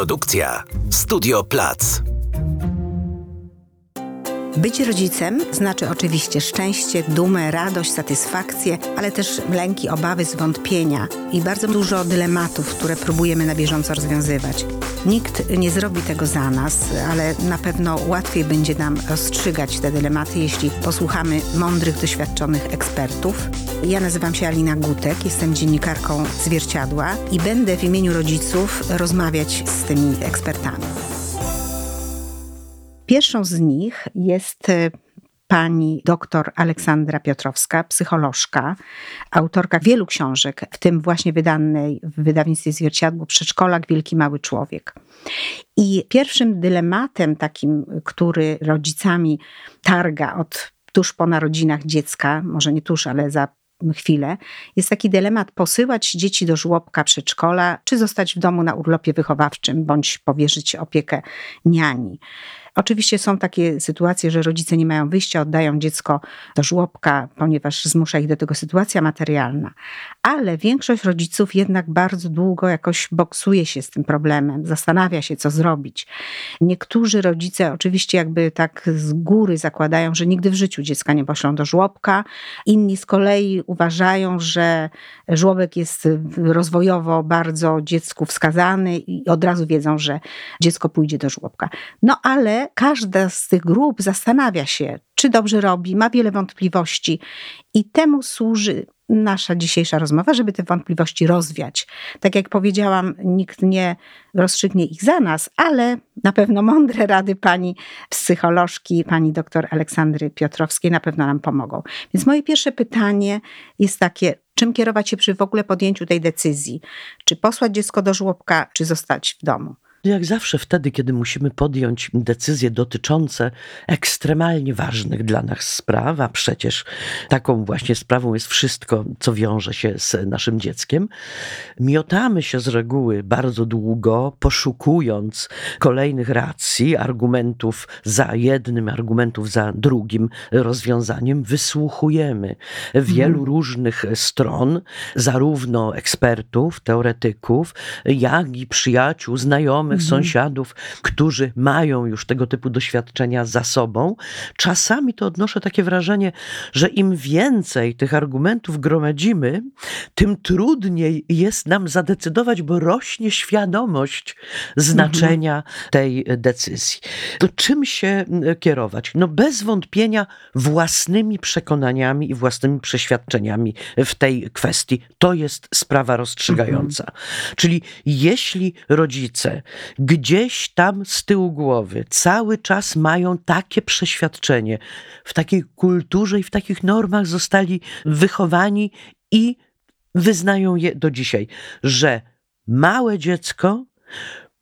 Produkcja 0.00 0.64
Studio 0.90 1.44
Plac. 1.44 2.02
Być 4.56 4.80
rodzicem 4.80 5.40
znaczy 5.52 5.88
oczywiście 5.88 6.40
szczęście, 6.40 7.02
dumę, 7.08 7.50
radość, 7.50 7.92
satysfakcję, 7.92 8.78
ale 8.96 9.12
też 9.12 9.42
lęki, 9.50 9.88
obawy, 9.88 10.24
zwątpienia 10.24 11.08
i 11.32 11.40
bardzo 11.40 11.68
dużo 11.68 12.04
dylematów, 12.04 12.74
które 12.74 12.96
próbujemy 12.96 13.46
na 13.46 13.54
bieżąco 13.54 13.94
rozwiązywać. 13.94 14.64
Nikt 15.06 15.50
nie 15.50 15.70
zrobi 15.70 16.02
tego 16.02 16.26
za 16.26 16.50
nas, 16.50 16.78
ale 17.10 17.34
na 17.48 17.58
pewno 17.58 17.98
łatwiej 18.06 18.44
będzie 18.44 18.74
nam 18.74 18.96
rozstrzygać 19.08 19.80
te 19.80 19.92
dylematy, 19.92 20.38
jeśli 20.38 20.70
posłuchamy 20.70 21.40
mądrych, 21.54 22.00
doświadczonych 22.00 22.66
ekspertów. 22.74 23.36
Ja 23.84 24.00
nazywam 24.00 24.34
się 24.34 24.46
Alina 24.46 24.76
Gutek, 24.76 25.24
jestem 25.24 25.54
dziennikarką 25.54 26.24
Zwierciadła 26.24 27.16
i 27.32 27.38
będę 27.38 27.76
w 27.76 27.84
imieniu 27.84 28.12
rodziców 28.12 28.90
rozmawiać 28.98 29.68
z 29.68 29.84
tymi 29.84 30.24
ekspertami. 30.24 30.84
Pierwszą 33.06 33.44
z 33.44 33.60
nich 33.60 34.08
jest 34.14 34.68
e, 34.68 34.90
pani 35.46 36.02
doktor 36.04 36.52
Aleksandra 36.56 37.20
Piotrowska, 37.20 37.84
psycholożka, 37.84 38.76
autorka 39.30 39.78
wielu 39.78 40.06
książek, 40.06 40.60
w 40.70 40.78
tym 40.78 41.00
właśnie 41.00 41.32
wydanej 41.32 42.00
w 42.02 42.22
wydawnictwie 42.22 42.72
Zwierciadło 42.72 43.26
Przedszkolak 43.26 43.86
Wielki 43.88 44.16
Mały 44.16 44.38
Człowiek. 44.38 44.94
I 45.76 46.04
pierwszym 46.08 46.60
dylematem 46.60 47.36
takim, 47.36 47.86
który 48.04 48.58
rodzicami 48.60 49.38
targa 49.82 50.34
od 50.36 50.72
tuż 50.92 51.12
po 51.12 51.26
narodzinach 51.26 51.84
dziecka, 51.84 52.42
może 52.44 52.72
nie 52.72 52.82
tuż, 52.82 53.06
ale 53.06 53.30
za 53.30 53.48
chwilę, 53.94 54.36
jest 54.76 54.90
taki 54.90 55.10
dylemat 55.10 55.52
posyłać 55.52 56.12
dzieci 56.12 56.46
do 56.46 56.56
żłobka 56.56 57.04
przedszkola, 57.04 57.78
czy 57.84 57.98
zostać 57.98 58.34
w 58.34 58.38
domu 58.38 58.62
na 58.62 58.74
urlopie 58.74 59.12
wychowawczym, 59.12 59.84
bądź 59.84 60.18
powierzyć 60.18 60.76
opiekę 60.76 61.22
niani. 61.64 62.18
Oczywiście 62.80 63.18
są 63.18 63.38
takie 63.38 63.80
sytuacje, 63.80 64.30
że 64.30 64.42
rodzice 64.42 64.76
nie 64.76 64.86
mają 64.86 65.08
wyjścia, 65.08 65.40
oddają 65.40 65.78
dziecko 65.78 66.20
do 66.56 66.62
żłobka, 66.62 67.28
ponieważ 67.36 67.84
zmusza 67.84 68.18
ich 68.18 68.26
do 68.26 68.36
tego 68.36 68.54
sytuacja 68.54 69.02
materialna. 69.02 69.70
Ale 70.22 70.58
większość 70.58 71.04
rodziców 71.04 71.54
jednak 71.54 71.90
bardzo 71.90 72.28
długo 72.28 72.68
jakoś 72.68 73.08
boksuje 73.12 73.66
się 73.66 73.82
z 73.82 73.90
tym 73.90 74.04
problemem, 74.04 74.66
zastanawia 74.66 75.22
się, 75.22 75.36
co 75.36 75.50
zrobić. 75.50 76.06
Niektórzy 76.60 77.22
rodzice 77.22 77.72
oczywiście 77.72 78.18
jakby 78.18 78.50
tak 78.50 78.90
z 78.96 79.12
góry 79.12 79.58
zakładają, 79.58 80.14
że 80.14 80.26
nigdy 80.26 80.50
w 80.50 80.54
życiu 80.54 80.82
dziecka 80.82 81.12
nie 81.12 81.24
poślą 81.24 81.54
do 81.54 81.64
żłobka. 81.64 82.24
Inni 82.66 82.96
z 82.96 83.06
kolei 83.06 83.62
uważają, 83.66 84.38
że 84.38 84.90
żłobek 85.28 85.76
jest 85.76 86.08
rozwojowo 86.36 87.22
bardzo 87.22 87.78
dziecku 87.82 88.24
wskazany 88.24 88.98
i 88.98 89.28
od 89.28 89.44
razu 89.44 89.66
wiedzą, 89.66 89.98
że 89.98 90.20
dziecko 90.62 90.88
pójdzie 90.88 91.18
do 91.18 91.30
żłobka. 91.30 91.68
No 92.02 92.20
ale 92.22 92.69
każda 92.74 93.28
z 93.28 93.48
tych 93.48 93.62
grup 93.62 94.02
zastanawia 94.02 94.66
się, 94.66 94.98
czy 95.14 95.28
dobrze 95.28 95.60
robi, 95.60 95.96
ma 95.96 96.10
wiele 96.10 96.30
wątpliwości 96.30 97.20
i 97.74 97.84
temu 97.84 98.22
służy 98.22 98.86
nasza 99.10 99.56
dzisiejsza 99.56 99.98
rozmowa, 99.98 100.34
żeby 100.34 100.52
te 100.52 100.62
wątpliwości 100.62 101.26
rozwiać. 101.26 101.86
Tak 102.20 102.34
jak 102.34 102.48
powiedziałam, 102.48 103.14
nikt 103.24 103.62
nie 103.62 103.96
rozstrzygnie 104.34 104.84
ich 104.84 105.02
za 105.02 105.20
nas, 105.20 105.50
ale 105.56 105.96
na 106.24 106.32
pewno 106.32 106.62
mądre 106.62 107.06
rady 107.06 107.36
pani 107.36 107.76
psycholożki, 108.08 109.04
pani 109.04 109.32
doktor 109.32 109.66
Aleksandry 109.70 110.30
Piotrowskiej 110.30 110.90
na 110.90 111.00
pewno 111.00 111.26
nam 111.26 111.40
pomogą. 111.40 111.82
Więc 112.14 112.26
moje 112.26 112.42
pierwsze 112.42 112.72
pytanie 112.72 113.40
jest 113.78 113.98
takie, 113.98 114.34
czym 114.54 114.72
kierować 114.72 115.08
się 115.08 115.16
przy 115.16 115.34
w 115.34 115.42
ogóle 115.42 115.64
podjęciu 115.64 116.06
tej 116.06 116.20
decyzji? 116.20 116.80
Czy 117.24 117.36
posłać 117.36 117.74
dziecko 117.74 118.02
do 118.02 118.14
żłobka, 118.14 118.66
czy 118.74 118.84
zostać 118.84 119.36
w 119.42 119.44
domu? 119.44 119.74
Jak 120.04 120.24
zawsze 120.24 120.58
wtedy, 120.58 120.90
kiedy 120.90 121.12
musimy 121.12 121.50
podjąć 121.50 122.10
decyzje 122.14 122.70
dotyczące 122.70 123.50
ekstremalnie 123.86 124.74
ważnych 124.74 125.24
dla 125.24 125.42
nas 125.42 125.60
spraw, 125.60 126.20
a 126.20 126.28
przecież 126.28 126.84
taką 127.28 127.64
właśnie 127.64 127.94
sprawą 127.94 128.34
jest 128.34 128.46
wszystko, 128.46 129.04
co 129.18 129.34
wiąże 129.34 129.74
się 129.74 129.94
z 129.98 130.16
naszym 130.26 130.60
dzieckiem, 130.60 131.08
miotamy 131.80 132.42
się 132.42 132.60
z 132.60 132.68
reguły 132.68 133.22
bardzo 133.22 133.66
długo, 133.66 134.36
poszukując 134.38 135.48
kolejnych 135.78 136.28
racji, 136.28 136.96
argumentów 136.96 137.88
za 138.04 138.34
jednym, 138.34 138.88
argumentów 138.88 139.50
za 139.50 139.72
drugim 139.72 140.28
rozwiązaniem. 140.52 141.42
Wysłuchujemy 141.42 142.56
wielu 142.94 143.34
hmm. 143.34 143.44
różnych 143.44 144.04
stron, 144.14 144.80
zarówno 145.16 145.96
ekspertów, 145.96 146.80
teoretyków, 146.80 147.74
jak 148.04 148.56
i 148.56 148.66
przyjaciół, 148.66 149.36
znajomych, 149.36 149.89
znajomych, 149.90 150.00
mhm. 150.00 150.08
sąsiadów, 150.08 150.74
którzy 151.02 151.52
mają 151.56 152.06
już 152.06 152.26
tego 152.26 152.46
typu 152.46 152.70
doświadczenia 152.70 153.44
za 153.44 153.64
sobą, 153.64 154.16
czasami 154.56 155.14
to 155.14 155.26
odnoszę 155.26 155.60
takie 155.60 155.82
wrażenie, 155.82 156.32
że 156.72 156.88
im 156.88 157.16
więcej 157.16 157.94
tych 157.94 158.14
argumentów 158.14 158.80
gromadzimy, 158.80 159.62
tym 160.14 160.36
trudniej 160.36 161.24
jest 161.28 161.66
nam 161.66 161.88
zadecydować, 161.88 162.62
bo 162.62 162.80
rośnie 162.80 163.30
świadomość 163.30 164.36
znaczenia 164.76 165.56
mhm. 165.56 165.90
tej 165.90 166.24
decyzji. 166.36 167.00
To 167.38 167.48
czym 167.48 167.84
się 167.84 168.24
kierować? 168.60 169.12
No 169.14 169.28
bez 169.28 169.62
wątpienia 169.62 170.26
własnymi 170.54 171.38
przekonaniami 171.38 172.30
i 172.30 172.34
własnymi 172.34 172.80
przeświadczeniami 172.80 173.74
w 173.96 174.14
tej 174.14 174.50
kwestii. 174.50 175.02
To 175.18 175.34
jest 175.34 175.68
sprawa 175.74 176.16
rozstrzygająca. 176.16 177.04
Mhm. 177.04 177.56
Czyli 177.56 177.82
jeśli 178.06 178.74
rodzice 178.88 179.62
gdzieś 179.98 180.68
tam 180.74 181.06
z 181.06 181.24
tyłu 181.24 181.52
głowy 181.52 182.04
cały 182.10 182.58
czas 182.58 182.96
mają 182.96 183.38
takie 183.38 183.82
przeświadczenie, 183.82 184.78
w 185.24 185.34
takiej 185.34 185.64
kulturze 185.74 186.40
i 186.40 186.42
w 186.42 186.50
takich 186.50 186.82
normach 186.82 187.26
zostali 187.26 187.80
wychowani 188.04 188.92
i 189.30 189.56
wyznają 190.14 190.76
je 190.76 190.94
do 190.94 191.10
dzisiaj, 191.10 191.46
że 191.82 192.20
małe 192.66 193.18
dziecko 193.18 193.84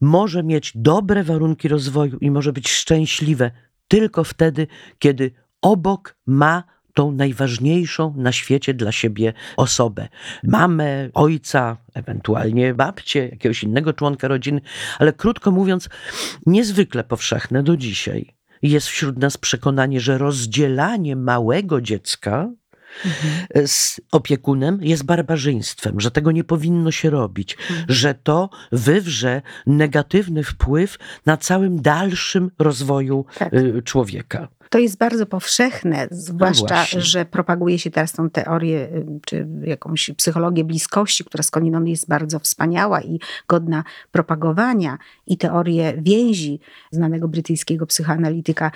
może 0.00 0.42
mieć 0.42 0.72
dobre 0.74 1.24
warunki 1.24 1.68
rozwoju 1.68 2.18
i 2.18 2.30
może 2.30 2.52
być 2.52 2.68
szczęśliwe 2.68 3.50
tylko 3.88 4.24
wtedy, 4.24 4.66
kiedy 4.98 5.30
obok 5.62 6.16
ma 6.26 6.64
tą 6.98 7.12
najważniejszą 7.12 8.14
na 8.16 8.32
świecie 8.32 8.74
dla 8.74 8.92
siebie 8.92 9.32
osobę. 9.56 10.08
Mamę, 10.44 11.08
ojca, 11.14 11.76
ewentualnie 11.94 12.74
babcię, 12.74 13.28
jakiegoś 13.28 13.62
innego 13.62 13.92
członka 13.92 14.28
rodziny, 14.28 14.60
ale 14.98 15.12
krótko 15.12 15.50
mówiąc, 15.50 15.88
niezwykle 16.46 17.04
powszechne 17.04 17.62
do 17.62 17.76
dzisiaj 17.76 18.34
jest 18.62 18.86
wśród 18.86 19.18
nas 19.18 19.36
przekonanie, 19.36 20.00
że 20.00 20.18
rozdzielanie 20.18 21.16
małego 21.16 21.80
dziecka 21.80 22.50
mhm. 23.04 23.68
z 23.68 24.00
opiekunem 24.12 24.78
jest 24.82 25.04
barbarzyństwem, 25.04 26.00
że 26.00 26.10
tego 26.10 26.32
nie 26.32 26.44
powinno 26.44 26.90
się 26.90 27.10
robić, 27.10 27.56
mhm. 27.70 27.86
że 27.88 28.14
to 28.14 28.50
wywrze 28.72 29.42
negatywny 29.66 30.42
wpływ 30.42 30.98
na 31.26 31.36
całym 31.36 31.82
dalszym 31.82 32.50
rozwoju 32.58 33.24
tak. 33.38 33.54
Y, 33.54 33.82
człowieka. 33.82 34.48
To 34.70 34.78
jest 34.78 34.98
bardzo 34.98 35.26
powszechne, 35.26 36.08
zwłaszcza, 36.10 36.84
no 36.94 37.00
że 37.00 37.24
propaguje 37.24 37.78
się 37.78 37.90
teraz 37.90 38.12
tą 38.12 38.30
teorię, 38.30 38.80
y, 38.80 39.06
czy 39.26 39.46
jakąś 39.62 40.10
psychologię 40.16 40.64
bliskości, 40.64 41.24
która 41.24 41.42
skądinąd 41.42 41.88
jest 41.88 42.08
bardzo 42.08 42.38
wspaniała 42.38 43.02
i 43.02 43.20
godna 43.48 43.84
propagowania, 44.12 44.98
i 45.26 45.38
teorię 45.38 45.94
więzi 45.98 46.60
znanego 46.90 47.28
brytyjskiego 47.28 47.86
psychoanalityka 47.86 48.70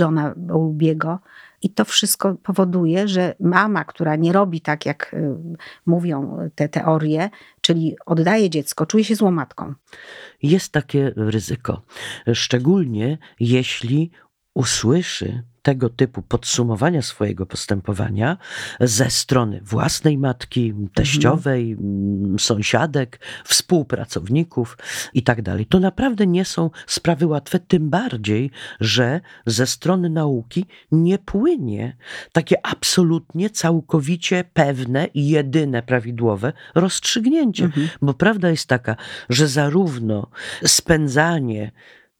Johna 0.00 0.34
Bowlbiego. 0.36 1.18
I 1.62 1.70
to 1.70 1.84
wszystko 1.84 2.34
powoduje, 2.42 3.08
że 3.08 3.34
mama, 3.40 3.84
która 3.84 4.16
nie 4.16 4.32
robi 4.32 4.60
tak, 4.60 4.86
jak 4.86 5.14
y, 5.14 5.34
mówią 5.86 6.38
te 6.54 6.68
teorie, 6.68 7.30
czyli 7.60 7.96
oddaje 8.06 8.50
dziecko, 8.50 8.86
czuje 8.86 9.04
się 9.04 9.14
złą 9.14 9.30
matką. 9.30 9.74
Jest 10.42 10.72
takie 10.72 11.12
ryzyko. 11.16 11.82
Szczególnie 12.32 13.18
jeśli 13.40 14.10
usłyszy 14.58 15.42
tego 15.62 15.88
typu 15.88 16.22
podsumowania 16.22 17.02
swojego 17.02 17.46
postępowania 17.46 18.36
ze 18.80 19.10
strony 19.10 19.60
własnej 19.64 20.18
matki, 20.18 20.74
teściowej, 20.94 21.72
mhm. 21.72 22.38
sąsiadek, 22.38 23.20
współpracowników 23.44 24.78
i 25.14 25.22
tak 25.22 25.42
dalej. 25.42 25.66
To 25.66 25.80
naprawdę 25.80 26.26
nie 26.26 26.44
są 26.44 26.70
sprawy 26.86 27.26
łatwe, 27.26 27.58
tym 27.58 27.90
bardziej, 27.90 28.50
że 28.80 29.20
ze 29.46 29.66
strony 29.66 30.10
nauki 30.10 30.64
nie 30.92 31.18
płynie 31.18 31.96
takie 32.32 32.66
absolutnie, 32.66 33.50
całkowicie 33.50 34.44
pewne 34.52 35.06
i 35.14 35.28
jedyne 35.28 35.82
prawidłowe 35.82 36.52
rozstrzygnięcie. 36.74 37.64
Mhm. 37.64 37.88
Bo 38.02 38.14
prawda 38.14 38.50
jest 38.50 38.66
taka, 38.66 38.96
że 39.28 39.48
zarówno 39.48 40.30
spędzanie 40.64 41.72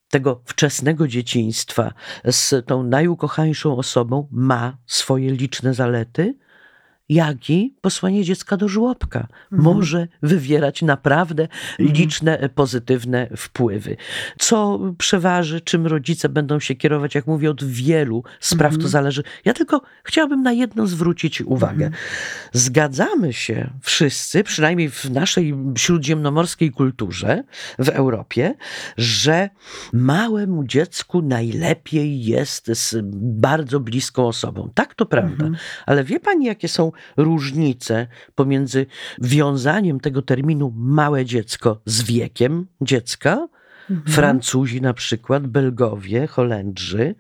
tego 0.09 0.43
wczesnego 0.45 1.09
dzieciństwa 1.09 1.93
z 2.25 2.67
tą 2.67 2.83
najukochańszą 2.83 3.77
osobą 3.77 4.29
ma 4.31 4.79
swoje 4.87 5.31
liczne 5.31 5.75
zalety, 5.75 6.35
jak 7.09 7.51
i 7.51 7.75
posłanie 7.81 8.25
dziecka 8.25 8.57
do 8.57 8.69
żłobka 8.69 9.27
Mhm. 9.53 9.63
może 9.77 10.09
wywierać 10.23 10.83
naprawdę 10.83 11.49
Mhm. 11.79 11.97
liczne 11.99 12.39
e, 12.39 12.49
pozytywne 12.49 13.29
wpływy. 13.37 13.97
Co 14.39 14.81
przeważy, 14.99 15.61
czym 15.61 15.87
rodzice 15.87 16.29
będą 16.29 16.61
się 16.61 16.75
kierować, 16.75 17.15
jak 17.15 17.27
mówię, 17.27 17.51
od 17.51 17.65
wielu 17.65 18.23
spraw 18.41 18.73
to 18.73 18.77
Mhm. 18.77 18.91
zależy. 18.91 19.23
Ja 19.45 19.53
tylko 19.55 19.83
chciałabym 20.05 20.43
na 20.43 20.53
jedno 20.53 20.87
zwrócić 20.87 21.41
uwagę. 21.41 21.87
Mhm. 21.87 21.93
Zgadzamy 22.53 23.33
się 23.33 23.71
wszyscy, 23.83 24.45
przynajmniej 24.45 24.91
w 24.91 25.05
naszej 25.11 25.55
śródziemnomorskiej 25.79 26.71
kulturze 26.71 27.43
w 27.79 27.89
Europie, 27.89 28.55
że 28.97 29.51
małemu 29.93 30.65
dziecku 30.65 31.23
najlepiej 31.23 32.25
jest 32.25 32.67
z 32.67 32.97
bardzo 33.13 33.81
bliską 33.81 34.27
osobą. 34.27 34.71
Tak, 34.75 34.95
to 34.95 35.07
prawda. 35.07 35.33
Mhm. 35.45 35.57
Ale 35.87 36.05
wie 36.05 36.21
pani, 36.21 36.47
jakie 36.47 36.69
są 36.69 36.93
różnice 37.17 38.07
pomiędzy 38.35 38.87
wiązaniem 39.19 40.01
tego 40.01 40.23
terminu 40.23 40.73
małe 40.77 41.25
dziecko 41.25 41.81
z 41.85 42.03
wiekiem 42.03 42.67
dziecka? 42.81 43.49
Mhm. 43.91 44.15
Francuzi 44.15 44.81
na 44.81 44.95
przykład, 44.95 45.47
Belgowie, 45.47 46.27
Holendrzy 46.27 47.15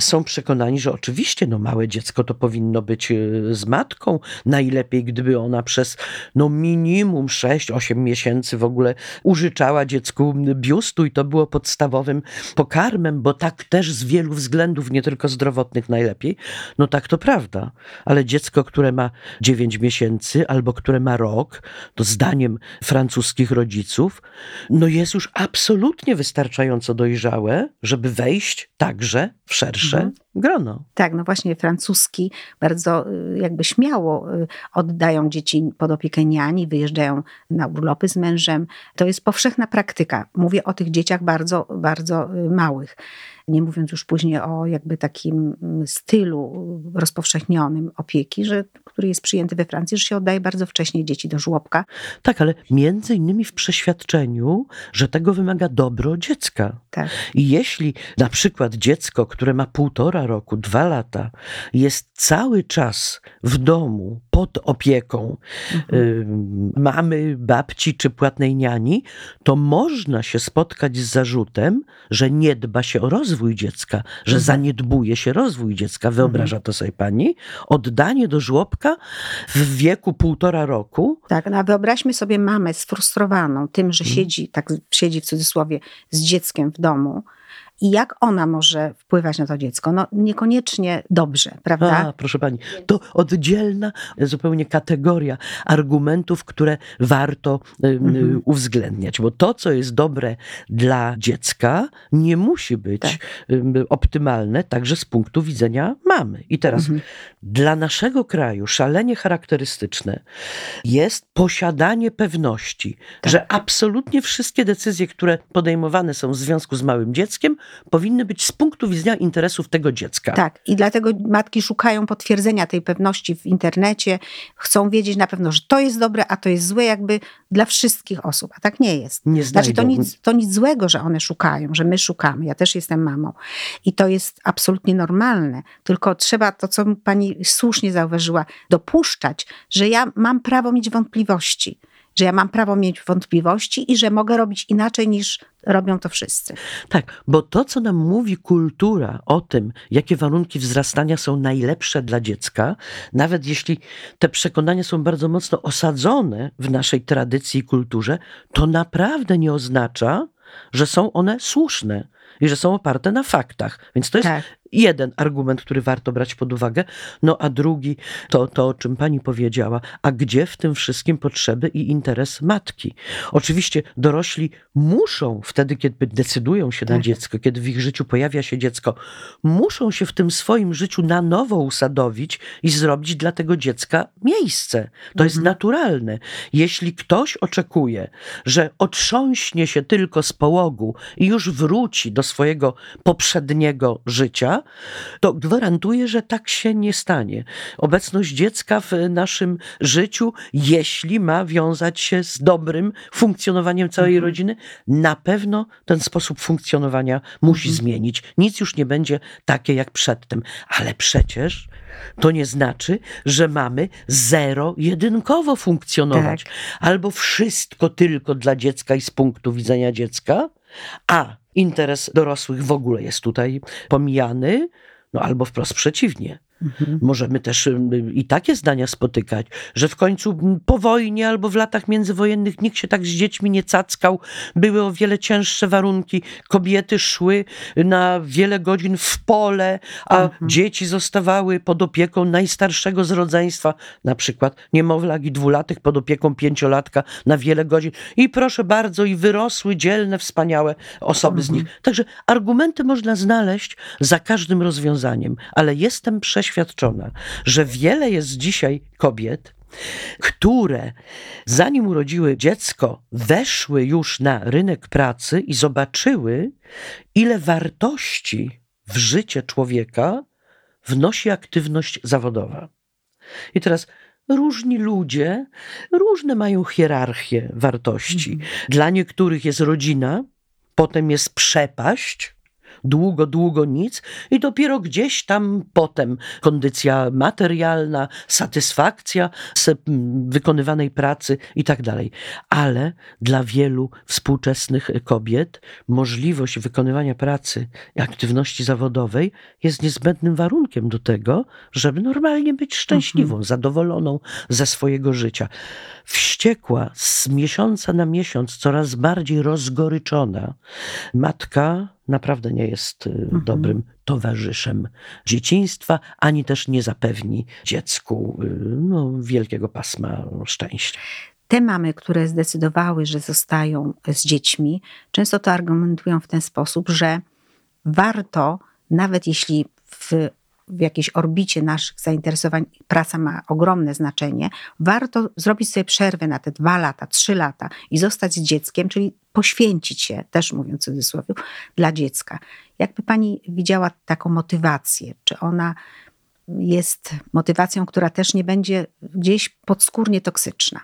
są 0.00 0.24
przekonani, 0.24 0.80
że 0.80 0.92
oczywiście 0.92 1.46
no, 1.46 1.58
małe 1.58 1.88
dziecko 1.88 2.24
to 2.24 2.34
powinno 2.34 2.82
być 2.82 3.12
e, 3.12 3.16
z 3.50 3.66
matką. 3.66 4.20
Najlepiej, 4.46 5.04
gdyby 5.04 5.38
ona 5.38 5.62
przez 5.62 5.96
no, 6.34 6.48
minimum 6.48 7.26
6-8 7.26 7.96
miesięcy 7.96 8.58
w 8.58 8.64
ogóle 8.64 8.94
użyczała 9.22 9.86
dziecku 9.86 10.34
biustu 10.54 11.04
i 11.04 11.10
to 11.10 11.24
było 11.24 11.46
podstawowym 11.46 12.22
pokarmem, 12.54 13.22
bo 13.22 13.34
tak 13.34 13.64
też 13.64 13.92
z 13.92 14.04
wielu 14.04 14.32
względów, 14.32 14.90
nie 14.90 15.02
tylko 15.02 15.28
zdrowotnych 15.28 15.88
najlepiej. 15.88 16.36
No 16.78 16.86
tak 16.86 17.08
to 17.08 17.18
prawda, 17.18 17.70
ale 18.04 18.24
dziecko, 18.24 18.64
które 18.64 18.92
ma 18.92 19.10
9 19.40 19.78
miesięcy 19.78 20.48
albo 20.48 20.72
które 20.72 21.00
ma 21.00 21.16
rok, 21.16 21.62
to 21.94 22.04
zdaniem 22.04 22.58
francuskich 22.84 23.50
rodziców, 23.50 24.22
no 24.70 24.86
jest 24.86 25.14
już 25.14 25.30
absolutnie 25.34 26.09
wystarczająco 26.16 26.94
dojrzałe, 26.94 27.68
żeby 27.82 28.10
wejść 28.10 28.70
także 28.76 29.30
w 29.46 29.54
szersze 29.54 29.96
Mhm. 29.96 30.14
Grono. 30.34 30.84
Tak, 30.94 31.14
no 31.14 31.24
właśnie 31.24 31.56
francuski 31.56 32.32
bardzo 32.60 33.10
y, 33.10 33.38
jakby 33.38 33.64
śmiało 33.64 34.34
y, 34.34 34.46
oddają 34.74 35.28
dzieci 35.28 35.70
pod 35.78 35.90
opiekę 35.90 36.24
niani, 36.24 36.66
wyjeżdżają 36.66 37.22
na 37.50 37.66
urlopy 37.66 38.08
z 38.08 38.16
mężem. 38.16 38.66
To 38.96 39.06
jest 39.06 39.24
powszechna 39.24 39.66
praktyka. 39.66 40.28
Mówię 40.36 40.64
o 40.64 40.72
tych 40.72 40.90
dzieciach 40.90 41.24
bardzo, 41.24 41.66
bardzo 41.74 42.34
y, 42.34 42.50
małych. 42.50 42.96
Nie 43.48 43.62
mówiąc 43.62 43.92
już 43.92 44.04
później 44.04 44.40
o 44.40 44.66
jakby 44.66 44.96
takim 44.96 45.56
mm, 45.62 45.86
stylu 45.86 46.52
rozpowszechnionym 46.94 47.90
opieki, 47.96 48.44
że, 48.44 48.64
który 48.84 49.08
jest 49.08 49.20
przyjęty 49.20 49.56
we 49.56 49.64
Francji, 49.64 49.96
że 49.96 50.04
się 50.04 50.16
oddaje 50.16 50.40
bardzo 50.40 50.66
wcześnie 50.66 51.04
dzieci 51.04 51.28
do 51.28 51.38
żłobka. 51.38 51.84
Tak, 52.22 52.40
ale 52.40 52.54
między 52.70 53.14
innymi 53.14 53.44
w 53.44 53.52
przeświadczeniu, 53.52 54.66
że 54.92 55.08
tego 55.08 55.34
wymaga 55.34 55.68
dobro 55.68 56.16
dziecka. 56.16 56.80
Tak. 56.90 57.08
I 57.34 57.48
jeśli 57.48 57.94
na 58.18 58.28
przykład 58.28 58.74
dziecko, 58.74 59.26
które 59.26 59.54
ma 59.54 59.66
półtora 59.66 60.19
roku, 60.26 60.56
dwa 60.56 60.84
lata, 60.88 61.30
jest 61.72 62.08
cały 62.12 62.64
czas 62.64 63.20
w 63.42 63.58
domu 63.58 64.20
pod 64.30 64.58
opieką 64.64 65.36
Mhm. 65.74 66.02
y, 66.02 66.80
mamy, 66.80 67.36
babci 67.38 67.94
czy 67.94 68.10
płatnej 68.10 68.56
niani, 68.56 69.04
to 69.44 69.56
można 69.56 70.22
się 70.22 70.38
spotkać 70.38 70.96
z 70.96 71.10
zarzutem, 71.12 71.82
że 72.10 72.30
nie 72.30 72.56
dba 72.56 72.82
się 72.82 73.00
o 73.00 73.08
rozwój 73.08 73.54
dziecka, 73.54 74.02
że 74.24 74.36
Mhm. 74.36 74.40
zaniedbuje 74.40 75.16
się 75.16 75.32
rozwój 75.32 75.74
dziecka. 75.74 76.10
Wyobraża 76.10 76.60
to 76.60 76.72
sobie 76.72 76.92
pani? 76.92 77.36
Oddanie 77.66 78.28
do 78.28 78.40
żłobka 78.40 78.96
w 79.48 79.76
wieku 79.76 80.12
półtora 80.12 80.66
roku 80.66 81.20
Tak, 81.28 81.46
no 81.50 81.56
a 81.56 81.62
wyobraźmy 81.62 82.14
sobie 82.14 82.38
mamę 82.38 82.74
sfrustrowaną 82.74 83.68
tym, 83.68 83.92
że 83.92 84.04
Mhm. 84.04 84.16
siedzi, 84.16 84.48
tak 84.48 84.72
siedzi 84.90 85.20
w 85.20 85.24
cudzysłowie, 85.24 85.80
z 86.10 86.20
dzieckiem 86.20 86.72
w 86.72 86.80
domu 86.80 87.22
i 87.80 87.90
jak 87.90 88.14
ona 88.20 88.46
może 88.46 88.94
wpływać 88.98 89.38
na 89.38 89.46
to 89.46 89.58
dziecko? 89.58 89.92
No 89.92 90.06
niekoniecznie 90.12 91.02
dobrze, 91.10 91.58
prawda? 91.62 91.96
A, 92.08 92.12
proszę 92.12 92.38
pani, 92.38 92.58
to 92.86 93.00
oddzielna 93.14 93.92
zupełnie 94.18 94.66
kategoria 94.66 95.38
argumentów, 95.64 96.44
które 96.44 96.78
warto 97.00 97.60
Mhm. 97.82 98.42
uwzględniać, 98.44 99.20
bo 99.20 99.30
to, 99.30 99.54
co 99.54 99.72
jest 99.72 99.94
dobre 99.94 100.36
dla 100.68 101.14
dziecka, 101.18 101.88
nie 102.12 102.36
musi 102.36 102.76
być 102.76 103.02
Tak. 103.02 103.12
optymalne 103.88 104.64
także 104.64 104.96
z 104.96 105.04
punktu 105.04 105.42
widzenia 105.42 105.96
mamy. 106.06 106.44
I 106.48 106.58
teraz 106.58 106.80
Mhm. 106.82 107.00
dla 107.42 107.76
naszego 107.76 108.24
kraju 108.24 108.66
szalenie 108.66 109.16
charakterystyczne 109.16 110.20
jest 110.84 111.26
posiadanie 111.32 112.10
pewności, 112.10 112.96
Tak. 113.20 113.30
że 113.32 113.52
absolutnie 113.52 114.22
wszystkie 114.22 114.64
decyzje, 114.64 115.06
które 115.06 115.38
podejmowane 115.52 116.14
są 116.14 116.30
w 116.30 116.36
związku 116.36 116.76
z 116.76 116.82
małym 116.82 117.14
dzieckiem, 117.14 117.56
powinny 117.90 118.24
być 118.24 118.46
z 118.46 118.52
punktu 118.52 118.88
widzenia 118.88 119.16
interesów 119.16 119.68
tego 119.68 119.92
dziecka. 119.92 120.32
Tak, 120.32 120.60
i 120.66 120.76
dlatego 120.76 121.10
matki 121.28 121.62
szukają 121.62 122.06
potwierdzenia 122.06 122.66
tej 122.66 122.82
pewności 122.82 123.36
w 123.36 123.46
internecie, 123.46 124.18
chcą 124.56 124.90
wiedzieć 124.90 125.16
na 125.16 125.26
pewno, 125.26 125.52
że 125.52 125.60
to 125.68 125.80
jest 125.80 125.98
dobre, 125.98 126.26
a 126.26 126.36
to 126.36 126.48
jest 126.48 126.66
złe, 126.66 126.84
jakby 126.84 127.20
dla 127.50 127.64
wszystkich 127.64 128.26
osób, 128.26 128.52
a 128.56 128.60
tak 128.60 128.80
nie 128.80 128.96
jest. 128.96 129.26
Nie 129.26 129.44
Znaczy, 129.44 129.72
to 129.72 129.82
nic, 129.82 130.20
to 130.20 130.32
nic 130.32 130.54
złego, 130.54 130.88
że 130.88 131.00
one 131.00 131.20
szukają, 131.20 131.68
że 131.72 131.84
my 131.84 131.98
szukamy. 131.98 132.44
Ja 132.44 132.54
też 132.54 132.74
jestem 132.74 133.02
mamą. 133.02 133.32
I 133.84 133.92
to 133.92 134.08
jest 134.08 134.40
absolutnie 134.44 134.94
normalne. 134.94 135.62
Tylko 135.84 136.14
trzeba 136.14 136.52
to, 136.52 136.68
co 136.68 136.84
pani 137.04 137.44
słusznie 137.44 137.92
zauważyła, 137.92 138.46
dopuszczać, 138.70 139.46
że 139.70 139.88
ja 139.88 140.12
mam 140.14 140.40
prawo 140.40 140.72
mieć 140.72 140.90
wątpliwości. 140.90 141.78
Że 142.14 142.24
ja 142.24 142.32
mam 142.32 142.48
prawo 142.48 142.76
mieć 142.76 143.02
wątpliwości 143.02 143.92
i 143.92 143.96
że 143.96 144.10
mogę 144.10 144.36
robić 144.36 144.66
inaczej 144.68 145.08
niż 145.08 145.38
robią 145.66 145.98
to 145.98 146.08
wszyscy. 146.08 146.54
Tak, 146.88 147.22
bo 147.28 147.42
to, 147.42 147.64
co 147.64 147.80
nam 147.80 147.96
mówi 147.96 148.36
kultura 148.36 149.18
o 149.26 149.40
tym, 149.40 149.72
jakie 149.90 150.16
warunki 150.16 150.58
wzrastania 150.58 151.16
są 151.16 151.36
najlepsze 151.36 152.02
dla 152.02 152.20
dziecka, 152.20 152.76
nawet 153.12 153.46
jeśli 153.46 153.78
te 154.18 154.28
przekonania 154.28 154.84
są 154.84 155.02
bardzo 155.02 155.28
mocno 155.28 155.62
osadzone 155.62 156.50
w 156.58 156.70
naszej 156.70 157.00
tradycji 157.00 157.60
i 157.60 157.64
kulturze, 157.64 158.18
to 158.52 158.66
naprawdę 158.66 159.38
nie 159.38 159.52
oznacza, 159.52 160.28
że 160.72 160.86
są 160.86 161.12
one 161.12 161.40
słuszne 161.40 162.08
i 162.40 162.48
że 162.48 162.56
są 162.56 162.74
oparte 162.74 163.12
na 163.12 163.22
faktach. 163.22 163.78
Więc 163.94 164.10
to 164.10 164.18
jest 164.18 164.28
Tak. 164.28 164.59
Jeden 164.72 165.12
argument, 165.16 165.60
który 165.62 165.82
warto 165.82 166.12
brać 166.12 166.34
pod 166.34 166.52
uwagę. 166.52 166.84
No 167.22 167.38
a 167.38 167.50
drugi 167.50 167.96
to 168.30 168.46
to, 168.46 168.68
o 168.68 168.74
czym 168.74 168.96
pani 168.96 169.20
powiedziała. 169.20 169.80
A 170.02 170.12
gdzie 170.12 170.46
w 170.46 170.56
tym 170.56 170.74
wszystkim 170.74 171.18
potrzeby 171.18 171.68
i 171.68 171.90
interes 171.90 172.42
matki? 172.42 172.94
Oczywiście 173.32 173.82
dorośli 173.96 174.50
muszą 174.74 175.40
wtedy, 175.44 175.76
kiedy 175.76 176.06
decydują 176.06 176.70
się 176.70 176.86
na 176.86 176.94
Tak. 176.94 177.02
dziecko, 177.02 177.38
kiedy 177.38 177.60
w 177.60 177.68
ich 177.68 177.80
życiu 177.80 178.04
pojawia 178.04 178.42
się 178.42 178.58
dziecko, 178.58 178.94
muszą 179.42 179.90
się 179.90 180.06
w 180.06 180.12
tym 180.12 180.30
swoim 180.30 180.74
życiu 180.74 181.02
na 181.02 181.22
nowo 181.22 181.56
usadowić 181.56 182.38
i 182.62 182.70
zrobić 182.70 183.16
dla 183.16 183.32
tego 183.32 183.56
dziecka 183.56 184.06
miejsce. 184.24 184.90
To 185.16 185.24
jest 185.24 185.36
Mhm. 185.36 185.52
naturalne. 185.54 186.18
Jeśli 186.52 186.94
ktoś 186.94 187.36
oczekuje, 187.36 188.10
że 188.46 188.70
otrząśnie 188.78 189.66
się 189.66 189.82
tylko 189.82 190.22
z 190.22 190.32
połogu 190.32 190.94
i 191.16 191.26
już 191.26 191.50
wróci 191.50 192.12
do 192.12 192.22
swojego 192.22 192.74
poprzedniego 193.02 194.00
życia, 194.06 194.59
to 195.20 195.34
gwarantuję, 195.34 196.08
że 196.08 196.22
tak 196.22 196.48
się 196.48 196.74
nie 196.74 196.92
stanie. 196.92 197.44
Obecność 197.78 198.30
dziecka 198.32 198.80
w 198.80 198.92
naszym 199.10 199.58
życiu, 199.80 200.32
jeśli 200.52 201.20
ma 201.20 201.44
wiązać 201.44 202.00
się 202.00 202.24
z 202.24 202.42
dobrym 202.42 202.92
funkcjonowaniem 203.12 203.88
całej 203.88 204.14
Mhm. 204.16 204.24
rodziny, 204.24 204.56
na 204.86 205.16
pewno 205.16 205.66
ten 205.84 206.00
sposób 206.00 206.40
funkcjonowania 206.40 207.20
musi 207.42 207.68
Mhm. 207.68 207.76
zmienić. 207.84 208.22
Nic 208.38 208.60
już 208.60 208.76
nie 208.76 208.86
będzie 208.86 209.20
takie 209.44 209.74
jak 209.74 209.90
przedtem. 209.90 210.42
Ale 210.68 210.94
przecież 210.94 211.68
to 212.20 212.30
nie 212.30 212.46
znaczy, 212.46 212.98
że 213.26 213.48
mamy 213.48 213.88
zero-jedynkowo 214.06 215.56
funkcjonować. 215.56 216.44
Tak. 216.44 216.52
Albo 216.80 217.10
wszystko 217.10 217.88
tylko 217.88 218.34
dla 218.34 218.56
dziecka 218.56 218.94
i 218.94 219.00
z 219.00 219.10
punktu 219.10 219.52
widzenia 219.52 219.92
dziecka, 219.92 220.48
a 221.06 221.36
interes 221.54 222.10
dorosłych 222.14 222.64
w 222.64 222.72
ogóle 222.72 223.02
jest 223.02 223.20
tutaj 223.20 223.60
pomijany, 223.88 224.68
no 225.12 225.20
albo 225.20 225.44
wprost 225.44 225.74
przeciwnie. 225.74 226.38
Mhm. 226.62 226.98
Możemy 227.02 227.40
też 227.40 227.66
ym, 227.66 228.14
i 228.14 228.24
takie 228.24 228.56
zdania 228.56 228.86
spotykać, 228.86 229.46
że 229.74 229.88
w 229.88 229.96
końcu 229.96 230.38
po 230.66 230.78
wojnie 230.78 231.28
albo 231.28 231.48
w 231.48 231.54
latach 231.54 231.88
międzywojennych 231.88 232.60
nikt 232.60 232.76
się 232.78 232.88
tak 232.88 233.06
z 233.06 233.08
dziećmi 233.08 233.50
nie 233.50 233.62
cackał, 233.62 234.20
były 234.56 234.82
o 234.82 234.92
wiele 234.92 235.18
cięższe 235.18 235.68
warunki, 235.68 236.22
kobiety 236.48 236.98
szły 236.98 237.44
na 237.76 238.20
wiele 238.24 238.60
godzin 238.60 238.96
w 238.96 239.18
pole, 239.24 239.78
a 240.06 240.22
Mhm. 240.22 240.48
dzieci 240.50 240.86
zostawały 240.86 241.60
pod 241.60 241.82
opieką 241.82 242.24
najstarszego 242.24 243.04
z 243.04 243.10
rodzeństwa, 243.10 243.74
na 244.04 244.14
przykład 244.14 244.56
niemowlak 244.72 245.24
i 245.24 245.32
dwulatek 245.32 245.80
pod 245.80 245.96
opieką 245.96 246.34
pięciolatka 246.34 247.02
na 247.26 247.38
wiele 247.38 247.64
godzin. 247.64 247.90
I 248.16 248.28
proszę 248.28 248.64
bardzo, 248.64 249.04
i 249.04 249.16
wyrosły 249.16 249.76
dzielne, 249.76 250.18
wspaniałe 250.18 250.74
osoby 251.00 251.42
z 251.42 251.48
Mhm. 251.50 251.64
nich. 251.64 251.80
Także 251.82 252.04
argumenty 252.26 252.84
można 252.84 253.16
znaleźć 253.16 253.76
za 254.00 254.18
każdym 254.18 254.62
rozwiązaniem, 254.62 255.36
ale 255.52 255.74
jestem 255.74 256.20
przeświadczony, 256.20 256.49
przeświadczona, 256.50 257.10
że 257.44 257.64
wiele 257.64 258.10
jest 258.10 258.28
dzisiaj 258.28 258.82
kobiet, 258.96 259.54
które 260.20 260.92
zanim 261.46 261.86
urodziły 261.86 262.36
dziecko, 262.36 263.02
weszły 263.12 263.84
już 263.84 264.20
na 264.20 264.40
rynek 264.44 264.88
pracy 264.88 265.40
i 265.40 265.54
zobaczyły, 265.54 266.50
ile 267.14 267.38
wartości 267.38 268.60
w 268.88 268.96
życie 268.96 269.42
człowieka 269.42 270.24
wnosi 270.86 271.30
aktywność 271.30 272.00
zawodowa. 272.02 272.68
I 273.54 273.60
teraz 273.60 273.86
różni 274.28 274.78
ludzie, 274.78 275.46
różne 275.92 276.34
mają 276.34 276.64
hierarchię 276.64 277.52
wartości. 277.52 278.32
Mhm. 278.32 278.50
Dla 278.68 278.90
niektórych 278.90 279.44
jest 279.44 279.60
rodzina, 279.60 280.24
potem 280.74 281.10
jest 281.10 281.34
przepaść, 281.34 282.34
długo, 282.84 283.26
długo 283.26 283.64
nic 283.64 284.02
i 284.30 284.40
dopiero 284.40 284.80
gdzieś 284.80 285.24
tam 285.24 285.64
potem 285.72 286.18
kondycja 286.40 287.10
materialna, 287.12 288.08
satysfakcja 288.28 289.30
z 289.54 289.70
wykonywanej 290.28 290.90
pracy 290.90 291.38
i 291.56 291.64
tak 291.64 291.82
dalej. 291.82 292.10
Ale 292.48 292.92
dla 293.20 293.44
wielu 293.44 293.90
współczesnych 294.06 294.90
kobiet 295.04 295.60
możliwość 295.88 296.58
wykonywania 296.58 297.14
pracy 297.14 297.68
i 297.96 298.00
aktywności 298.00 298.64
zawodowej 298.64 299.32
jest 299.62 299.82
niezbędnym 299.82 300.34
warunkiem 300.34 300.88
do 300.88 300.98
tego, 300.98 301.44
żeby 301.72 302.00
normalnie 302.00 302.54
być 302.54 302.74
szczęśliwą, 302.74 303.34
mhm. 303.34 303.44
zadowoloną 303.44 304.20
ze 304.48 304.66
swojego 304.66 305.12
życia. 305.12 305.48
Wściekła, 306.04 306.90
z 306.94 307.28
miesiąca 307.28 307.92
na 307.92 308.06
miesiąc, 308.06 308.56
coraz 308.56 308.94
bardziej 308.94 309.42
rozgoryczona 309.42 310.54
matka 311.14 311.88
naprawdę 312.10 312.52
nie 312.52 312.66
jest 312.66 313.06
y, 313.06 313.10
mhm. 313.10 313.44
dobrym 313.44 313.82
towarzyszem 314.04 314.88
dzieciństwa, 315.26 316.00
ani 316.18 316.44
też 316.44 316.68
nie 316.68 316.82
zapewni 316.82 317.46
dziecku 317.64 318.40
y, 318.42 318.46
no, 318.76 319.12
wielkiego 319.20 319.68
pasma 319.68 320.24
szczęścia. 320.44 321.00
Te 321.48 321.60
mamy, 321.60 321.94
które 321.94 322.28
zdecydowały, 322.28 323.06
że 323.06 323.20
zostają 323.20 323.94
z 324.12 324.24
dziećmi, 324.24 324.82
często 325.10 325.38
to 325.38 325.52
argumentują 325.52 326.20
w 326.20 326.26
ten 326.26 326.40
sposób, 326.40 326.88
że 326.88 327.20
warto, 327.84 328.58
nawet 328.90 329.26
jeśli 329.26 329.66
w 329.84 330.12
w 330.72 330.80
jakiejś 330.80 331.10
orbicie 331.14 331.62
naszych 331.62 332.00
zainteresowań 332.00 332.64
praca 332.88 333.18
ma 333.18 333.42
ogromne 333.48 333.94
znaczenie, 333.94 334.50
warto 334.80 335.30
zrobić 335.36 335.72
sobie 335.72 335.84
przerwę 335.84 336.26
na 336.26 336.38
te 336.38 336.52
dwa 336.52 336.78
lata, 336.78 337.06
trzy 337.06 337.34
lata 337.34 337.68
i 337.90 337.98
zostać 337.98 338.34
z 338.34 338.40
dzieckiem, 338.40 338.88
czyli 338.88 339.14
poświęcić 339.32 340.02
się, 340.02 340.24
też 340.30 340.52
mówiąc 340.52 340.82
w 340.82 340.84
cudzysłowie, 340.84 341.34
dla 341.76 341.92
dziecka. 341.92 342.38
Jakby 342.78 343.02
pani 343.02 343.40
widziała 343.48 343.90
taką 344.04 344.30
motywację? 344.30 345.14
Czy 345.24 345.38
ona 345.38 345.74
jest 346.48 347.14
motywacją, 347.32 347.86
która 347.86 348.10
też 348.10 348.34
nie 348.34 348.44
będzie 348.44 348.86
gdzieś 349.02 349.48
podskórnie 349.48 350.20
toksyczna? 350.20 350.80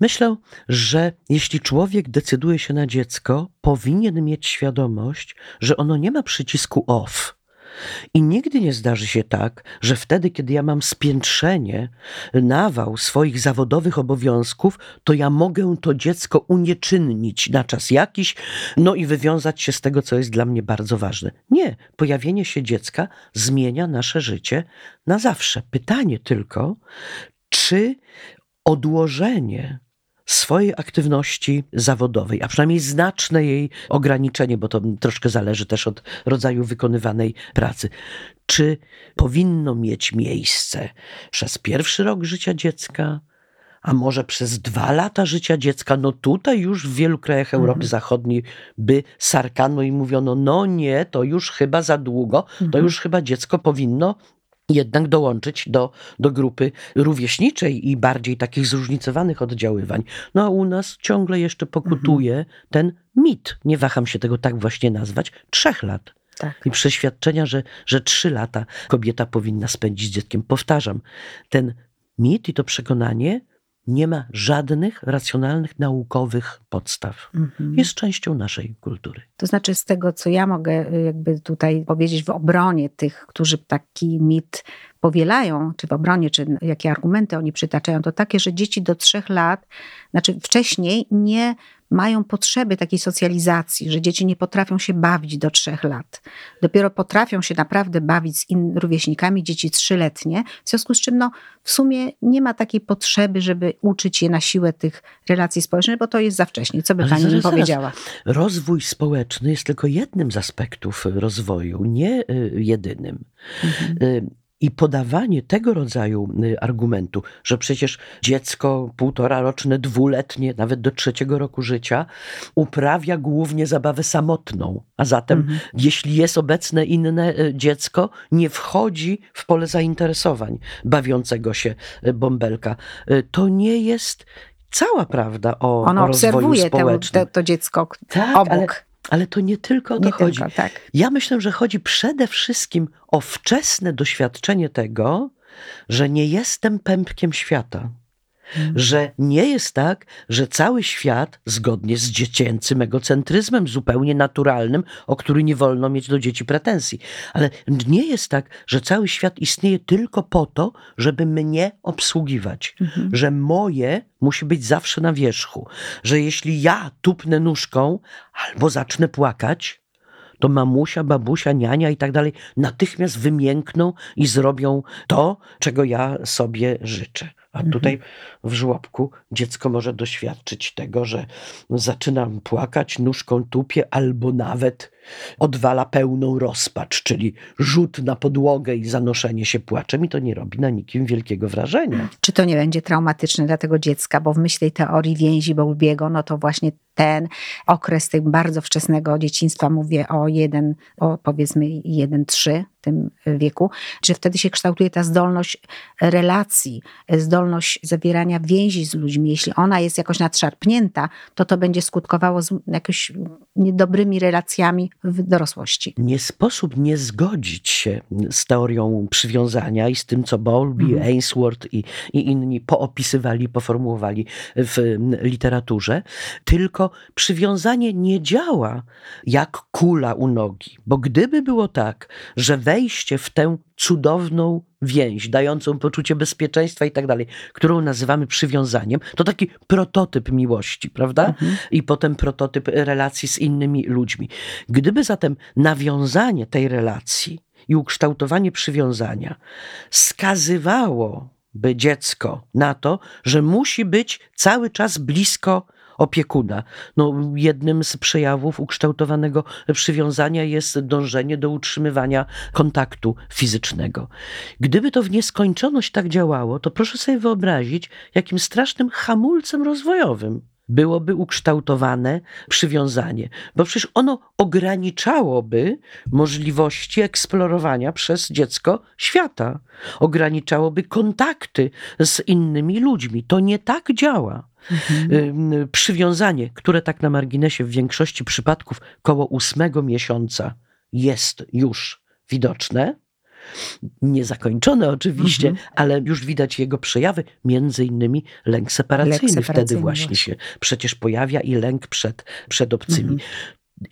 Myślę, 0.00 0.36
że 0.68 1.12
jeśli 1.28 1.60
człowiek 1.60 2.08
decyduje 2.08 2.58
się 2.58 2.74
na 2.74 2.86
dziecko, 2.86 3.50
powinien 3.60 4.24
mieć 4.24 4.46
świadomość, 4.46 5.36
że 5.60 5.76
ono 5.76 5.96
nie 5.96 6.10
ma 6.10 6.22
przycisku 6.22 6.84
off 6.86 7.39
i 8.14 8.22
nigdy 8.22 8.60
nie 8.60 8.72
zdarzy 8.72 9.06
się 9.06 9.24
tak, 9.24 9.64
że 9.80 9.96
wtedy, 9.96 10.30
kiedy 10.30 10.52
ja 10.52 10.62
mam 10.62 10.82
spiętrzenie, 10.82 11.88
nawał 12.34 12.96
swoich 12.96 13.40
zawodowych 13.40 13.98
obowiązków, 13.98 14.78
to 15.04 15.12
ja 15.12 15.30
mogę 15.30 15.76
to 15.80 15.94
dziecko 15.94 16.44
unieczynnić 16.48 17.50
na 17.50 17.64
czas 17.64 17.90
jakiś, 17.90 18.36
no 18.76 18.94
i 18.94 19.06
wywiązać 19.06 19.62
się 19.62 19.72
z 19.72 19.80
tego, 19.80 20.02
co 20.02 20.16
jest 20.16 20.30
dla 20.30 20.44
mnie 20.44 20.62
bardzo 20.62 20.98
ważne. 20.98 21.30
Nie, 21.50 21.76
pojawienie 21.96 22.44
się 22.44 22.62
dziecka 22.62 23.08
zmienia 23.32 23.86
nasze 23.86 24.20
życie 24.20 24.64
na 25.06 25.18
zawsze. 25.18 25.62
Pytanie 25.70 26.18
tylko, 26.18 26.76
czy 27.48 27.94
odłożenie 28.64 29.80
swojej 30.32 30.72
aktywności 30.76 31.64
zawodowej, 31.72 32.42
a 32.42 32.48
przynajmniej 32.48 32.80
znaczne 32.80 33.44
jej 33.44 33.70
ograniczenie, 33.88 34.58
bo 34.58 34.68
to 34.68 34.80
troszkę 35.00 35.28
zależy 35.28 35.66
też 35.66 35.86
od 35.86 36.02
rodzaju 36.26 36.64
wykonywanej 36.64 37.34
pracy. 37.54 37.88
Czy 38.46 38.78
powinno 39.16 39.74
mieć 39.74 40.12
miejsce 40.12 40.88
przez 41.30 41.58
pierwszy 41.58 42.04
rok 42.04 42.24
życia 42.24 42.54
dziecka, 42.54 43.20
a 43.82 43.94
może 43.94 44.24
przez 44.24 44.58
dwa 44.58 44.92
lata 44.92 45.26
życia 45.26 45.56
dziecka. 45.56 45.96
No 45.96 46.12
tutaj 46.12 46.60
już 46.60 46.88
w 46.88 46.94
wielu 46.94 47.18
krajach 47.18 47.54
Europy 47.54 47.78
mhm. 47.78 47.88
Zachodniej 47.88 48.42
by 48.78 49.02
sarkano 49.18 49.82
i 49.82 49.92
mówiono, 49.92 50.34
no 50.34 50.66
nie, 50.66 51.04
to 51.04 51.22
już 51.22 51.50
chyba 51.50 51.82
za 51.82 51.98
długo, 51.98 52.44
to 52.58 52.64
mhm. 52.64 52.84
już 52.84 53.00
chyba 53.00 53.22
dziecko 53.22 53.58
powinno 53.58 54.14
jednak 54.70 55.08
dołączyć 55.08 55.68
do, 55.68 55.92
do 56.18 56.30
grupy 56.30 56.72
rówieśniczej 56.94 57.88
i 57.88 57.96
bardziej 57.96 58.36
takich 58.36 58.66
zróżnicowanych 58.66 59.42
oddziaływań. 59.42 60.02
No 60.34 60.44
a 60.44 60.48
u 60.48 60.64
nas 60.64 60.96
ciągle 61.02 61.40
jeszcze 61.40 61.66
pokutuje 61.66 62.36
mhm. 62.36 62.56
ten 62.70 62.92
mit, 63.16 63.56
nie 63.64 63.78
waham 63.78 64.06
się 64.06 64.18
tego 64.18 64.38
tak 64.38 64.58
właśnie 64.58 64.90
nazwać, 64.90 65.32
trzech 65.50 65.82
lat. 65.82 66.14
Tak. 66.38 66.60
I 66.64 66.70
przeświadczenia, 66.70 67.46
że, 67.46 67.62
że 67.86 68.00
trzy 68.00 68.30
lata 68.30 68.66
kobieta 68.88 69.26
powinna 69.26 69.68
spędzić 69.68 70.08
z 70.08 70.10
dzieckiem. 70.10 70.42
Powtarzam, 70.42 71.00
ten 71.48 71.74
mit 72.18 72.48
i 72.48 72.54
to 72.54 72.64
przekonanie 72.64 73.40
nie 73.86 74.08
ma 74.08 74.24
żadnych 74.32 75.02
racjonalnych, 75.02 75.78
naukowych 75.78 76.60
podstaw. 76.68 77.30
Mhm. 77.34 77.74
Jest 77.74 77.94
częścią 77.94 78.34
naszej 78.34 78.74
kultury. 78.80 79.22
To 79.36 79.46
znaczy, 79.46 79.74
z 79.74 79.84
tego, 79.84 80.12
co 80.12 80.30
ja 80.30 80.46
mogę 80.46 80.92
y, 80.92 81.02
jakby 81.02 81.40
tutaj 81.40 81.84
powiedzieć 81.86 82.24
w 82.24 82.30
obronie 82.30 82.90
tych, 82.90 83.26
którzy 83.28 83.58
taki 83.58 84.20
mit 84.20 84.64
powielają, 85.00 85.72
czy 85.76 85.86
w 85.86 85.92
obronie, 85.92 86.30
czy 86.30 86.46
jakie 86.62 86.90
argumenty 86.90 87.36
oni 87.36 87.52
przytaczają, 87.52 88.02
to 88.02 88.12
takie, 88.12 88.40
że 88.40 88.54
dzieci 88.54 88.82
do 88.82 88.94
trzech 88.94 89.28
lat, 89.28 89.66
znaczy 90.10 90.40
wcześniej 90.40 91.06
nie 91.10 91.54
mają 91.90 92.24
potrzeby 92.24 92.76
takiej 92.76 92.98
socjalizacji, 92.98 93.90
że 93.90 94.00
dzieci 94.00 94.26
nie 94.26 94.36
potrafią 94.36 94.78
się 94.78 94.94
bawić 94.94 95.38
do 95.38 95.50
trzech 95.50 95.84
lat. 95.84 96.22
Dopiero 96.62 96.90
potrafią 96.90 97.42
się 97.42 97.54
naprawdę 97.54 98.00
bawić 98.00 98.38
z 98.38 98.50
in, 98.50 98.78
rówieśnikami, 98.78 99.42
dzieci 99.42 99.70
trzyletnie, 99.70 100.44
w 100.64 100.70
związku 100.70 100.94
z 100.94 101.00
czym 101.00 101.18
no, 101.18 101.30
w 101.62 101.70
sumie 101.70 102.12
nie 102.22 102.40
ma 102.40 102.54
takiej 102.54 102.80
potrzeby, 102.80 103.40
żeby 103.40 103.72
uczyć 103.80 104.22
je 104.22 104.30
na 104.30 104.40
siłę 104.40 104.72
tych 104.72 105.02
relacji 105.28 105.62
społecznych, 105.62 105.98
bo 105.98 106.06
to 106.06 106.20
jest 106.20 106.36
za 106.36 106.44
wcześnie. 106.44 106.82
Co 106.82 106.94
by 106.94 107.02
Ale 107.02 107.10
pani 107.10 107.22
zaraz, 107.22 107.42
powiedziała? 107.42 107.92
Rozwój 108.24 108.80
społeczny 108.80 109.50
jest 109.50 109.64
tylko 109.64 109.86
jednym 109.86 110.32
z 110.32 110.36
aspektów 110.36 111.06
rozwoju, 111.14 111.84
nie 111.84 112.20
y, 112.20 112.52
jedynym. 112.54 113.24
Mhm. 113.64 114.30
I 114.60 114.70
podawanie 114.70 115.42
tego 115.42 115.74
rodzaju 115.74 116.28
y, 116.44 116.60
argumentu, 116.60 117.22
że 117.44 117.58
przecież 117.58 117.98
dziecko 118.22 118.90
półtora 118.96 119.40
roczne, 119.40 119.78
dwuletnie, 119.78 120.54
nawet 120.56 120.80
do 120.80 120.90
trzeciego 120.90 121.38
roku 121.38 121.62
życia, 121.62 122.06
uprawia 122.54 123.16
głównie 123.16 123.66
zabawę 123.66 124.02
samotną, 124.02 124.82
a 124.96 125.04
zatem 125.04 125.38
mhm. 125.38 125.58
jeśli 125.74 126.16
jest 126.16 126.38
obecne 126.38 126.84
inne 126.84 127.38
y, 127.38 127.52
dziecko, 127.54 128.10
nie 128.32 128.50
wchodzi 128.50 129.20
w 129.32 129.46
pole 129.46 129.66
zainteresowań 129.66 130.58
bawiącego 130.84 131.54
się 131.54 131.74
y, 132.06 132.12
bąbelka. 132.12 132.76
To 133.30 133.48
nie 133.48 133.82
jest 133.82 134.26
cała 134.70 135.06
prawda 135.06 135.58
o, 135.58 135.84
Ono 135.84 136.04
o 136.04 136.06
rozwoju 136.06 136.32
obserwuje 136.32 136.66
społecznym. 136.66 137.26
to, 137.26 137.32
to 137.32 137.42
dziecko 137.42 137.88
tak, 138.08 138.36
obok. 138.36 138.89
Ale 139.10 139.26
to 139.26 139.40
nie 139.40 139.56
tylko 139.56 139.94
o 139.94 139.98
to 139.98 140.06
nie 140.06 140.12
chodzi. 140.12 140.38
Tylko, 140.38 140.54
tak. 140.54 140.90
Ja 140.94 141.10
myślę, 141.10 141.40
że 141.40 141.50
chodzi 141.50 141.80
przede 141.80 142.26
wszystkim 142.26 142.88
o 143.08 143.20
wczesne 143.20 143.92
doświadczenie 143.92 144.68
tego, 144.68 145.30
że 145.88 146.08
nie 146.08 146.26
jestem 146.26 146.78
pępkiem 146.78 147.32
świata. 147.32 147.90
Mhm. 148.56 148.78
Że 148.78 149.10
nie 149.18 149.46
jest 149.46 149.74
tak, 149.74 150.06
że 150.28 150.46
cały 150.46 150.82
świat, 150.82 151.40
zgodnie 151.44 151.96
z 151.96 152.10
dziecięcym 152.10 152.82
egocentryzmem, 152.82 153.68
zupełnie 153.68 154.14
naturalnym, 154.14 154.84
o 155.06 155.16
który 155.16 155.44
nie 155.44 155.56
wolno 155.56 155.88
mieć 155.88 156.08
do 156.08 156.18
dzieci 156.18 156.44
pretensji, 156.44 156.98
ale 157.32 157.50
nie 157.68 158.06
jest 158.06 158.28
tak, 158.28 158.50
że 158.66 158.80
cały 158.80 159.08
świat 159.08 159.38
istnieje 159.38 159.78
tylko 159.78 160.22
po 160.22 160.46
to, 160.46 160.72
żeby 160.98 161.26
mnie 161.26 161.72
obsługiwać, 161.82 162.76
mhm. 162.80 163.10
że 163.12 163.30
moje 163.30 164.02
musi 164.20 164.44
być 164.44 164.64
zawsze 164.64 165.00
na 165.00 165.12
wierzchu, 165.12 165.66
że 166.02 166.20
jeśli 166.20 166.62
ja 166.62 166.90
tupnę 167.00 167.40
nóżką 167.40 167.98
albo 168.32 168.70
zacznę 168.70 169.08
płakać, 169.08 169.80
to 170.40 170.48
mamusia, 170.48 171.04
babusia, 171.04 171.52
niania 171.52 171.90
i 171.90 171.96
tak 171.96 172.12
dalej 172.12 172.32
natychmiast 172.56 173.18
wymiękną 173.18 173.92
i 174.16 174.26
zrobią 174.26 174.82
to, 175.06 175.36
czego 175.58 175.84
ja 175.84 176.16
sobie 176.24 176.78
życzę. 176.80 177.28
A 177.52 177.58
mhm. 177.58 177.72
tutaj 177.72 177.98
w 178.44 178.52
żłobku 178.52 179.10
dziecko 179.32 179.68
może 179.68 179.92
doświadczyć 179.92 180.74
tego, 180.74 181.04
że 181.04 181.26
zaczynam 181.70 182.40
płakać, 182.40 182.98
nóżką 182.98 183.44
tupie 183.44 183.94
albo 183.94 184.32
nawet 184.32 184.92
odwala 185.38 185.84
pełną 185.84 186.38
rozpacz, 186.38 187.02
czyli 187.02 187.34
rzut 187.58 187.98
na 187.98 188.16
podłogę 188.16 188.74
i 188.74 188.84
zanoszenie 188.84 189.44
się 189.44 189.60
płaczem, 189.60 190.04
i 190.04 190.08
to 190.08 190.18
nie 190.18 190.34
robi 190.34 190.58
na 190.58 190.70
nikim 190.70 191.06
wielkiego 191.06 191.48
wrażenia. 191.48 192.08
Czy 192.20 192.32
to 192.32 192.44
nie 192.44 192.54
będzie 192.54 192.82
traumatyczne 192.82 193.46
dla 193.46 193.56
tego 193.56 193.78
dziecka? 193.78 194.20
Bo 194.20 194.32
w 194.32 194.38
myśl 194.38 194.58
tej 194.58 194.72
teorii 194.72 195.16
więzi 195.16 195.54
Bowlbiego, 195.54 196.08
no 196.08 196.22
to 196.22 196.38
właśnie 196.38 196.72
ten 196.94 197.28
okres 197.66 198.08
tego 198.08 198.30
bardzo 198.30 198.60
wczesnego 198.60 199.18
dzieciństwa, 199.18 199.70
mówię 199.70 200.08
o 200.08 200.28
jeden, 200.28 200.74
o 200.98 201.18
powiedzmy 201.18 201.66
jeden, 201.84 202.26
trzy 202.26 202.64
w 202.80 202.84
tym 202.84 203.10
wieku, 203.26 203.70
że 204.04 204.14
wtedy 204.14 204.38
się 204.38 204.50
kształtuje 204.50 204.90
ta 204.90 205.02
zdolność 205.02 205.62
relacji, 206.00 206.82
zdolność 207.12 207.80
zawierania 207.82 208.40
więzi 208.40 208.84
z 208.84 208.94
ludźmi. 208.94 209.30
Jeśli 209.30 209.54
ona 209.54 209.80
jest 209.80 209.98
jakoś 209.98 210.18
nadszarpnięta, 210.18 211.08
to 211.34 211.44
to 211.44 211.58
będzie 211.58 211.82
skutkowało 211.82 212.42
z 212.42 212.54
jakoś 212.66 213.12
niedobrymi 213.56 214.18
relacjami 214.18 214.89
w 215.04 215.22
dorosłości. 215.22 215.94
Nie 215.98 216.18
sposób 216.18 216.76
nie 216.76 216.96
zgodzić 216.96 217.68
się 217.68 218.00
z 218.30 218.44
teorią 218.44 219.06
przywiązania 219.10 219.88
i 219.88 219.94
z 219.94 220.04
tym, 220.04 220.24
co 220.24 220.38
Bowlby, 220.38 220.84
mhm. 220.84 221.02
Ainsworth 221.02 221.68
i, 221.72 221.84
i 222.12 222.30
inni 222.30 222.60
poopisywali, 222.60 223.48
poformułowali 223.48 224.26
w 224.56 224.96
literaturze, 225.22 226.02
tylko 226.44 226.90
przywiązanie 227.14 227.92
nie 227.92 228.22
działa 228.22 228.82
jak 229.26 229.58
kula 229.70 230.14
u 230.14 230.28
nogi. 230.28 230.76
Bo 230.86 230.98
gdyby 230.98 231.42
było 231.42 231.68
tak, 231.68 232.08
że 232.36 232.56
wejście 232.56 233.18
w 233.18 233.30
tę 233.30 233.56
cudowną 233.80 234.62
więź, 234.82 235.28
dającą 235.28 235.78
poczucie 235.78 236.16
bezpieczeństwa 236.16 236.84
i 236.84 236.90
tak 236.90 237.06
dalej, 237.06 237.26
którą 237.52 237.80
nazywamy 237.80 238.26
przywiązaniem, 238.26 239.00
to 239.16 239.24
taki 239.24 239.50
prototyp 239.66 240.32
miłości, 240.32 240.90
prawda? 240.90 241.26
Mhm. 241.26 241.56
I 241.70 241.82
potem 241.82 242.16
prototyp 242.16 242.68
relacji 242.68 243.28
z 243.28 243.38
innymi 243.38 243.86
ludźmi. 243.86 244.28
Gdyby 244.68 245.04
zatem 245.04 245.36
nawiązanie 245.56 246.46
tej 246.46 246.68
relacji 246.68 247.40
i 247.68 247.76
ukształtowanie 247.76 248.52
przywiązania 248.52 249.34
skazywało 249.90 251.28
by 251.54 251.76
dziecko 251.76 252.42
na 252.54 252.74
to, 252.74 252.98
że 253.24 253.42
musi 253.42 253.84
być 253.84 254.20
cały 254.34 254.70
czas 254.70 254.98
blisko 254.98 255.66
opiekuna. 256.00 256.62
No, 256.96 257.14
jednym 257.34 257.84
z 257.84 257.96
przejawów 257.96 258.60
ukształtowanego 258.60 259.44
przywiązania 259.72 260.44
jest 260.44 260.78
dążenie 260.78 261.38
do 261.38 261.50
utrzymywania 261.50 262.26
kontaktu 262.52 263.16
fizycznego. 263.32 264.08
Gdyby 264.60 264.90
to 264.90 265.02
w 265.02 265.10
nieskończoność 265.10 265.92
tak 265.92 266.08
działało, 266.08 266.58
to 266.58 266.70
proszę 266.70 266.98
sobie 266.98 267.18
wyobrazić, 267.18 267.90
jakim 268.14 268.38
strasznym 268.38 268.90
hamulcem 268.90 269.62
rozwojowym 269.62 270.40
byłoby 270.70 271.14
ukształtowane 271.14 272.20
przywiązanie, 272.48 273.28
bo 273.56 273.64
przecież 273.64 273.88
ono 273.94 274.18
ograniczałoby 274.38 275.78
możliwości 276.12 277.00
eksplorowania 277.00 277.92
przez 277.92 278.28
dziecko 278.30 278.82
świata, 278.96 279.60
ograniczałoby 280.00 280.82
kontakty 280.82 281.70
z 282.00 282.20
innymi 282.26 282.80
ludźmi. 282.80 283.24
To 283.24 283.40
nie 283.40 283.58
tak 283.58 283.92
działa. 283.94 284.49
Mhm. 284.70 285.68
Przywiązanie, 285.72 286.50
które 286.54 286.82
tak 286.82 287.02
na 287.02 287.10
marginesie 287.10 287.64
w 287.64 287.70
większości 287.70 288.24
przypadków 288.24 288.80
koło 289.02 289.26
ósmego 289.26 289.82
miesiąca 289.82 290.54
jest 290.92 291.44
już 291.52 292.02
widoczne, 292.30 292.94
niezakończone 294.02 294.88
oczywiście, 294.88 295.48
mhm. 295.48 295.68
ale 295.76 296.00
już 296.04 296.26
widać 296.26 296.58
jego 296.58 296.78
przejawy, 296.78 297.24
między 297.44 297.84
innymi 297.84 298.24
lęk 298.46 298.72
separacyjny, 298.72 299.18
lęk 299.18 299.30
separacyjny 299.30 299.66
wtedy 299.66 299.80
właśnie, 299.80 300.06
właśnie 300.06 300.16
się 300.16 300.36
przecież 300.60 300.94
pojawia 300.94 301.40
i 301.40 301.54
lęk 301.54 301.86
przed, 301.86 302.24
przed 302.48 302.74
obcymi. 302.74 303.10
Mhm 303.10 303.20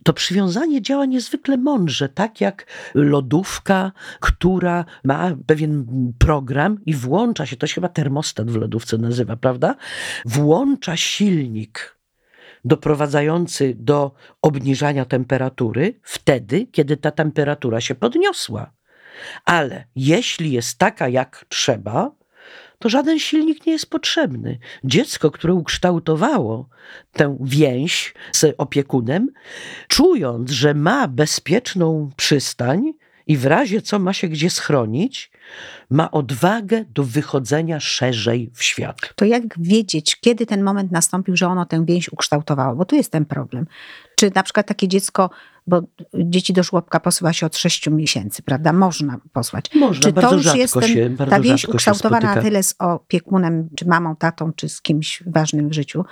to 0.05 0.13
przywiązanie 0.13 0.83
działa 0.83 1.05
niezwykle 1.05 1.57
mądrze, 1.57 2.09
tak 2.09 2.41
jak 2.41 2.67
lodówka, 2.95 3.93
która 4.21 4.85
ma 5.05 5.37
pewien 5.47 5.87
program 6.19 6.79
i 6.87 6.95
włącza 6.95 7.47
się, 7.47 7.57
to 7.57 7.67
się 7.67 7.75
chyba 7.75 7.89
termostat 7.89 8.51
w 8.51 8.57
lodówce 8.57 8.99
nazywa, 8.99 9.37
prawda? 9.37 9.77
Włącza 10.25 10.97
silnik 10.97 11.99
doprowadzający 12.65 13.75
do 13.79 14.13
obniżania 14.43 15.05
temperatury 15.05 16.01
wtedy, 16.03 16.67
kiedy 16.67 16.97
ta 16.97 17.11
temperatura 17.11 17.81
się 17.81 17.95
podniosła. 17.95 18.73
Ale 19.45 19.85
jeśli 19.97 20.53
jest 20.53 20.79
taka 20.79 21.09
jak 21.09 21.45
trzeba, 21.49 22.11
to 22.79 22.89
żaden 22.89 23.19
silnik 23.19 23.67
nie 23.67 23.73
jest 23.73 23.91
potrzebny. 23.91 24.59
Dziecko, 24.85 25.31
które 25.31 25.55
ukształtowało 25.55 26.69
tę 27.13 27.39
więź 27.41 28.15
z 28.33 28.55
opiekunem, 28.59 29.31
czując, 29.89 30.51
że 30.51 30.75
ma 30.75 31.09
bezpieczną 31.09 32.11
przystań 32.17 32.93
i 33.27 33.37
w 33.37 33.47
razie 33.47 33.83
co 33.83 33.99
ma 33.99 34.13
się 34.13 34.29
gdzie 34.29 34.51
schronić, 34.51 35.31
ma 35.91 36.11
odwagę 36.11 36.85
do 36.95 37.05
wychodzenia 37.05 37.81
szerzej 37.81 38.51
w 38.55 38.63
świat. 38.63 38.97
To 39.17 39.25
jak 39.25 39.43
wiedzieć, 39.59 40.17
kiedy 40.21 40.47
ten 40.47 40.63
moment 40.63 40.93
nastąpił, 40.93 41.37
że 41.37 41.47
ono 41.47 41.67
tę 41.67 41.85
więź 41.87 42.13
ukształtowało? 42.13 42.77
Bo 42.77 42.85
tu 42.85 42.97
jest 42.97 43.13
ten 43.13 43.25
problem. 43.25 43.67
Czy 44.17 44.31
na 44.35 44.43
przykład 44.43 44.67
takie 44.67 44.89
dziecko 44.89 45.31
bo 45.69 45.83
dzieci 46.15 46.53
do 46.53 46.63
żłobka 46.63 47.01
posyła 47.01 47.33
się 47.33 47.47
od 47.47 47.57
6 47.57 47.91
miesięcy, 47.91 48.43
prawda? 48.43 48.73
Można 48.73 49.21
posłać. 49.33 49.75
Można, 49.75 50.03
czy 50.07 50.13
to 50.13 50.35
już 50.35 50.55
jest 50.55 50.75
ten, 50.75 50.83
się, 50.83 51.17
ta 51.31 51.41
więź 51.41 51.65
ukształtowana 51.65 52.35
na 52.35 52.43
tyle 52.43 52.63
z 52.63 52.75
opiekunem, 52.79 53.69
czy 53.77 53.89
mamą, 53.89 54.17
tatą, 54.17 54.53
czy 54.53 54.69
z 54.69 54.83
kimś 54.83 55.23
ważnym 55.27 55.69
w 55.69 55.73
życiu 55.73 56.05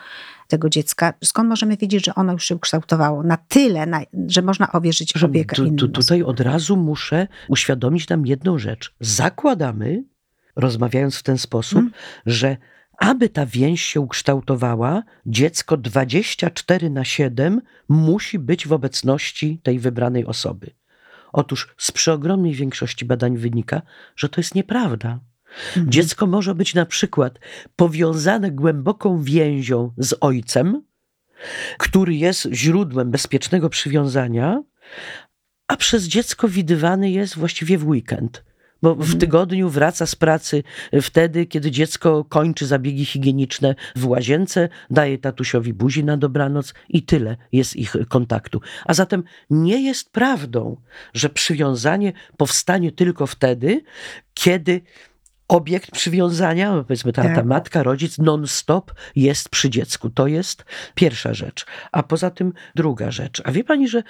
tego 0.49 0.69
dziecka? 0.69 1.13
Skąd 1.25 1.49
możemy 1.49 1.77
wiedzieć, 1.77 2.05
że 2.05 2.15
ono 2.15 2.33
już 2.33 2.45
się 2.45 2.57
ukształtowało 2.57 3.23
na 3.23 3.37
tyle, 3.37 3.87
na, 3.87 4.01
że 4.27 4.43
można 4.43 4.67
powierzyć 4.67 5.23
opiekę 5.23 5.57
tu, 5.57 5.71
tu, 5.71 5.89
Tutaj 5.89 6.23
od 6.23 6.41
razu 6.41 6.77
muszę 6.77 7.29
uświadomić 7.49 8.09
nam 8.09 8.27
jedną 8.27 8.59
rzecz. 8.59 8.95
Zakładamy, 9.01 10.05
rozmawiając 10.57 11.17
w 11.17 11.23
ten 11.23 11.39
sposób, 11.39 11.79
hmm. 11.79 11.93
że 12.27 12.57
aby 12.99 13.29
ta 13.29 13.47
więź 13.47 13.83
się 13.83 14.01
ukształtowała, 14.01 15.03
dziecko 15.27 15.77
24 15.77 16.91
na 16.91 17.05
7 17.05 17.61
musi 17.89 18.39
być 18.39 18.67
w 18.67 18.73
obecności 18.73 19.61
tej 19.63 19.79
wybranej 19.79 20.27
osoby. 20.27 20.71
Otóż 21.33 21.75
z 21.79 21.93
przeogromnej 21.93 22.53
większości 22.53 23.05
badań 23.05 23.37
wynika, 23.37 23.83
że 24.17 24.29
to 24.29 24.41
jest 24.41 24.55
nieprawda. 24.55 25.21
Mhm. 25.69 25.91
Dziecko 25.93 26.27
może 26.27 26.55
być 26.55 26.75
na 26.75 26.87
przykład 26.87 27.39
powiązane 27.77 28.51
głęboką 28.51 29.23
więzią 29.23 29.93
z 29.99 30.15
ojcem, 30.21 30.83
który 31.79 32.15
jest 32.15 32.49
źródłem 32.53 33.11
bezpiecznego 33.11 33.71
przywiązania, 33.71 34.63
a 35.69 35.77
przez 35.77 36.05
dziecko 36.05 36.49
widywany 36.49 37.11
jest 37.11 37.37
właściwie 37.37 37.79
w 37.79 37.89
weekend 37.89 38.46
bo 38.83 38.95
w 38.95 39.01
mhm. 39.01 39.19
tygodniu 39.19 39.69
wraca 39.69 40.07
z 40.07 40.15
pracy 40.15 40.63
wtedy, 41.03 41.47
kiedy 41.47 41.71
dziecko 41.71 42.25
kończy 42.25 42.67
zabiegi 42.67 43.05
higieniczne 43.05 43.75
w 43.97 44.07
łazience, 44.07 44.69
daje 44.91 45.19
tatusiowi 45.19 45.73
buzi 45.73 46.05
na 46.05 46.17
dobranoc 46.17 46.75
i 46.89 47.03
tyle 47.03 47.37
jest 47.53 47.77
ich 47.77 47.97
kontaktu. 48.09 48.61
A 48.85 48.95
zatem 48.95 49.23
nie 49.51 49.83
jest 49.83 50.13
prawdą, 50.13 50.77
że 51.15 51.29
przywiązanie 51.29 52.13
powstanie 52.37 52.93
tylko 52.93 53.27
wtedy, 53.27 53.83
kiedy 54.35 54.81
obiekt 55.49 55.91
przywiązania, 55.91 56.85
powiedzmy 56.87 57.13
ta, 57.13 57.23
ta 57.23 57.35
tak. 57.35 57.47
matka, 57.47 57.83
rodzic 57.83 58.19
non-stop 58.19 58.93
jest 59.17 59.49
przy 59.49 59.71
dziecku. 59.71 60.11
To 60.11 60.27
jest 60.27 60.65
pierwsza 60.95 61.35
rzecz. 61.35 61.67
A 61.93 62.03
poza 62.03 62.31
tym 62.31 62.53
druga 62.75 63.11
rzecz. 63.11 63.43
A 63.45 63.53
wie 63.53 63.65
pani, 63.65 63.89
że 63.89 64.03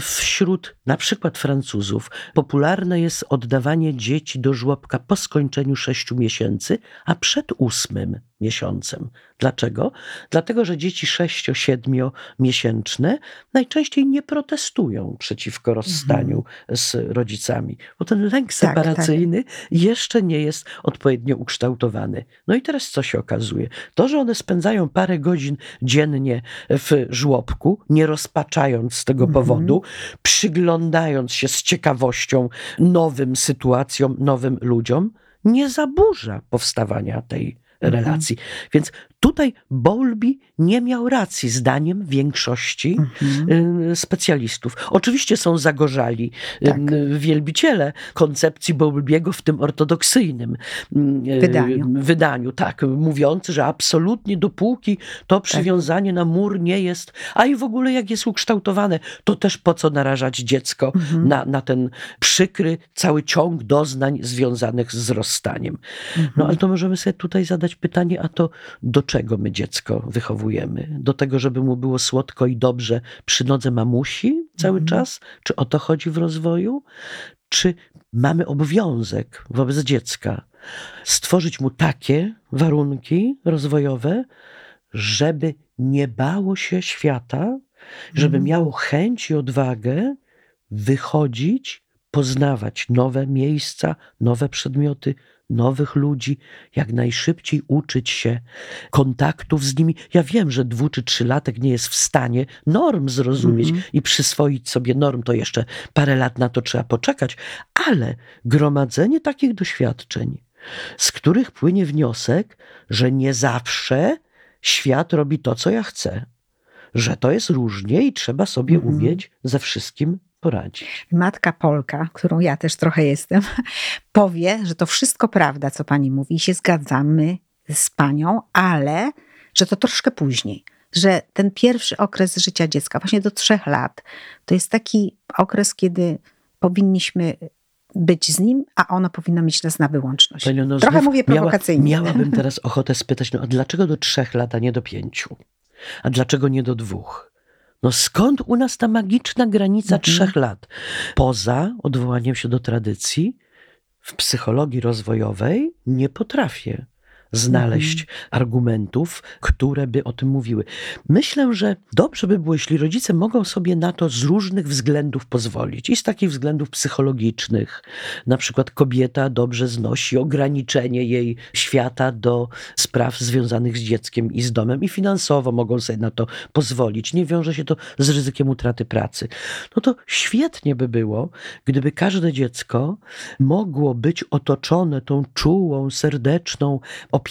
wśród 0.00 0.76
na 0.86 0.96
przykład 0.96 1.38
Francuzów 1.38 2.10
popularne 2.34 3.00
jest 3.00 3.24
oddawanie 3.28 3.96
dzieci 3.96 4.40
do 4.40 4.52
żłobka 4.52 4.98
po 4.98 5.16
skończeniu 5.16 5.76
sześciu 5.76 6.16
miesięcy, 6.16 6.78
a 7.04 7.14
przed 7.14 7.46
ósmym 7.58 8.20
miesiącem. 8.40 9.10
Dlaczego? 9.38 9.92
Dlatego, 10.30 10.64
że 10.64 10.76
dzieci 10.76 11.06
6-7 11.06 12.10
miesięczne 12.38 13.18
najczęściej 13.54 14.06
nie 14.06 14.22
protestują 14.22 15.16
przeciwko 15.18 15.70
mhm. 15.70 15.74
rozstaniu 15.74 16.36
mhm. 16.36 16.76
z 16.76 16.94
rodzicami, 16.94 17.78
bo 17.98 18.04
ten 18.04 18.28
lęk 18.28 18.52
separacyjny 18.52 19.44
tak, 19.44 19.52
tak. 19.52 19.72
jeszcze 19.72 20.22
nie 20.22 20.40
jest 20.40 20.66
odpowiednio 20.82 21.36
ukształtowany. 21.36 22.24
No 22.46 22.54
i 22.54 22.62
teraz 22.62 22.90
co 22.90 23.02
się 23.02 23.18
okazuje? 23.18 23.68
To, 23.94 24.08
że 24.08 24.18
one 24.18 24.34
spędzają 24.34 24.88
parę 24.88 25.18
godzin 25.18 25.56
dziennie 25.82 26.42
w 26.70 27.06
żłobku, 27.10 27.80
nie 27.88 28.06
rozpaczając 28.06 28.94
z 28.94 29.04
tego 29.04 29.24
mhm. 29.24 29.32
powodu, 29.32 29.82
przyglądając 30.22 31.32
się 31.32 31.48
z 31.48 31.62
ciekawością 31.62 32.48
nowym 32.78 33.36
sytuacjom, 33.36 34.16
nowym 34.18 34.58
ludziom, 34.60 35.10
nie 35.44 35.70
zaburza 35.70 36.40
powstawania 36.50 37.22
tej 37.22 37.64
Mhm. 37.84 38.04
relacji. 38.04 38.36
Więc 38.72 38.92
Tutaj 39.24 39.52
Bowlby 39.70 40.34
nie 40.58 40.80
miał 40.80 41.08
racji, 41.08 41.50
zdaniem 41.50 42.04
większości 42.06 42.96
mhm. 43.22 43.96
specjalistów. 43.96 44.76
Oczywiście 44.90 45.36
są 45.36 45.58
zagorzali 45.58 46.30
tak. 46.64 46.80
wielbiciele 47.18 47.92
koncepcji 48.14 48.74
Bowlbiego 48.74 49.32
w 49.32 49.42
tym 49.42 49.60
ortodoksyjnym 49.60 50.56
wydaniu. 51.40 51.86
wydaniu, 51.94 52.52
tak, 52.52 52.82
mówiący, 52.82 53.52
że 53.52 53.64
absolutnie 53.64 54.36
dopóki 54.36 54.98
to 55.26 55.36
tak. 55.36 55.44
przywiązanie 55.44 56.10
tak. 56.10 56.14
na 56.14 56.24
mur 56.24 56.60
nie 56.60 56.80
jest, 56.80 57.12
a 57.34 57.46
i 57.46 57.56
w 57.56 57.62
ogóle 57.62 57.92
jak 57.92 58.10
jest 58.10 58.26
ukształtowane, 58.26 59.00
to 59.24 59.36
też 59.36 59.58
po 59.58 59.74
co 59.74 59.90
narażać 59.90 60.36
dziecko 60.36 60.92
mhm. 60.94 61.28
na, 61.28 61.44
na 61.44 61.60
ten 61.60 61.90
przykry 62.20 62.78
cały 62.94 63.22
ciąg 63.22 63.62
doznań 63.62 64.18
związanych 64.22 64.92
z 64.92 65.10
rozstaniem. 65.10 65.78
Mhm. 66.16 66.32
No 66.36 66.46
ale 66.46 66.56
to 66.56 66.68
możemy 66.68 66.96
sobie 66.96 67.14
tutaj 67.14 67.44
zadać 67.44 67.74
pytanie, 67.74 68.22
a 68.22 68.28
to 68.28 68.50
do 68.82 69.02
czego 69.02 69.13
my 69.38 69.52
dziecko 69.52 70.04
wychowujemy? 70.06 70.96
Do 71.00 71.14
tego, 71.14 71.38
żeby 71.38 71.60
mu 71.60 71.76
było 71.76 71.98
słodko 71.98 72.46
i 72.46 72.56
dobrze 72.56 73.00
przy 73.24 73.44
nodze 73.44 73.70
mamusi 73.70 74.48
cały 74.56 74.78
mhm. 74.78 74.86
czas? 74.86 75.20
Czy 75.42 75.56
o 75.56 75.64
to 75.64 75.78
chodzi 75.78 76.10
w 76.10 76.18
rozwoju? 76.18 76.82
Czy 77.48 77.74
mamy 78.12 78.46
obowiązek 78.46 79.44
wobec 79.50 79.78
dziecka 79.78 80.44
stworzyć 81.04 81.60
mu 81.60 81.70
takie 81.70 82.34
warunki 82.52 83.38
rozwojowe, 83.44 84.24
żeby 84.92 85.54
nie 85.78 86.08
bało 86.08 86.56
się 86.56 86.82
świata, 86.82 87.58
żeby 88.14 88.36
mhm. 88.36 88.44
miało 88.44 88.72
chęć 88.72 89.30
i 89.30 89.34
odwagę 89.34 90.14
wychodzić, 90.70 91.84
poznawać 92.10 92.86
nowe 92.88 93.26
miejsca, 93.26 93.96
nowe 94.20 94.48
przedmioty, 94.48 95.14
nowych 95.50 95.94
ludzi, 95.94 96.38
jak 96.76 96.92
najszybciej 96.92 97.62
uczyć 97.68 98.10
się 98.10 98.40
kontaktów 98.90 99.64
z 99.64 99.78
nimi. 99.78 99.96
Ja 100.14 100.22
wiem, 100.22 100.50
że 100.50 100.64
dwu 100.64 100.88
czy 100.88 101.02
trzylatek 101.02 101.58
nie 101.58 101.70
jest 101.70 101.88
w 101.88 101.94
stanie 101.94 102.46
norm 102.66 103.08
zrozumieć 103.08 103.68
mm 103.68 103.80
-hmm. 103.80 103.84
i 103.92 104.02
przyswoić 104.02 104.70
sobie 104.70 104.94
norm, 104.94 105.22
to 105.22 105.32
jeszcze 105.32 105.64
parę 105.92 106.16
lat 106.16 106.38
na 106.38 106.48
to 106.48 106.62
trzeba 106.62 106.84
poczekać, 106.84 107.36
ale 107.88 108.16
gromadzenie 108.44 109.20
takich 109.20 109.54
doświadczeń, 109.54 110.40
z 110.96 111.12
których 111.12 111.50
płynie 111.50 111.86
wniosek, 111.86 112.58
że 112.90 113.12
nie 113.12 113.34
zawsze 113.34 114.16
świat 114.62 115.12
robi 115.12 115.38
to, 115.38 115.54
co 115.54 115.70
ja 115.70 115.82
chcę, 115.82 116.26
że 116.94 117.16
to 117.16 117.32
jest 117.32 117.50
różnie 117.50 118.02
i 118.06 118.12
trzeba 118.12 118.46
sobie 118.46 118.78
-hmm. 118.78 118.86
umieć 118.86 119.30
ze 119.44 119.58
wszystkim 119.58 120.18
poradzić. 120.44 121.06
Matka 121.12 121.52
Polka, 121.52 122.08
którą 122.12 122.40
ja 122.40 122.56
też 122.56 122.76
trochę 122.76 123.04
jestem, 123.04 123.42
powie, 124.12 124.58
że 124.64 124.74
to 124.74 124.86
wszystko 124.86 125.28
prawda, 125.28 125.70
co 125.70 125.84
pani 125.84 126.10
mówi, 126.10 126.34
i 126.34 126.38
się 126.38 126.54
zgadzamy 126.54 127.38
z 127.70 127.90
panią, 127.90 128.40
ale 128.52 129.12
że 129.54 129.66
to 129.66 129.76
troszkę 129.76 130.10
później. 130.10 130.64
Że 130.92 131.22
ten 131.32 131.50
pierwszy 131.50 131.96
okres 131.96 132.36
życia 132.36 132.68
dziecka, 132.68 132.98
właśnie 132.98 133.20
do 133.20 133.30
trzech 133.30 133.66
lat, 133.66 134.02
to 134.44 134.54
jest 134.54 134.70
taki 134.70 135.16
okres, 135.38 135.74
kiedy 135.74 136.18
powinniśmy 136.58 137.36
być 137.94 138.32
z 138.32 138.40
nim, 138.40 138.64
a 138.76 138.86
ono 138.86 139.10
powinno 139.10 139.42
mieć 139.42 139.62
nas 139.62 139.78
na 139.78 139.88
wyłączność. 139.88 140.44
Pani, 140.44 140.66
no, 140.66 140.78
Trochę 140.78 141.02
mówię 141.02 141.24
prowokacyjnie. 141.24 141.90
Miała, 141.90 142.04
miałabym 142.04 142.30
teraz 142.40 142.58
ochotę 142.58 142.94
spytać, 142.94 143.32
no 143.32 143.40
a 143.42 143.46
dlaczego 143.46 143.86
do 143.86 143.96
trzech 143.96 144.34
lat, 144.34 144.54
a 144.54 144.58
nie 144.58 144.72
do 144.72 144.82
pięciu? 144.82 145.36
A 146.02 146.10
dlaczego 146.10 146.48
nie 146.48 146.62
do 146.62 146.74
dwóch? 146.74 147.33
No 147.84 147.92
skąd 147.92 148.42
u 148.46 148.56
nas 148.56 148.76
ta 148.76 148.88
magiczna 148.88 149.46
granica 149.46 149.96
mhm. 149.96 150.02
trzech 150.02 150.36
lat? 150.36 150.68
Poza 151.14 151.74
odwołaniem 151.82 152.34
się 152.34 152.48
do 152.48 152.58
tradycji, 152.58 153.36
w 154.00 154.14
psychologii 154.14 154.80
rozwojowej 154.80 155.74
nie 155.86 156.08
potrafię 156.08 156.86
znaleźć 157.34 158.00
mhm. 158.00 158.28
argumentów, 158.30 159.22
które 159.40 159.86
by 159.86 160.04
o 160.04 160.12
tym 160.12 160.28
mówiły. 160.28 160.64
Myślę, 161.08 161.54
że 161.54 161.76
dobrze 161.92 162.26
by 162.26 162.38
było, 162.38 162.54
jeśli 162.54 162.76
rodzice 162.76 163.14
mogą 163.14 163.44
sobie 163.44 163.76
na 163.76 163.92
to 163.92 164.08
z 164.08 164.22
różnych 164.22 164.68
względów 164.68 165.26
pozwolić. 165.26 165.90
I 165.90 165.96
z 165.96 166.02
takich 166.02 166.30
względów 166.30 166.70
psychologicznych. 166.70 167.82
Na 168.26 168.36
przykład 168.36 168.70
kobieta 168.70 169.30
dobrze 169.30 169.68
znosi 169.68 170.18
ograniczenie 170.18 171.04
jej 171.04 171.36
świata 171.52 172.12
do 172.12 172.48
spraw 172.76 173.18
związanych 173.18 173.78
z 173.78 173.80
dzieckiem 173.80 174.32
i 174.32 174.42
z 174.42 174.52
domem 174.52 174.82
i 174.82 174.88
finansowo 174.88 175.52
mogą 175.52 175.80
sobie 175.80 175.98
na 175.98 176.10
to 176.10 176.26
pozwolić. 176.52 177.14
Nie 177.14 177.26
wiąże 177.26 177.54
się 177.54 177.64
to 177.64 177.76
z 177.98 178.08
ryzykiem 178.10 178.48
utraty 178.48 178.84
pracy. 178.84 179.28
No 179.76 179.82
to 179.82 179.96
świetnie 180.06 180.74
by 180.74 180.88
było, 180.88 181.28
gdyby 181.64 181.92
każde 181.92 182.32
dziecko 182.32 182.96
mogło 183.40 183.94
być 183.94 184.22
otoczone 184.22 185.00
tą 185.00 185.24
czułą, 185.34 185.90
serdeczną 185.90 186.80
opieką 187.12 187.23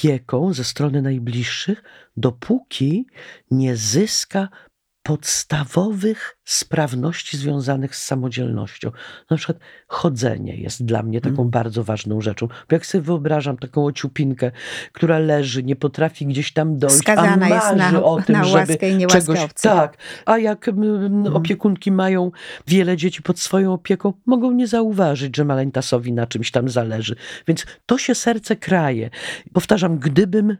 ze 0.53 0.63
strony 0.63 1.01
najbliższych, 1.01 1.84
dopóki 2.17 3.06
nie 3.51 3.77
zyska 3.77 4.49
podstawowych 5.04 6.38
sprawności 6.46 7.38
związanych 7.38 7.96
z 7.96 8.04
samodzielnością. 8.04 8.92
Na 9.30 9.38
przykład 9.38 9.58
chodzenie 9.88 10.56
jest 10.56 10.86
dla 10.86 11.04
mnie 11.04 11.22
taką 11.22 11.38
mm. 11.38 11.50
bardzo 11.50 11.84
ważną 11.84 12.22
rzeczą. 12.22 12.48
Bo 12.48 12.76
jak 12.76 12.86
sobie 12.86 13.02
wyobrażam 13.02 13.58
taką 13.58 13.86
ociupinkę, 13.86 14.52
która 14.92 15.20
leży, 15.20 15.63
nie 15.63 15.76
potrafi 15.76 16.26
gdzieś 16.26 16.54
tam 16.54 16.78
dojść, 16.78 16.98
Skazana 16.98 17.32
a 17.32 17.38
marzy 17.38 17.54
jest 17.54 17.94
na, 17.94 18.04
o 18.04 18.22
tym, 18.28 18.44
żeby 18.44 18.78
czegoś... 19.08 19.39
Tak. 19.62 19.98
A 20.26 20.38
jak 20.38 20.68
mm. 20.68 21.36
opiekunki 21.36 21.92
mają 21.92 22.32
wiele 22.68 22.98
dzieci 22.98 23.22
pod 23.22 23.39
swoją 23.39 23.74
opieką, 23.74 24.13
mogą 24.26 24.52
nie 24.52 24.68
zauważyć, 24.68 25.38
że 25.38 25.46
maleńtasowi 25.46 26.13
na 26.13 26.28
czymś 26.28 26.52
tam 26.52 26.70
zależy. 26.70 27.16
Więc 27.48 27.66
to 27.86 27.98
się 27.98 28.16
serce 28.16 28.56
kraje. 28.56 29.10
Powtarzam, 29.54 30.00
gdybym 30.00 30.58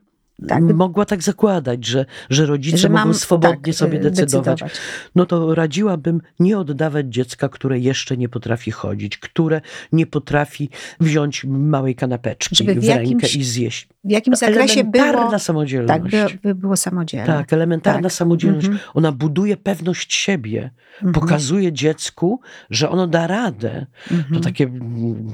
tak. 0.48 0.64
mogła 0.64 1.06
tak 1.06 1.24
zakładać, 1.24 1.86
że, 1.86 2.06
że 2.30 2.46
rodzice 2.46 2.78
że 2.78 2.90
mogą 2.90 3.14
swobodnie 3.14 3.74
tak, 3.74 3.76
sobie 3.76 4.00
decydować. 4.00 4.60
decydować. 4.60 4.82
No 5.16 5.26
to 5.26 5.56
radziłabym 5.56 6.22
nie 6.40 6.58
oddawać 6.60 7.06
dziecka, 7.06 7.50
które 7.50 7.80
jeszcze 7.80 8.18
nie 8.18 8.30
potrafi 8.30 8.72
chodzić, 8.72 9.18
które 9.18 9.62
nie 9.92 10.06
potrafi 10.08 10.70
wziąć 11.00 11.44
małej 11.46 11.96
kanapeczki 11.96 12.56
Żeby 12.56 12.76
w, 12.76 12.80
w 12.80 12.84
jakimś, 12.84 13.24
rękę 13.24 13.40
i 13.40 13.44
zjeść. 13.44 13.88
W 14.04 14.12
jakim 14.12 14.36
zakresie 14.36 14.82
elementarna 14.82 15.28
było... 15.28 15.40
samodzielność. 15.40 16.02
Tak, 16.12 16.32
by, 16.32 16.38
by 16.42 16.56
było 16.56 16.78
samodzielne. 16.78 17.28
Tak, 17.28 17.54
elementarna 17.54 18.02
tak. 18.02 18.12
samodzielność. 18.12 18.68
Mhm. 18.68 18.84
Ona 18.94 19.12
buduje 19.12 19.58
pewność 19.58 20.14
siebie. 20.14 20.72
Mhm. 20.96 21.14
Pokazuje 21.14 21.74
dziecku, 21.74 22.42
że 22.70 22.90
ono 22.90 23.08
da 23.08 23.28
radę. 23.28 23.86
Mhm. 24.12 24.36
To 24.36 24.40
takie 24.40 24.72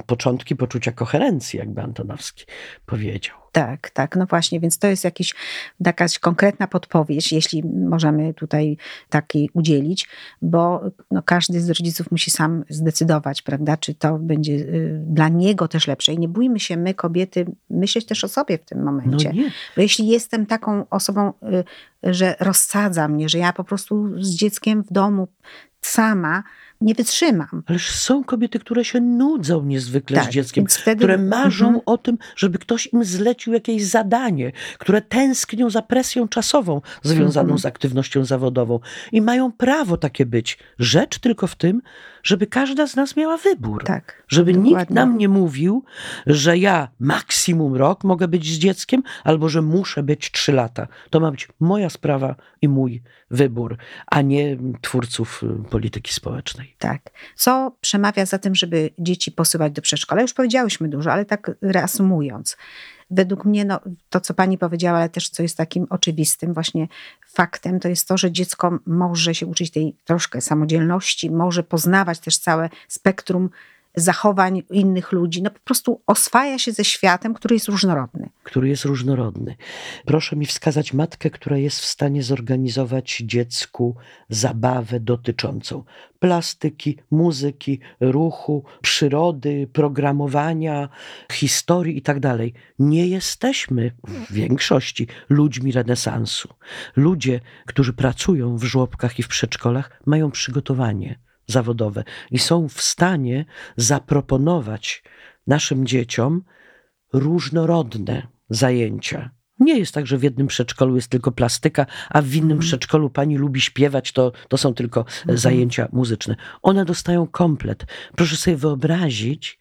początki 0.06 0.56
poczucia 0.56 0.92
koherencji, 0.92 1.58
jakby 1.58 1.82
Antonowski 1.82 2.44
powiedział. 2.86 3.40
Tak, 3.52 3.90
tak, 3.90 4.16
no 4.16 4.26
właśnie, 4.26 4.60
więc 4.60 4.78
to 4.78 4.86
jest 4.86 5.04
jakiś, 5.04 5.34
jakaś 5.80 6.18
konkretna 6.18 6.66
podpowiedź, 6.66 7.32
jeśli 7.32 7.62
możemy 7.64 8.34
tutaj 8.34 8.76
takiej 9.08 9.50
udzielić, 9.52 10.08
bo 10.42 10.80
no, 11.10 11.22
każdy 11.22 11.60
z 11.60 11.68
rodziców 11.68 12.10
musi 12.10 12.30
sam 12.30 12.64
zdecydować, 12.68 13.42
prawda, 13.42 13.76
czy 13.76 13.94
to 13.94 14.18
będzie 14.18 14.52
y, 14.52 15.02
dla 15.06 15.28
niego 15.28 15.68
też 15.68 15.86
lepsze. 15.86 16.12
I 16.12 16.18
nie 16.18 16.28
bójmy 16.28 16.60
się 16.60 16.76
my, 16.76 16.94
kobiety, 16.94 17.46
myśleć 17.70 18.06
też 18.06 18.24
o 18.24 18.28
sobie 18.28 18.58
w 18.62 18.64
tym 18.64 18.82
momencie. 18.82 19.32
No 19.36 19.42
bo 19.76 19.82
jeśli 19.82 20.08
jestem 20.08 20.46
taką 20.46 20.88
osobą, 20.90 21.32
y, 21.42 22.14
że 22.14 22.36
rozsadza 22.40 23.08
mnie, 23.08 23.28
że 23.28 23.38
ja 23.38 23.52
po 23.52 23.64
prostu 23.64 24.22
z 24.22 24.30
dzieckiem 24.30 24.82
w 24.82 24.92
domu 24.92 25.28
sama, 25.82 26.42
nie 26.80 26.94
wytrzymam. 26.94 27.62
Ależ 27.66 27.90
są 27.90 28.24
kobiety, 28.24 28.58
które 28.58 28.84
się 28.84 29.00
nudzą 29.00 29.64
niezwykle 29.64 30.16
tak, 30.16 30.26
z 30.26 30.30
dzieckiem, 30.30 30.66
wtedy... 30.68 30.96
które 30.96 31.18
marzą 31.18 31.66
mhm. 31.66 31.82
o 31.86 31.98
tym, 31.98 32.18
żeby 32.36 32.58
ktoś 32.58 32.86
im 32.86 33.04
zlecił 33.04 33.52
jakieś 33.52 33.84
zadanie, 33.84 34.52
które 34.78 35.02
tęsknią 35.02 35.70
za 35.70 35.82
presją 35.82 36.28
czasową 36.28 36.80
związaną 37.02 37.44
mhm. 37.46 37.58
z 37.58 37.66
aktywnością 37.66 38.24
zawodową 38.24 38.80
i 39.12 39.20
mają 39.20 39.52
prawo 39.52 39.96
takie 39.96 40.26
być. 40.26 40.58
Rzecz 40.78 41.18
tylko 41.18 41.46
w 41.46 41.56
tym, 41.56 41.82
żeby 42.22 42.46
każda 42.46 42.86
z 42.86 42.96
nas 42.96 43.16
miała 43.16 43.36
wybór. 43.36 43.84
Tak, 43.84 44.22
żeby 44.28 44.52
dokładnie. 44.52 44.78
nikt 44.78 44.90
nam 44.90 45.18
nie 45.18 45.28
mówił, 45.28 45.84
że 46.26 46.58
ja 46.58 46.88
maksimum 47.00 47.74
rok 47.74 48.04
mogę 48.04 48.28
być 48.28 48.52
z 48.52 48.58
dzieckiem, 48.58 49.02
albo 49.24 49.48
że 49.48 49.62
muszę 49.62 50.02
być 50.02 50.30
trzy 50.30 50.52
lata. 50.52 50.88
To 51.10 51.20
ma 51.20 51.30
być 51.30 51.48
moja 51.60 51.90
sprawa 51.90 52.34
i 52.62 52.68
mój 52.68 53.02
wybór, 53.30 53.76
a 54.06 54.22
nie 54.22 54.56
twórców 54.80 55.42
y, 55.42 55.70
polityki 55.70 56.14
społecznej. 56.14 56.76
Tak. 56.78 57.02
Co 57.34 57.76
przemawia 57.80 58.26
za 58.26 58.38
tym, 58.38 58.54
żeby 58.54 58.90
dzieci 58.98 59.32
posyłać 59.32 59.72
do 59.72 59.82
przedszkola? 59.82 60.22
Już 60.22 60.34
powiedziałyśmy 60.34 60.88
dużo, 60.88 61.12
ale 61.12 61.24
tak 61.24 61.50
reasumując. 61.62 62.56
Według 63.10 63.44
mnie 63.44 63.64
no, 63.64 63.80
to, 64.10 64.20
co 64.20 64.34
pani 64.34 64.58
powiedziała, 64.58 64.98
ale 64.98 65.08
też 65.08 65.28
co 65.28 65.42
jest 65.42 65.56
takim 65.56 65.86
oczywistym 65.90 66.54
właśnie 66.54 66.88
faktem, 67.26 67.80
to 67.80 67.88
jest 67.88 68.08
to, 68.08 68.18
że 68.18 68.32
dziecko 68.32 68.78
może 68.86 69.34
się 69.34 69.46
uczyć 69.46 69.70
tej 69.70 69.94
troszkę 70.04 70.40
samodzielności, 70.40 71.30
może 71.30 71.62
poznawać 71.62 72.18
też 72.18 72.38
całe 72.38 72.70
spektrum 72.88 73.50
zachowań 73.94 74.62
innych 74.70 75.12
ludzi. 75.12 75.42
No 75.42 75.50
po 75.50 75.60
prostu 75.60 76.02
oswaja 76.06 76.58
się 76.58 76.72
ze 76.72 76.84
światem, 76.84 77.34
który 77.34 77.56
jest 77.56 77.68
różnorodny. 77.68 78.28
Który 78.42 78.68
jest 78.68 78.84
różnorodny. 78.84 79.56
Proszę 80.06 80.36
mi 80.36 80.46
wskazać 80.46 80.92
matkę, 80.92 81.30
która 81.30 81.56
jest 81.56 81.80
w 81.80 81.84
stanie 81.84 82.22
zorganizować 82.22 83.22
dziecku 83.26 83.96
zabawę 84.28 85.00
dotyczącą 85.00 85.84
plastyki, 86.18 86.98
muzyki, 87.10 87.80
ruchu, 88.00 88.64
przyrody, 88.82 89.68
programowania, 89.72 90.88
historii 91.32 91.94
itd. 91.94 92.20
Tak 92.20 92.62
Nie 92.78 93.06
jesteśmy 93.06 93.92
w 94.04 94.32
większości 94.32 95.06
ludźmi 95.28 95.72
renesansu. 95.72 96.48
Ludzie, 96.96 97.40
którzy 97.66 97.92
pracują 97.92 98.56
w 98.56 98.64
żłobkach 98.64 99.18
i 99.18 99.22
w 99.22 99.28
przedszkolach, 99.28 100.00
mają 100.06 100.30
przygotowanie 100.30 101.18
zawodowe 101.50 102.04
i 102.30 102.38
są 102.38 102.68
w 102.68 102.82
stanie 102.82 103.44
zaproponować 103.76 105.02
naszym 105.46 105.86
dzieciom 105.86 106.42
różnorodne 107.12 108.26
zajęcia. 108.50 109.30
Nie 109.60 109.78
jest 109.78 109.94
tak, 109.94 110.06
że 110.06 110.18
w 110.18 110.22
jednym 110.22 110.46
przedszkolu 110.46 110.96
jest 110.96 111.08
tylko 111.08 111.32
plastyka, 111.32 111.86
a 112.10 112.22
w 112.22 112.34
innym 112.34 112.52
mhm. 112.52 112.60
przedszkolu 112.60 113.10
pani 113.10 113.36
lubi 113.36 113.60
śpiewać, 113.60 114.12
to, 114.12 114.32
to 114.48 114.56
są 114.56 114.74
tylko 114.74 115.00
mhm. 115.00 115.38
zajęcia 115.38 115.88
muzyczne. 115.92 116.36
One 116.62 116.84
dostają 116.84 117.26
komplet. 117.26 117.86
Proszę 118.16 118.36
sobie 118.36 118.56
wyobrazić, 118.56 119.58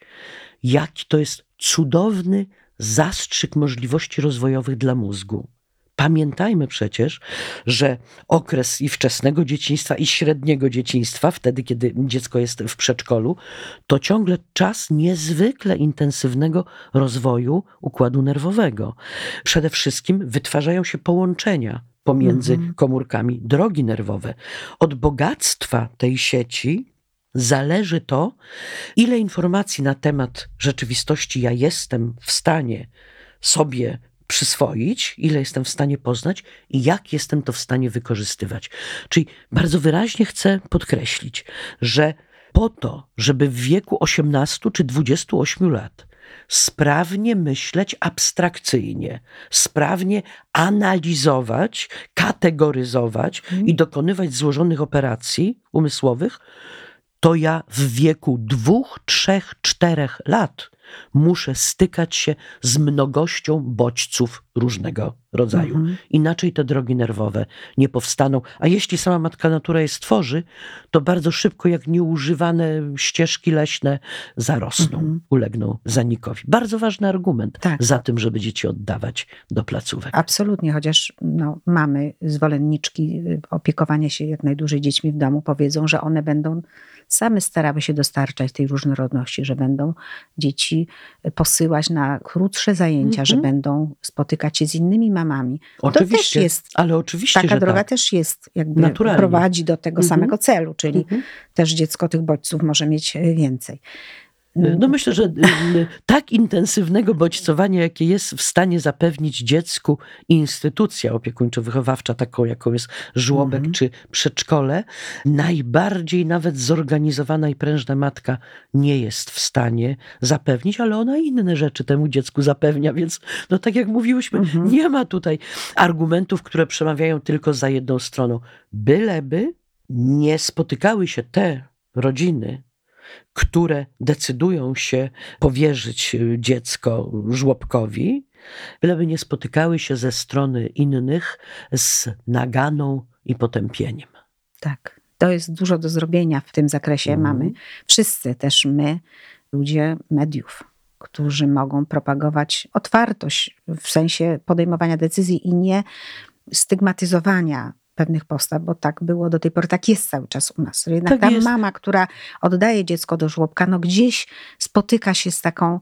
jaki 0.64 1.06
to 1.08 1.18
jest 1.18 1.46
cudowny 1.58 2.46
zastrzyk 2.78 3.56
możliwości 3.56 4.22
rozwojowych 4.22 4.78
dla 4.78 4.96
mózgu. 4.96 5.48
Pamiętajmy 6.00 6.68
przecież, 6.68 7.20
że 7.66 7.98
okres 8.28 8.82
i 8.82 8.90
wczesnego 8.90 9.46
dzieciństwa, 9.46 9.96
i 9.96 10.06
średniego 10.06 10.70
dzieciństwa, 10.70 11.32
wtedy 11.32 11.64
kiedy 11.64 11.94
dziecko 11.98 12.40
jest 12.40 12.64
w 12.64 12.76
przedszkolu, 12.76 13.36
to 13.88 14.00
ciągle 14.00 14.38
czas 14.54 14.90
niezwykle 14.90 15.76
intensywnego 15.76 16.66
rozwoju 16.94 17.64
układu 17.82 18.22
nerwowego. 18.22 18.96
Przede 19.44 19.70
wszystkim 19.70 20.30
wytwarzają 20.30 20.84
się 20.84 20.98
połączenia 20.98 21.82
pomiędzy 22.04 22.54
mhm. 22.54 22.74
komórkami, 22.74 23.40
drogi 23.42 23.84
nerwowe. 23.84 24.34
Od 24.80 24.94
bogactwa 24.94 25.90
tej 25.98 26.18
sieci 26.18 26.94
zależy 27.34 28.02
to, 28.02 28.36
ile 28.96 29.18
informacji 29.18 29.84
na 29.84 29.96
temat 29.96 30.50
rzeczywistości 30.60 31.42
ja 31.42 31.52
jestem 31.52 32.16
w 32.22 32.32
stanie 32.32 32.88
sobie 33.42 34.09
przyswoić, 34.30 35.16
ile 35.18 35.40
jestem 35.40 35.64
w 35.64 35.70
stanie 35.70 35.98
poznać 35.98 36.44
i 36.70 36.84
jak 36.84 37.14
jestem 37.14 37.42
to 37.42 37.52
w 37.52 37.58
stanie 37.58 37.90
wykorzystywać. 37.90 38.70
Czyli 39.10 39.26
bardzo 39.52 39.80
wyraźnie 39.80 40.26
chcę 40.26 40.60
podkreślić, 40.70 41.46
że 41.82 42.14
po 42.54 42.70
to, 42.70 43.08
żeby 43.18 43.50
w 43.50 43.56
wieku 43.56 43.98
18 44.00 44.72
czy 44.72 44.84
28 44.84 45.72
lat 45.72 46.08
sprawnie 46.48 47.36
myśleć 47.36 47.96
abstrakcyjnie, 48.00 49.20
sprawnie 49.50 50.22
analizować, 50.54 51.90
kategoryzować 52.14 53.44
mm. 53.52 53.68
i 53.68 53.76
dokonywać 53.76 54.34
złożonych 54.34 54.82
operacji 54.82 55.60
umysłowych, 55.72 56.40
to 57.20 57.36
ja 57.36 57.64
w 57.68 57.94
wieku 57.94 58.38
dwóch, 58.40 59.00
trzech, 59.06 59.54
czterech 59.62 60.22
lat 60.26 60.70
muszę 61.14 61.56
stykać 61.56 62.16
się 62.16 62.36
z 62.62 62.78
mnogością 62.78 63.60
bodźców 63.60 64.44
różnego 64.56 65.18
rodzaju. 65.34 65.76
Mhm. 65.76 65.98
Inaczej 66.10 66.54
te 66.54 66.64
drogi 66.64 66.96
nerwowe 66.96 67.46
nie 67.78 67.90
powstaną. 67.90 68.42
A 68.60 68.68
jeśli 68.68 68.98
sama 68.98 69.20
matka 69.20 69.50
natura 69.50 69.82
je 69.82 69.88
stworzy, 69.88 70.44
to 70.92 71.02
bardzo 71.02 71.32
szybko, 71.32 71.70
jak 71.70 71.88
nieużywane 71.88 72.82
ścieżki 72.96 73.52
leśne, 73.52 74.00
zarosną, 74.38 75.00
mhm. 75.00 75.22
ulegną 75.30 75.78
zanikowi. 75.86 76.42
Bardzo 76.48 76.80
ważny 76.80 77.08
argument 77.08 77.58
tak. 77.62 77.84
za 77.84 78.00
tym, 78.00 78.18
żeby 78.18 78.40
dzieci 78.40 78.68
oddawać 78.68 79.28
do 79.52 79.64
placówek. 79.64 80.10
Absolutnie, 80.14 80.74
chociaż 80.74 81.14
no, 81.22 81.60
mamy 81.66 82.14
zwolenniczki 82.22 83.22
y, 83.28 83.42
opiekowania 83.50 84.10
się 84.10 84.26
jak 84.26 84.44
najdłużej 84.44 84.82
dziećmi 84.82 85.12
w 85.12 85.18
domu, 85.18 85.42
powiedzą, 85.42 85.88
że 85.88 86.02
one 86.02 86.24
będą 86.24 86.62
same 87.10 87.42
starały 87.42 87.82
się 87.82 87.94
dostarczać 87.94 88.52
tej 88.52 88.68
różnorodności, 88.68 89.46
że 89.46 89.56
będą 89.56 89.94
dzieci 90.38 90.88
posyłać 91.36 91.90
na 91.90 92.20
krótsze 92.20 92.76
zajęcia, 92.76 93.26
że 93.26 93.36
mhm. 93.36 93.54
będą 93.54 93.96
spotykać 94.02 94.58
się 94.58 94.68
z 94.68 94.76
innymi 94.76 95.12
mamami. 95.12 95.60
Oczywiście, 95.82 96.18
to 96.18 96.24
też 96.24 96.36
jest, 96.36 96.70
ale 96.74 96.98
oczywiście, 96.98 97.42
taka 97.42 97.60
droga 97.60 97.80
tak. 97.80 97.90
też 97.90 98.14
jest, 98.14 98.50
jakby 98.56 98.82
Naturalnie. 98.82 99.18
prowadzi 99.18 99.64
do 99.64 99.78
tego 99.78 100.02
mhm. 100.02 100.10
samego 100.10 100.38
celu, 100.38 100.74
czyli 100.74 101.00
mhm. 101.00 101.24
też 101.54 101.72
dziecko 101.72 102.10
tych 102.10 102.22
bodźców 102.22 102.64
może 102.64 102.88
mieć 102.88 103.18
więcej. 103.36 103.82
No 104.80 104.88
myślę, 104.88 105.14
że 105.14 105.34
tak 106.06 106.32
intensywnego 106.32 107.16
bodźcowania, 107.16 107.82
jakie 107.82 108.06
jest 108.06 108.34
w 108.34 108.42
stanie 108.42 108.80
zapewnić 108.80 109.38
dziecku 109.38 109.98
instytucja 110.30 111.14
opiekuńczo-wychowawcza, 111.14 112.16
taką 112.16 112.46
jaką 112.46 112.74
jest 112.74 112.88
żłobek 113.16 113.60
mm. 113.60 113.72
czy 113.72 113.90
przedszkole, 114.12 114.84
najbardziej 115.26 116.26
nawet 116.26 116.58
zorganizowana 116.58 117.50
i 117.50 117.56
prężna 117.56 117.96
matka 117.96 118.38
nie 118.74 119.00
jest 119.00 119.32
w 119.32 119.40
stanie 119.40 119.98
zapewnić, 120.22 120.80
ale 120.80 120.98
ona 120.98 121.18
inne 121.18 121.56
rzeczy 121.56 121.84
temu 121.84 122.08
dziecku 122.08 122.42
zapewnia, 122.42 122.94
więc 122.94 123.20
no 123.50 123.60
tak 123.60 123.76
jak 123.76 123.88
mówiłyśmy, 123.88 124.40
mm 124.40 124.52
-hmm. 124.52 124.72
nie 124.72 124.90
ma 124.90 125.06
tutaj 125.06 125.40
argumentów, 125.76 126.44
które 126.44 126.68
przemawiają 126.68 127.22
tylko 127.22 127.54
za 127.54 127.70
jedną 127.70 128.00
stroną. 128.00 128.40
Byleby 128.74 129.54
nie 129.90 130.40
spotykały 130.40 131.08
się 131.08 131.24
te 131.24 131.64
rodziny, 131.96 132.64
które 133.34 133.86
decydują 134.00 134.76
się 134.76 135.10
powierzyć 135.40 136.16
y, 136.16 136.36
dziecko 136.40 137.12
żłobkowi, 137.30 138.28
byleby 138.82 139.08
nie 139.08 139.18
spotykały 139.18 139.80
się 139.80 139.96
ze 139.96 140.12
strony 140.12 140.68
innych 140.68 141.40
z 141.72 142.10
naganą 142.28 143.06
i 143.26 143.36
potępieniem. 143.36 144.10
Tak. 144.60 145.00
To 145.18 145.32
jest 145.32 145.54
dużo 145.54 145.78
do 145.78 145.90
zrobienia 145.90 146.42
w 146.46 146.52
tym 146.52 146.70
zakresie. 146.70 147.12
Mm. 147.14 147.24
Mamy 147.24 147.52
wszyscy, 147.88 148.36
też 148.36 148.66
my, 148.66 149.00
ludzie 149.52 149.98
mediów, 150.12 150.64
którzy 150.98 151.48
mogą 151.48 151.86
propagować 151.86 152.68
otwartość 152.74 153.58
w 153.68 153.88
sensie 153.88 154.40
podejmowania 154.46 154.98
decyzji 154.98 155.48
i 155.48 155.54
nie 155.54 155.84
stygmatyzowania 156.54 157.74
pewnych 158.00 158.26
postaw, 158.26 158.62
bo 158.62 158.76
tak 158.76 159.04
było 159.04 159.30
do 159.30 159.40
tej 159.40 159.52
pory, 159.52 159.68
tak 159.68 159.88
jest 159.90 160.10
cały 160.10 160.28
czas 160.28 160.54
u 160.58 160.62
nas. 160.62 160.86
Jednak 160.88 161.14
tak 161.14 161.22
ta 161.22 161.30
jest. 161.30 161.46
mama, 161.46 161.72
która 161.72 162.08
oddaje 162.42 162.86
dziecko 162.86 163.18
do 163.18 163.30
żłobka, 163.30 163.68
no 163.68 163.80
gdzieś 163.80 164.28
spotyka 164.58 165.14
się 165.14 165.32
z 165.32 165.42
taką 165.42 165.80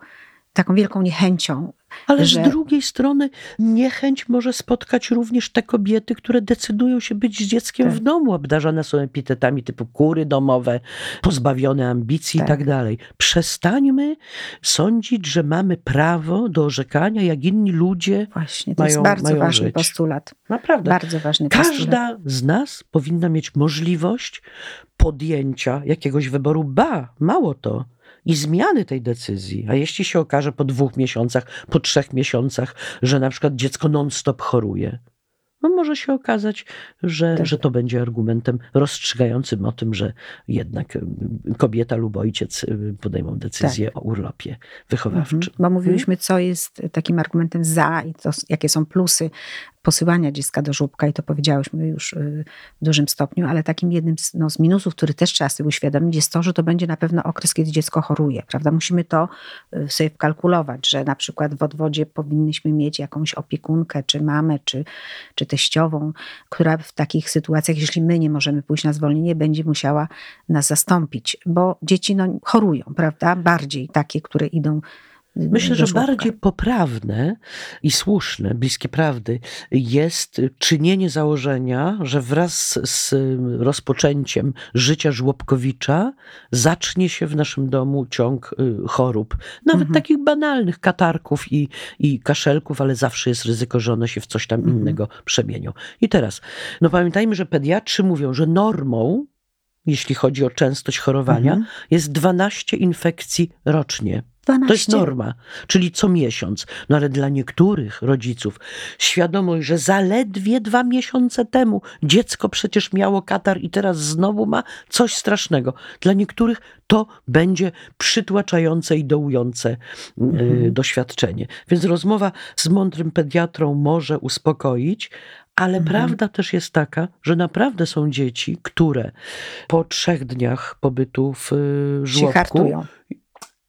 taką 0.57 0.75
wielką 0.75 1.01
niechęcią. 1.01 1.73
Ale 2.07 2.25
że... 2.25 2.43
z 2.43 2.49
drugiej 2.49 2.81
strony 2.81 3.29
niechęć 3.59 4.29
może 4.29 4.53
spotkać 4.53 5.11
również 5.11 5.49
te 5.49 5.63
kobiety, 5.63 6.15
które 6.15 6.41
decydują 6.41 6.99
się 6.99 7.15
być 7.15 7.39
z 7.39 7.43
dzieckiem 7.43 7.87
tak. 7.87 7.95
w 7.95 7.99
domu. 7.99 8.33
Obdarzane 8.33 8.83
są 8.83 8.97
epitetami 8.97 9.63
typu 9.63 9.85
kury 9.85 10.25
domowe, 10.25 10.79
pozbawione 11.21 11.89
ambicji 11.89 12.39
tak. 12.39 12.47
i 12.47 12.51
tak 12.51 12.65
dalej. 12.65 12.97
Przestańmy 13.17 14.15
sądzić, 14.61 15.25
że 15.27 15.43
mamy 15.43 15.77
prawo 15.77 16.49
do 16.49 16.65
orzekania, 16.65 17.21
jak 17.21 17.43
inni 17.43 17.71
ludzie 17.71 18.27
Właśnie, 18.33 18.75
to 18.75 18.83
mają, 18.83 18.89
jest 18.89 19.03
bardzo 19.03 19.23
mają 19.23 19.39
ważny 19.39 19.67
żyć. 19.67 19.75
postulat. 19.75 20.33
Naprawdę. 20.49 20.89
Bardzo 20.89 21.19
ważny 21.19 21.49
Każda 21.49 21.69
postulat. 21.69 21.91
Każda 21.91 22.17
z 22.25 22.43
nas 22.43 22.83
powinna 22.91 23.29
mieć 23.29 23.55
możliwość 23.55 24.41
podjęcia 24.97 25.81
jakiegoś 25.85 26.29
wyboru. 26.29 26.63
Ba, 26.63 27.13
mało 27.19 27.53
to 27.53 27.85
i 28.27 28.35
zmiany 28.35 28.85
tej 28.85 29.01
decyzji. 29.01 29.65
A 29.69 29.75
jeśli 29.75 30.05
się 30.05 30.19
okaże 30.19 30.51
po 30.51 30.63
dwóch 30.63 30.97
miesiącach, 30.97 31.65
po 31.69 31.79
trzech 31.79 32.13
miesiącach, 32.13 32.75
że 33.01 33.19
na 33.19 33.29
przykład 33.29 33.55
dziecko 33.55 33.89
non-stop 33.89 34.41
choruje, 34.41 34.99
no 35.61 35.69
może 35.69 35.95
się 35.95 36.13
okazać, 36.13 36.65
że, 37.03 37.35
tak. 37.37 37.45
że 37.45 37.57
to 37.57 37.71
będzie 37.71 38.01
argumentem 38.01 38.59
rozstrzygającym 38.73 39.65
o 39.65 39.71
tym, 39.71 39.93
że 39.93 40.13
jednak 40.47 40.95
y, 40.95 41.01
kobieta 41.57 41.95
lub 41.95 42.17
ojciec 42.17 42.63
y, 42.63 42.95
podejmą 43.01 43.37
decyzję 43.37 43.85
tak. 43.87 43.97
o 43.97 43.99
urlopie 43.99 44.57
wychowawczym. 44.89 45.37
Mhm. 45.37 45.55
Bo 45.59 45.69
mówiliśmy, 45.69 46.17
co 46.17 46.39
jest 46.39 46.81
takim 46.91 47.19
argumentem 47.19 47.63
za 47.63 48.01
i 48.01 48.13
to, 48.13 48.29
jakie 48.49 48.69
są 48.69 48.85
plusy 48.85 49.29
posyłania 49.87 50.31
dziecka 50.31 50.61
do 50.61 50.73
żłobka 50.73 51.07
i 51.07 51.13
to 51.13 51.23
powiedziałyśmy 51.23 51.87
już 51.87 52.13
y, 52.13 52.45
w 52.81 52.85
dużym 52.85 53.07
stopniu, 53.07 53.47
ale 53.47 53.63
takim 53.63 53.91
jednym 53.91 54.17
z, 54.17 54.33
no, 54.33 54.49
z 54.49 54.59
minusów, 54.59 54.95
który 54.95 55.13
też 55.13 55.33
trzeba 55.33 55.49
sobie 55.49 55.67
uświadomić, 55.67 56.15
jest 56.15 56.31
to, 56.31 56.43
że 56.43 56.53
to 56.53 56.63
będzie 56.63 56.87
na 56.87 56.97
pewno 56.97 57.23
okres, 57.23 57.53
kiedy 57.53 57.71
dziecko 57.71 58.01
choruje, 58.01 58.43
prawda? 58.47 58.71
Musimy 58.71 59.03
to 59.03 59.29
y, 59.75 59.89
sobie 59.89 60.09
wkalkulować, 60.09 60.89
że 60.89 61.03
na 61.03 61.15
przykład 61.15 61.55
w 61.55 61.63
odwodzie 61.63 62.05
powinnyśmy 62.05 62.71
mieć 62.71 62.99
jakąś 62.99 63.33
opiekunkę, 63.33 64.03
czy 64.03 64.21
mamę, 64.21 64.59
czy, 64.65 64.85
czy 65.35 65.45
teściową, 65.45 66.13
która 66.49 66.77
w 66.77 66.91
takich 66.91 67.29
sytuacjach, 67.29 67.77
jeśli 67.77 68.01
my 68.01 68.19
nie 68.19 68.29
możemy 68.29 68.63
pójść 68.63 68.83
na 68.83 68.93
zwolnienie, 68.93 69.35
będzie 69.35 69.63
musiała 69.63 70.07
nas 70.49 70.67
zastąpić, 70.67 71.37
bo 71.45 71.77
dzieci 71.81 72.15
no, 72.15 72.39
chorują, 72.43 72.83
prawda? 72.95 73.35
Bardziej 73.35 73.89
takie, 73.89 74.21
które 74.21 74.47
idą 74.47 74.81
Myślę, 75.39 75.75
że 75.75 75.85
bardziej 75.93 76.33
poprawne 76.33 77.35
i 77.83 77.91
słuszne, 77.91 78.53
bliskie 78.53 78.89
prawdy, 78.89 79.39
jest 79.71 80.41
czynienie 80.57 81.09
założenia, 81.09 81.99
że 82.01 82.21
wraz 82.21 82.79
z 82.83 83.15
rozpoczęciem 83.59 84.53
życia 84.73 85.11
żłobkowicza 85.11 86.13
zacznie 86.51 87.09
się 87.09 87.27
w 87.27 87.35
naszym 87.35 87.69
domu 87.69 88.05
ciąg 88.05 88.55
y, 88.59 88.87
chorób. 88.87 89.37
Nawet 89.65 89.87
Mhm. 89.87 89.93
takich 89.93 90.23
banalnych 90.23 90.79
katarków 90.79 91.51
i, 91.51 91.69
i 91.99 92.19
kaszelków, 92.19 92.81
ale 92.81 92.95
zawsze 92.95 93.29
jest 93.29 93.45
ryzyko, 93.45 93.79
że 93.79 93.93
one 93.93 94.07
się 94.07 94.21
w 94.21 94.27
coś 94.27 94.47
tam 94.47 94.59
Mhm. 94.59 94.77
innego 94.79 95.07
przemienią. 95.25 95.73
I 96.01 96.09
teraz, 96.09 96.41
no 96.81 96.89
pamiętajmy, 96.89 97.35
że 97.35 97.45
pediatrzy 97.45 98.03
mówią, 98.03 98.33
że 98.33 98.47
normą, 98.47 99.25
jeśli 99.85 100.15
chodzi 100.15 100.45
o 100.45 100.49
częstość 100.49 100.99
chorowania, 100.99 101.51
Mhm. 101.53 101.65
jest 101.91 102.11
12 102.11 102.77
infekcji 102.77 103.51
rocznie. 103.65 104.23
12. 104.47 104.67
To 104.67 104.73
jest 104.73 104.89
norma, 104.89 105.33
czyli 105.67 105.91
co 105.91 106.09
miesiąc. 106.09 106.65
No 106.89 106.97
ale 106.97 107.09
dla 107.09 107.29
niektórych 107.29 108.01
rodziców 108.01 108.59
świadomość, 108.97 109.67
że 109.67 109.77
zaledwie 109.77 110.61
dwa 110.61 110.83
miesiące 110.83 111.45
temu 111.45 111.81
dziecko 112.03 112.49
przecież 112.49 112.93
miało 112.93 113.21
katar 113.21 113.57
i 113.61 113.69
teraz 113.69 113.97
znowu 113.97 114.45
ma 114.45 114.63
coś 114.89 115.15
strasznego. 115.15 115.73
Dla 116.01 116.13
niektórych 116.13 116.61
to 116.87 117.05
będzie 117.27 117.71
przytłaczające 117.97 118.97
i 118.97 119.05
dołujące 119.05 119.69
y, 119.71 119.77
Mhm. 120.21 120.73
doświadczenie. 120.73 121.47
Więc 121.69 121.83
rozmowa 121.85 122.31
z 122.55 122.67
mądrym 122.69 123.11
pediatrą 123.11 123.73
może 123.73 124.19
uspokoić, 124.19 125.11
ale 125.55 125.77
Mhm. 125.77 125.85
prawda 125.85 126.27
też 126.27 126.53
jest 126.53 126.71
taka, 126.73 127.07
że 127.23 127.35
naprawdę 127.35 127.85
są 127.85 128.09
dzieci, 128.11 128.57
które 128.61 129.11
po 129.67 129.83
trzech 129.83 130.25
dniach 130.25 130.77
pobytu 130.79 131.33
w 131.33 131.47
Się 131.49 131.55
żłobku 132.07 132.33
hartują. 132.33 132.85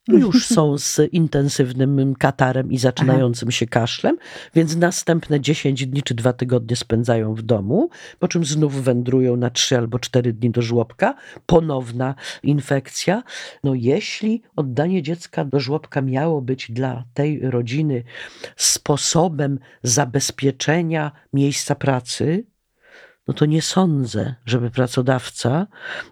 Już 0.08 0.46
są 0.46 0.78
z 0.78 1.00
intensywnym 1.12 2.14
katarem 2.14 2.72
i 2.72 2.78
zaczynającym 2.78 3.50
się 3.50 3.66
kaszlem, 3.66 4.18
więc 4.54 4.76
następne 4.76 5.40
10 5.40 5.86
dni 5.86 6.02
czy 6.02 6.14
dwa 6.14 6.32
tygodnie 6.32 6.76
spędzają 6.76 7.34
w 7.34 7.42
domu, 7.42 7.90
po 8.18 8.28
czym 8.28 8.44
znów 8.44 8.82
wędrują 8.82 9.36
na 9.36 9.50
3 9.50 9.76
albo 9.76 9.98
4 9.98 10.32
dni 10.32 10.50
do 10.50 10.62
żłobka, 10.62 11.14
ponowna 11.46 12.14
infekcja. 12.42 13.22
No 13.64 13.74
jeśli 13.74 14.42
oddanie 14.56 15.02
dziecka 15.02 15.44
do 15.44 15.60
żłobka 15.60 16.02
miało 16.02 16.42
być 16.42 16.70
dla 16.70 17.04
tej 17.14 17.40
rodziny 17.40 18.04
sposobem 18.56 19.58
zabezpieczenia 19.82 21.12
miejsca 21.32 21.74
pracy, 21.74 22.46
no 23.28 23.34
to 23.34 23.46
nie 23.46 23.62
sądzę, 23.62 24.34
żeby 24.46 24.70
pracodawca 24.70 25.66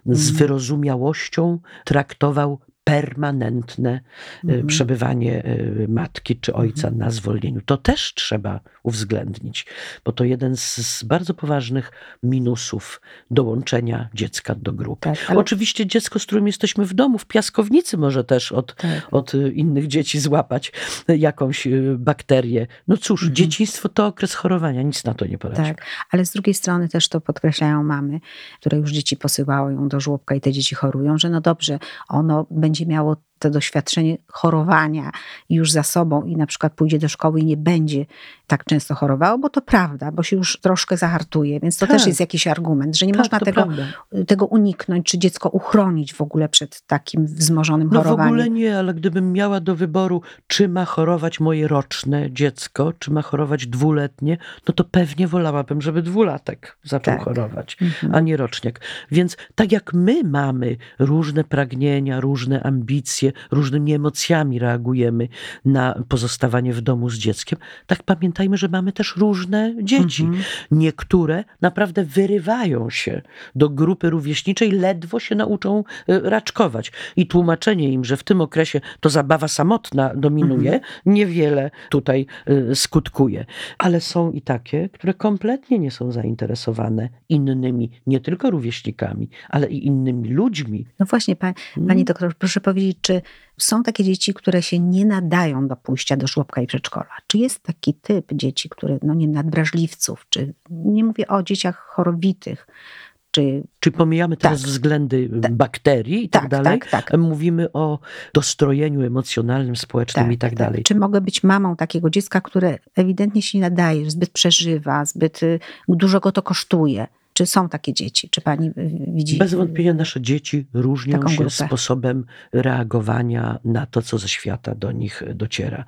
z 0.05 0.29
Mhm. 0.29 0.37
wyrozumiałością 0.37 1.59
traktował 1.85 2.59
permanentne 2.87 3.91
e, 3.91 4.01
Mhm. 4.43 4.67
przebywanie 4.67 5.43
e, 5.43 5.57
matki 5.87 6.35
czy 6.39 6.53
ojca 6.53 6.91
na 6.91 7.11
zwolnieniu. 7.11 7.61
To 7.65 7.77
też 7.77 8.13
trzeba 8.13 8.59
uwzględnić, 8.87 9.65
bo 10.05 10.11
to 10.11 10.23
jeden 10.23 10.57
z, 10.57 10.75
z 10.75 11.03
bardzo 11.03 11.33
poważnych 11.33 11.91
minusów 12.23 13.01
dołączenia 13.31 14.09
dziecka 14.13 14.55
do 14.55 14.73
grupy. 14.73 15.09
Tak, 15.09 15.17
ale- 15.27 15.39
Oczywiście 15.39 15.85
dziecko, 15.85 16.19
z 16.19 16.25
którym 16.25 16.47
jesteśmy 16.47 16.85
w 16.85 16.93
domu, 16.93 17.17
w 17.17 17.25
piaskownicy 17.25 17.97
może 17.97 18.23
też 18.23 18.51
od, 18.51 18.75
Tak. 18.75 19.07
od 19.11 19.33
innych 19.53 19.87
dzieci 19.87 20.19
złapać 20.19 20.71
jakąś 21.07 21.67
y, 21.67 21.95
bakterię. 21.99 22.67
No 22.87 22.97
cóż, 22.97 23.21
Mhm. 23.21 23.35
dzieciństwo 23.35 23.89
to 23.89 24.07
okres 24.07 24.33
chorowania, 24.33 24.81
nic 24.81 25.03
na 25.03 25.13
to 25.13 25.25
nie 25.25 25.37
poradzi. 25.37 25.61
Tak, 25.63 25.85
ale 26.11 26.25
z 26.25 26.31
drugiej 26.31 26.53
strony 26.53 26.89
też 26.89 27.09
to 27.09 27.21
podkreślają 27.21 27.83
mamy, 27.83 28.19
które 28.59 28.77
już 28.77 28.91
dzieci 28.91 29.17
posyłają 29.17 29.87
do 29.87 29.99
żłobka 29.99 30.35
i 30.35 30.41
te 30.41 30.51
dzieci 30.51 30.75
chorują, 30.75 31.17
że 31.17 31.29
no 31.29 31.41
dobrze, 31.41 31.79
ono 32.09 32.45
będzie 32.51 32.85
miało 32.85 33.15
to 33.39 33.49
doświadczenie 33.49 34.17
chorowania 34.27 35.11
już 35.49 35.71
za 35.71 35.83
sobą 35.83 36.23
i 36.23 36.35
na 36.37 36.45
przykład 36.45 36.73
pójdzie 36.73 36.99
do 36.99 37.09
szkoły 37.09 37.39
i 37.39 37.45
nie 37.45 37.57
będzie 37.57 38.05
tak 38.47 38.65
często 38.65 38.95
chorowało, 38.95 39.37
bo 39.37 39.49
to 39.49 39.61
prawda, 39.61 40.11
bo 40.11 40.23
się 40.23 40.35
już 40.35 40.57
troszkę 40.61 40.97
zahartuje, 40.97 41.59
więc 41.59 41.77
to 41.77 41.87
Tak. 41.87 41.95
też 41.97 42.07
jest 42.07 42.19
jakiś 42.19 42.47
argument, 42.47 42.97
że 42.97 43.05
nie 43.05 43.13
Tak, 43.13 43.19
można 43.19 43.39
tego, 43.39 43.51
prawda. 43.63 43.83
tego 44.27 44.45
uniknąć, 44.45 45.05
czy 45.05 45.17
dziecko 45.17 45.49
uchronić 45.49 46.13
w 46.13 46.21
ogóle 46.21 46.49
przed 46.49 46.81
takim 46.81 47.25
wzmożonym 47.25 47.89
No 47.93 48.01
w 48.01 48.03
chorowaniem. 48.03 48.33
ogóle 48.33 48.49
nie, 48.49 48.77
ale 48.79 48.93
gdybym 48.93 49.33
miała 49.33 49.59
do 49.59 49.75
wyboru, 49.75 50.21
czy 50.47 50.67
ma 50.69 50.85
chorować 50.85 51.39
moje 51.39 51.67
roczne 51.67 52.31
dziecko, 52.31 52.93
czy 52.99 53.11
ma 53.11 53.21
chorować 53.21 53.67
dwuletnie, 53.67 54.37
no 54.67 54.73
to 54.73 54.83
pewnie 54.83 55.27
wolałabym, 55.27 55.81
żeby 55.81 56.01
dwulatek 56.01 56.77
zaczął 56.83 57.13
Tak. 57.13 57.23
chorować, 57.23 57.77
Mhm. 57.81 58.15
a 58.15 58.19
nie 58.19 58.37
roczniak. 58.37 58.79
Więc 59.11 59.37
tak 59.55 59.71
jak 59.71 59.93
my 59.93 60.23
mamy 60.23 60.77
różne 60.99 61.43
pragnienia, 61.43 62.19
różne 62.19 62.63
ambicje, 62.63 63.26
różnymi 63.51 63.93
emocjami 63.93 64.59
reagujemy 64.59 65.27
na 65.65 66.03
pozostawanie 66.07 66.73
w 66.73 66.81
domu 66.81 67.09
z 67.09 67.17
dzieckiem, 67.17 67.59
tak 67.87 68.03
pamiętajmy, 68.03 68.57
że 68.57 68.67
mamy 68.67 68.91
też 68.91 69.15
różne 69.17 69.75
dzieci. 69.83 70.23
Mhm. 70.23 70.43
Niektóre 70.71 71.43
naprawdę 71.61 72.03
wyrywają 72.03 72.89
się 72.89 73.21
do 73.55 73.69
grupy 73.69 74.09
rówieśniczej, 74.09 74.71
ledwo 74.71 75.19
się 75.19 75.35
nauczą 75.35 75.83
y, 76.09 76.19
raczkować. 76.23 76.91
I 77.15 77.27
tłumaczenie 77.27 77.89
im, 77.89 78.05
że 78.05 78.17
w 78.17 78.23
tym 78.23 78.41
okresie 78.41 78.81
to 78.99 79.09
zabawa 79.09 79.47
samotna 79.47 80.11
dominuje, 80.15 80.79
niewiele 81.05 81.71
tutaj 81.89 82.25
y, 82.49 82.75
skutkuje. 82.75 83.45
Ale 83.77 84.01
są 84.01 84.31
i 84.31 84.41
takie, 84.41 84.89
które 84.89 85.13
kompletnie 85.13 85.79
nie 85.79 85.91
są 85.91 86.11
zainteresowane 86.11 87.09
innymi, 87.29 87.91
nie 88.07 88.19
tylko 88.19 88.51
rówieśnikami, 88.51 89.29
ale 89.49 89.69
i 89.69 89.85
innymi 89.85 90.29
ludźmi. 90.29 90.85
No 90.99 91.05
właśnie, 91.05 91.35
pa, 91.35 91.53
pani 91.87 92.05
doktor, 92.05 92.35
proszę 92.35 92.61
powiedzieć, 92.61 92.97
czy 93.01 93.16
są 93.57 93.83
takie 93.83 94.03
dzieci, 94.03 94.33
które 94.33 94.61
się 94.61 94.79
nie 94.79 95.05
nadają 95.05 95.67
do 95.67 95.75
pójścia 95.75 96.17
do 96.17 96.27
żłobka 96.27 96.61
i 96.61 96.67
przedszkola? 96.67 97.09
Czy 97.27 97.37
jest 97.37 97.63
taki 97.63 97.93
typ 97.93 98.33
dzieci, 98.33 98.69
które, 98.69 98.97
no 99.03 99.13
nie 99.13 99.27
nadwrażliwców, 99.27 100.25
czy 100.29 100.53
nie 100.69 101.03
mówię 101.03 101.27
o 101.27 101.43
dzieciach 101.43 101.77
chorowitych, 101.77 102.67
czy... 103.31 103.63
Czy 103.79 103.91
pomijamy 103.91 104.37
teraz 104.37 104.61
Tak. 104.61 104.69
względy 104.69 105.29
Tak. 105.41 105.53
bakterii 105.53 106.25
i 106.25 106.29
tak, 106.29 106.41
Tak, 106.41 106.51
dalej? 106.51 106.79
tak, 106.79 106.89
tak. 106.89 107.17
Mówimy 107.19 107.71
o 107.73 107.99
dostrojeniu 108.33 109.01
emocjonalnym, 109.01 109.75
społecznym 109.75 110.31
i 110.31 110.37
tak 110.37 110.55
dalej. 110.55 110.83
Czy 110.83 110.95
mogę 110.95 111.21
być 111.21 111.43
mamą 111.43 111.75
takiego 111.75 112.09
dziecka, 112.09 112.41
które 112.41 112.79
ewidentnie 112.95 113.41
się 113.41 113.57
nie 113.57 113.61
nadaje, 113.61 114.11
zbyt 114.11 114.29
przeżywa, 114.29 115.05
zbyt 115.05 115.43
y, 115.43 115.59
dużo 115.89 116.19
go 116.19 116.31
to 116.31 116.41
kosztuje? 116.41 117.07
Czy 117.37 117.45
są 117.45 117.69
takie 117.69 117.93
dzieci? 117.93 118.29
Czy 118.29 118.41
pani 118.41 118.67
y, 118.67 118.73
widzi? 119.07 119.37
Bez 119.37 119.53
wątpienia 119.53 119.93
nasze 119.93 120.21
dzieci 120.21 120.65
różnią 120.73 121.27
się 121.27 121.35
grupę. 121.35 121.49
sposobem 121.49 122.25
reagowania 122.53 123.59
na 123.65 123.85
to, 123.85 124.01
co 124.01 124.17
ze 124.17 124.27
świata 124.27 124.75
do 124.75 124.91
nich 124.91 125.23
dociera. 125.35 125.85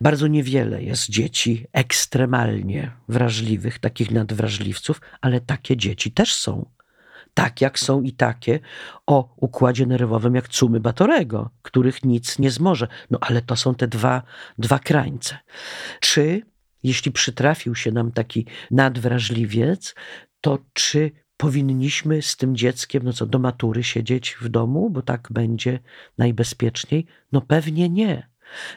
Bardzo 0.00 0.26
niewiele 0.26 0.82
jest 0.82 1.10
dzieci 1.10 1.66
ekstremalnie 1.72 2.90
wrażliwych, 3.08 3.78
takich 3.78 4.10
nadwrażliwców, 4.10 5.00
ale 5.20 5.40
takie 5.40 5.76
dzieci 5.76 6.12
też 6.12 6.34
są. 6.34 6.66
Tak 7.34 7.60
jak 7.60 7.78
są 7.78 8.02
i 8.02 8.12
takie 8.12 8.60
o 9.06 9.34
układzie 9.36 9.86
nerwowym 9.86 10.34
jak 10.34 10.48
cumy 10.48 10.80
Batorego, 10.80 11.50
których 11.62 12.04
nic 12.04 12.38
nie 12.38 12.50
zmoże. 12.50 12.88
No 13.10 13.18
ale 13.20 13.42
to 13.42 13.56
są 13.56 13.74
te 13.74 13.88
dwa, 13.88 14.22
dwa 14.58 14.78
krańce. 14.78 15.38
Czy 16.00 16.42
jeśli 16.82 17.12
przytrafił 17.12 17.74
się 17.74 17.92
nam 17.92 18.12
taki 18.12 18.46
nadwrażliwiec, 18.70 19.94
to 20.44 20.58
czy 20.72 21.10
powinniśmy 21.36 22.22
z 22.22 22.36
tym 22.36 22.56
dzieckiem, 22.56 23.02
no 23.02 23.12
co, 23.12 23.26
do 23.26 23.38
matury 23.38 23.84
siedzieć 23.84 24.36
w 24.40 24.48
domu, 24.48 24.90
bo 24.90 25.02
tak 25.02 25.28
będzie 25.30 25.78
najbezpieczniej? 26.18 27.06
No 27.32 27.40
pewnie 27.40 27.88
nie. 27.88 28.28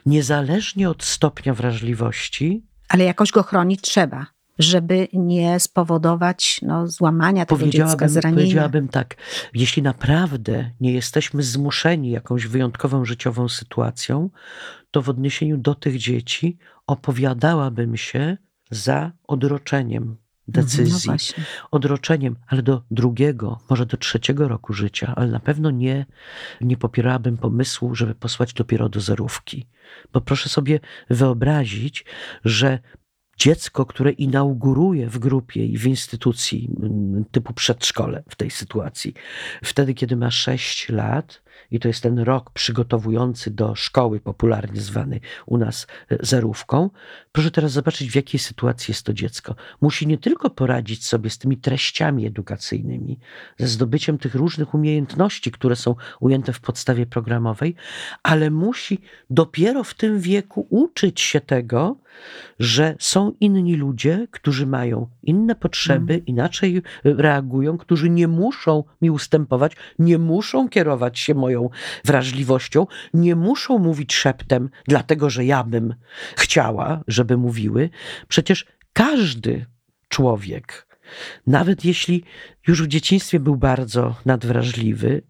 Niezależnie 0.05 0.89
od 0.89 1.03
stopnia 1.03 1.53
wrażliwości, 1.53 2.65
Ale 2.89 3.03
jakoś 3.03 3.31
go 3.31 3.43
chronić 3.43 3.81
trzeba, 3.81 4.25
żeby 4.59 5.07
nie 5.13 5.59
spowodować 5.59 6.59
no, 6.61 6.87
złamania 6.87 7.45
tego 7.45 7.59
dziecka, 7.59 7.75
powiedziałabym, 7.75 8.09
zranienia. 8.09 8.41
powiedziałabym 8.41 8.87
tak, 8.87 9.15
jeśli 9.53 9.81
naprawdę 9.83 10.71
nie 10.81 10.93
jesteśmy 10.93 11.43
zmuszeni 11.43 12.11
jakąś 12.11 12.47
wyjątkową 12.47 13.05
życiową 13.05 13.49
sytuacją, 13.49 14.29
to 14.91 15.01
w 15.01 15.09
odniesieniu 15.09 15.57
do 15.57 15.75
tych 15.75 15.97
dzieci 15.97 16.57
opowiadałabym 16.87 17.97
się 17.97 18.37
za 18.71 19.11
odroczeniem 19.27 20.17
decyzji. 20.47 21.09
No 21.09 21.13
właśnie. 21.13 21.43
odroczeniem, 21.71 22.35
ale 22.47 22.63
do 22.63 22.81
drugiego, 22.91 23.59
może 23.69 23.85
do 23.85 23.97
trzeciego 23.97 24.47
roku 24.47 24.73
życia, 24.73 25.13
ale 25.15 25.27
na 25.27 25.39
pewno 25.39 25.71
nie, 25.71 26.05
nie 26.61 26.77
popierałabym 26.77 27.37
pomysłu, 27.37 27.95
żeby 27.95 28.15
posłać 28.15 28.53
dopiero 28.53 28.89
do 28.89 28.99
zerówki. 28.99 29.67
Bo 30.13 30.21
proszę 30.21 30.49
sobie 30.49 30.79
wyobrazić, 31.09 32.05
że 32.45 32.79
dziecko, 33.37 33.85
które 33.85 34.11
inauguruje 34.11 35.09
w 35.09 35.19
grupie 35.19 35.65
i 35.65 35.77
w 35.77 35.85
instytucji 35.85 36.69
mm, 36.83 37.25
typu 37.31 37.53
przedszkole 37.53 38.23
w 38.29 38.35
tej 38.35 38.51
sytuacji, 38.51 39.13
wtedy, 39.63 39.93
kiedy 39.93 40.15
ma 40.15 40.31
6 40.31 40.89
lat, 40.89 41.41
i 41.71 41.79
to 41.79 41.87
jest 41.87 42.03
ten 42.03 42.19
rok 42.19 42.51
przygotowujący 42.51 43.51
do 43.51 43.75
szkoły, 43.75 44.19
popularnie 44.19 44.81
zwany 44.81 45.19
u 45.45 45.57
nas 45.57 45.87
e, 46.11 46.17
zerówką, 46.19 46.89
proszę 47.37 47.51
teraz 47.51 47.71
zobaczyć, 47.71 48.11
w 48.11 48.15
jakiej 48.15 48.39
sytuacji 48.39 48.91
jest 48.91 49.03
to 49.05 49.13
dziecko. 49.13 49.55
Musi 49.81 50.07
nie 50.07 50.17
tylko 50.17 50.49
poradzić 50.49 51.05
sobie 51.05 51.29
z 51.29 51.37
tymi 51.37 51.57
treściami 51.57 52.25
edukacyjnymi, 52.25 53.19
ze 53.57 53.67
zdobyciem 53.67 54.17
tych 54.17 54.35
różnych 54.35 54.73
umiejętności, 54.73 55.51
które 55.51 55.75
są 55.75 55.95
ujęte 56.19 56.53
w 56.53 56.59
podstawie 56.59 57.05
programowej, 57.05 57.75
ale 58.23 58.49
musi 58.49 59.01
dopiero 59.29 59.83
w 59.83 59.93
tym 59.93 60.19
wieku 60.19 60.67
uczyć 60.69 61.21
się 61.21 61.41
tego, 61.41 61.97
że 62.59 62.95
są 62.99 63.33
inni 63.39 63.75
ludzie, 63.75 64.27
którzy 64.31 64.67
mają 64.67 65.07
inne 65.23 65.55
potrzeby, 65.55 66.13
mm. 66.13 66.25
inaczej 66.25 66.81
reagują, 67.03 67.77
którzy 67.77 68.09
nie 68.09 68.27
muszą 68.27 68.83
mi 69.01 69.09
ustępować, 69.09 69.71
nie 69.99 70.17
muszą 70.17 70.69
kierować 70.69 71.19
się 71.19 71.33
moją 71.33 71.69
wrażliwością, 72.05 72.87
nie 73.13 73.35
muszą 73.35 73.79
mówić 73.79 74.13
szeptem, 74.13 74.69
dlatego 74.87 75.29
że 75.29 75.45
ja 75.45 75.63
bym 75.63 75.95
chciała, 76.37 77.03
żeby 77.07 77.26
mówiły. 77.35 77.89
Przecież 78.27 78.65
każdy 78.93 79.65
człowiek, 80.07 80.87
nawet 81.47 81.85
jeśli 81.85 82.23
już 82.67 82.83
w 82.83 82.87
dzieciństwie 82.87 83.39
był 83.39 83.55
bardzo 83.55 84.15
nadwrażliwy, 84.25 85.21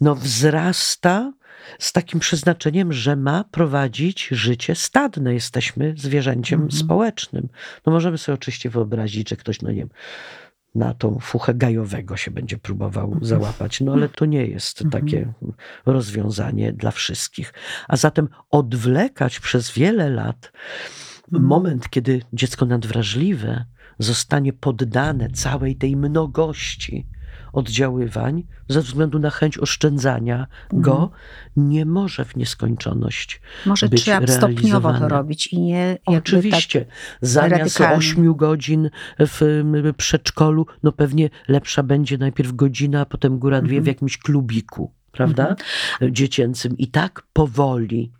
no 0.00 0.14
wzrasta 0.14 1.32
z 1.78 1.92
takim 1.92 2.20
przeznaczeniem, 2.20 2.92
że 2.92 3.16
ma 3.16 3.44
prowadzić 3.44 4.28
życie 4.28 4.74
stadne. 4.74 5.34
Jesteśmy 5.34 5.94
zwierzęciem 5.96 6.60
mm 6.60 6.70
-hmm. 6.70 6.78
społecznym. 6.78 7.48
No 7.86 7.92
możemy 7.92 8.18
sobie 8.18 8.34
oczywiście 8.34 8.70
wyobrazić, 8.70 9.28
że 9.28 9.36
ktoś, 9.36 9.62
no 9.62 9.70
nie 9.70 9.76
wiem, 9.76 9.88
na 10.74 10.94
tą 10.94 11.18
fuchę 11.18 11.54
gajowego 11.54 12.16
się 12.16 12.30
będzie 12.30 12.58
próbował 12.58 13.04
mhm. 13.04 13.24
załapać. 13.24 13.80
No 13.80 13.92
ale 13.92 14.08
to 14.08 14.24
nie 14.24 14.46
jest 14.46 14.82
mhm. 14.82 15.02
takie 15.02 15.32
rozwiązanie 15.86 16.72
dla 16.72 16.90
wszystkich. 16.90 17.54
A 17.88 17.96
zatem 17.96 18.28
odwlekać 18.50 19.40
przez 19.40 19.72
wiele 19.72 20.10
lat. 20.10 20.52
Moment, 21.30 21.90
kiedy 21.90 22.22
dziecko 22.32 22.66
nadwrażliwe 22.66 23.64
zostanie 23.98 24.52
poddane 24.52 25.30
całej 25.30 25.76
tej 25.76 25.96
mnogości 25.96 27.06
oddziaływań 27.52 28.44
ze 28.68 28.82
względu 28.82 29.18
na 29.18 29.30
chęć 29.30 29.58
oszczędzania 29.58 30.46
go 30.72 30.92
mhm. 30.92 31.10
nie 31.56 31.86
może 31.86 32.24
w 32.24 32.36
nieskończoność 32.36 33.40
Może 33.66 33.88
być 33.88 34.02
trzeba 34.02 34.26
stopniowo 34.26 34.92
to 34.92 35.08
robić 35.08 35.46
i 35.46 35.60
nie 35.60 35.98
tak 36.04 36.16
Oczywiście. 36.16 36.80
Tak 36.80 36.94
Zamiast 37.20 37.80
ośmiu 37.80 38.36
godzin 38.36 38.90
w 39.18 39.62
przedszkolu, 39.96 40.66
no 40.82 40.92
pewnie 40.92 41.30
lepsza 41.48 41.82
będzie 41.82 42.18
najpierw 42.18 42.52
godzina, 42.52 43.00
a 43.00 43.06
potem 43.06 43.38
góra 43.38 43.60
dwie 43.60 43.76
w 43.76 43.78
mhm. 43.78 43.86
jakimś 43.86 44.18
klubiku 44.18 44.92
prawda? 45.12 45.48
Mhm. 45.48 46.14
Dziecięcym. 46.14 46.78
I 46.78 46.88
tak 46.88 47.22
powoli 47.32 48.12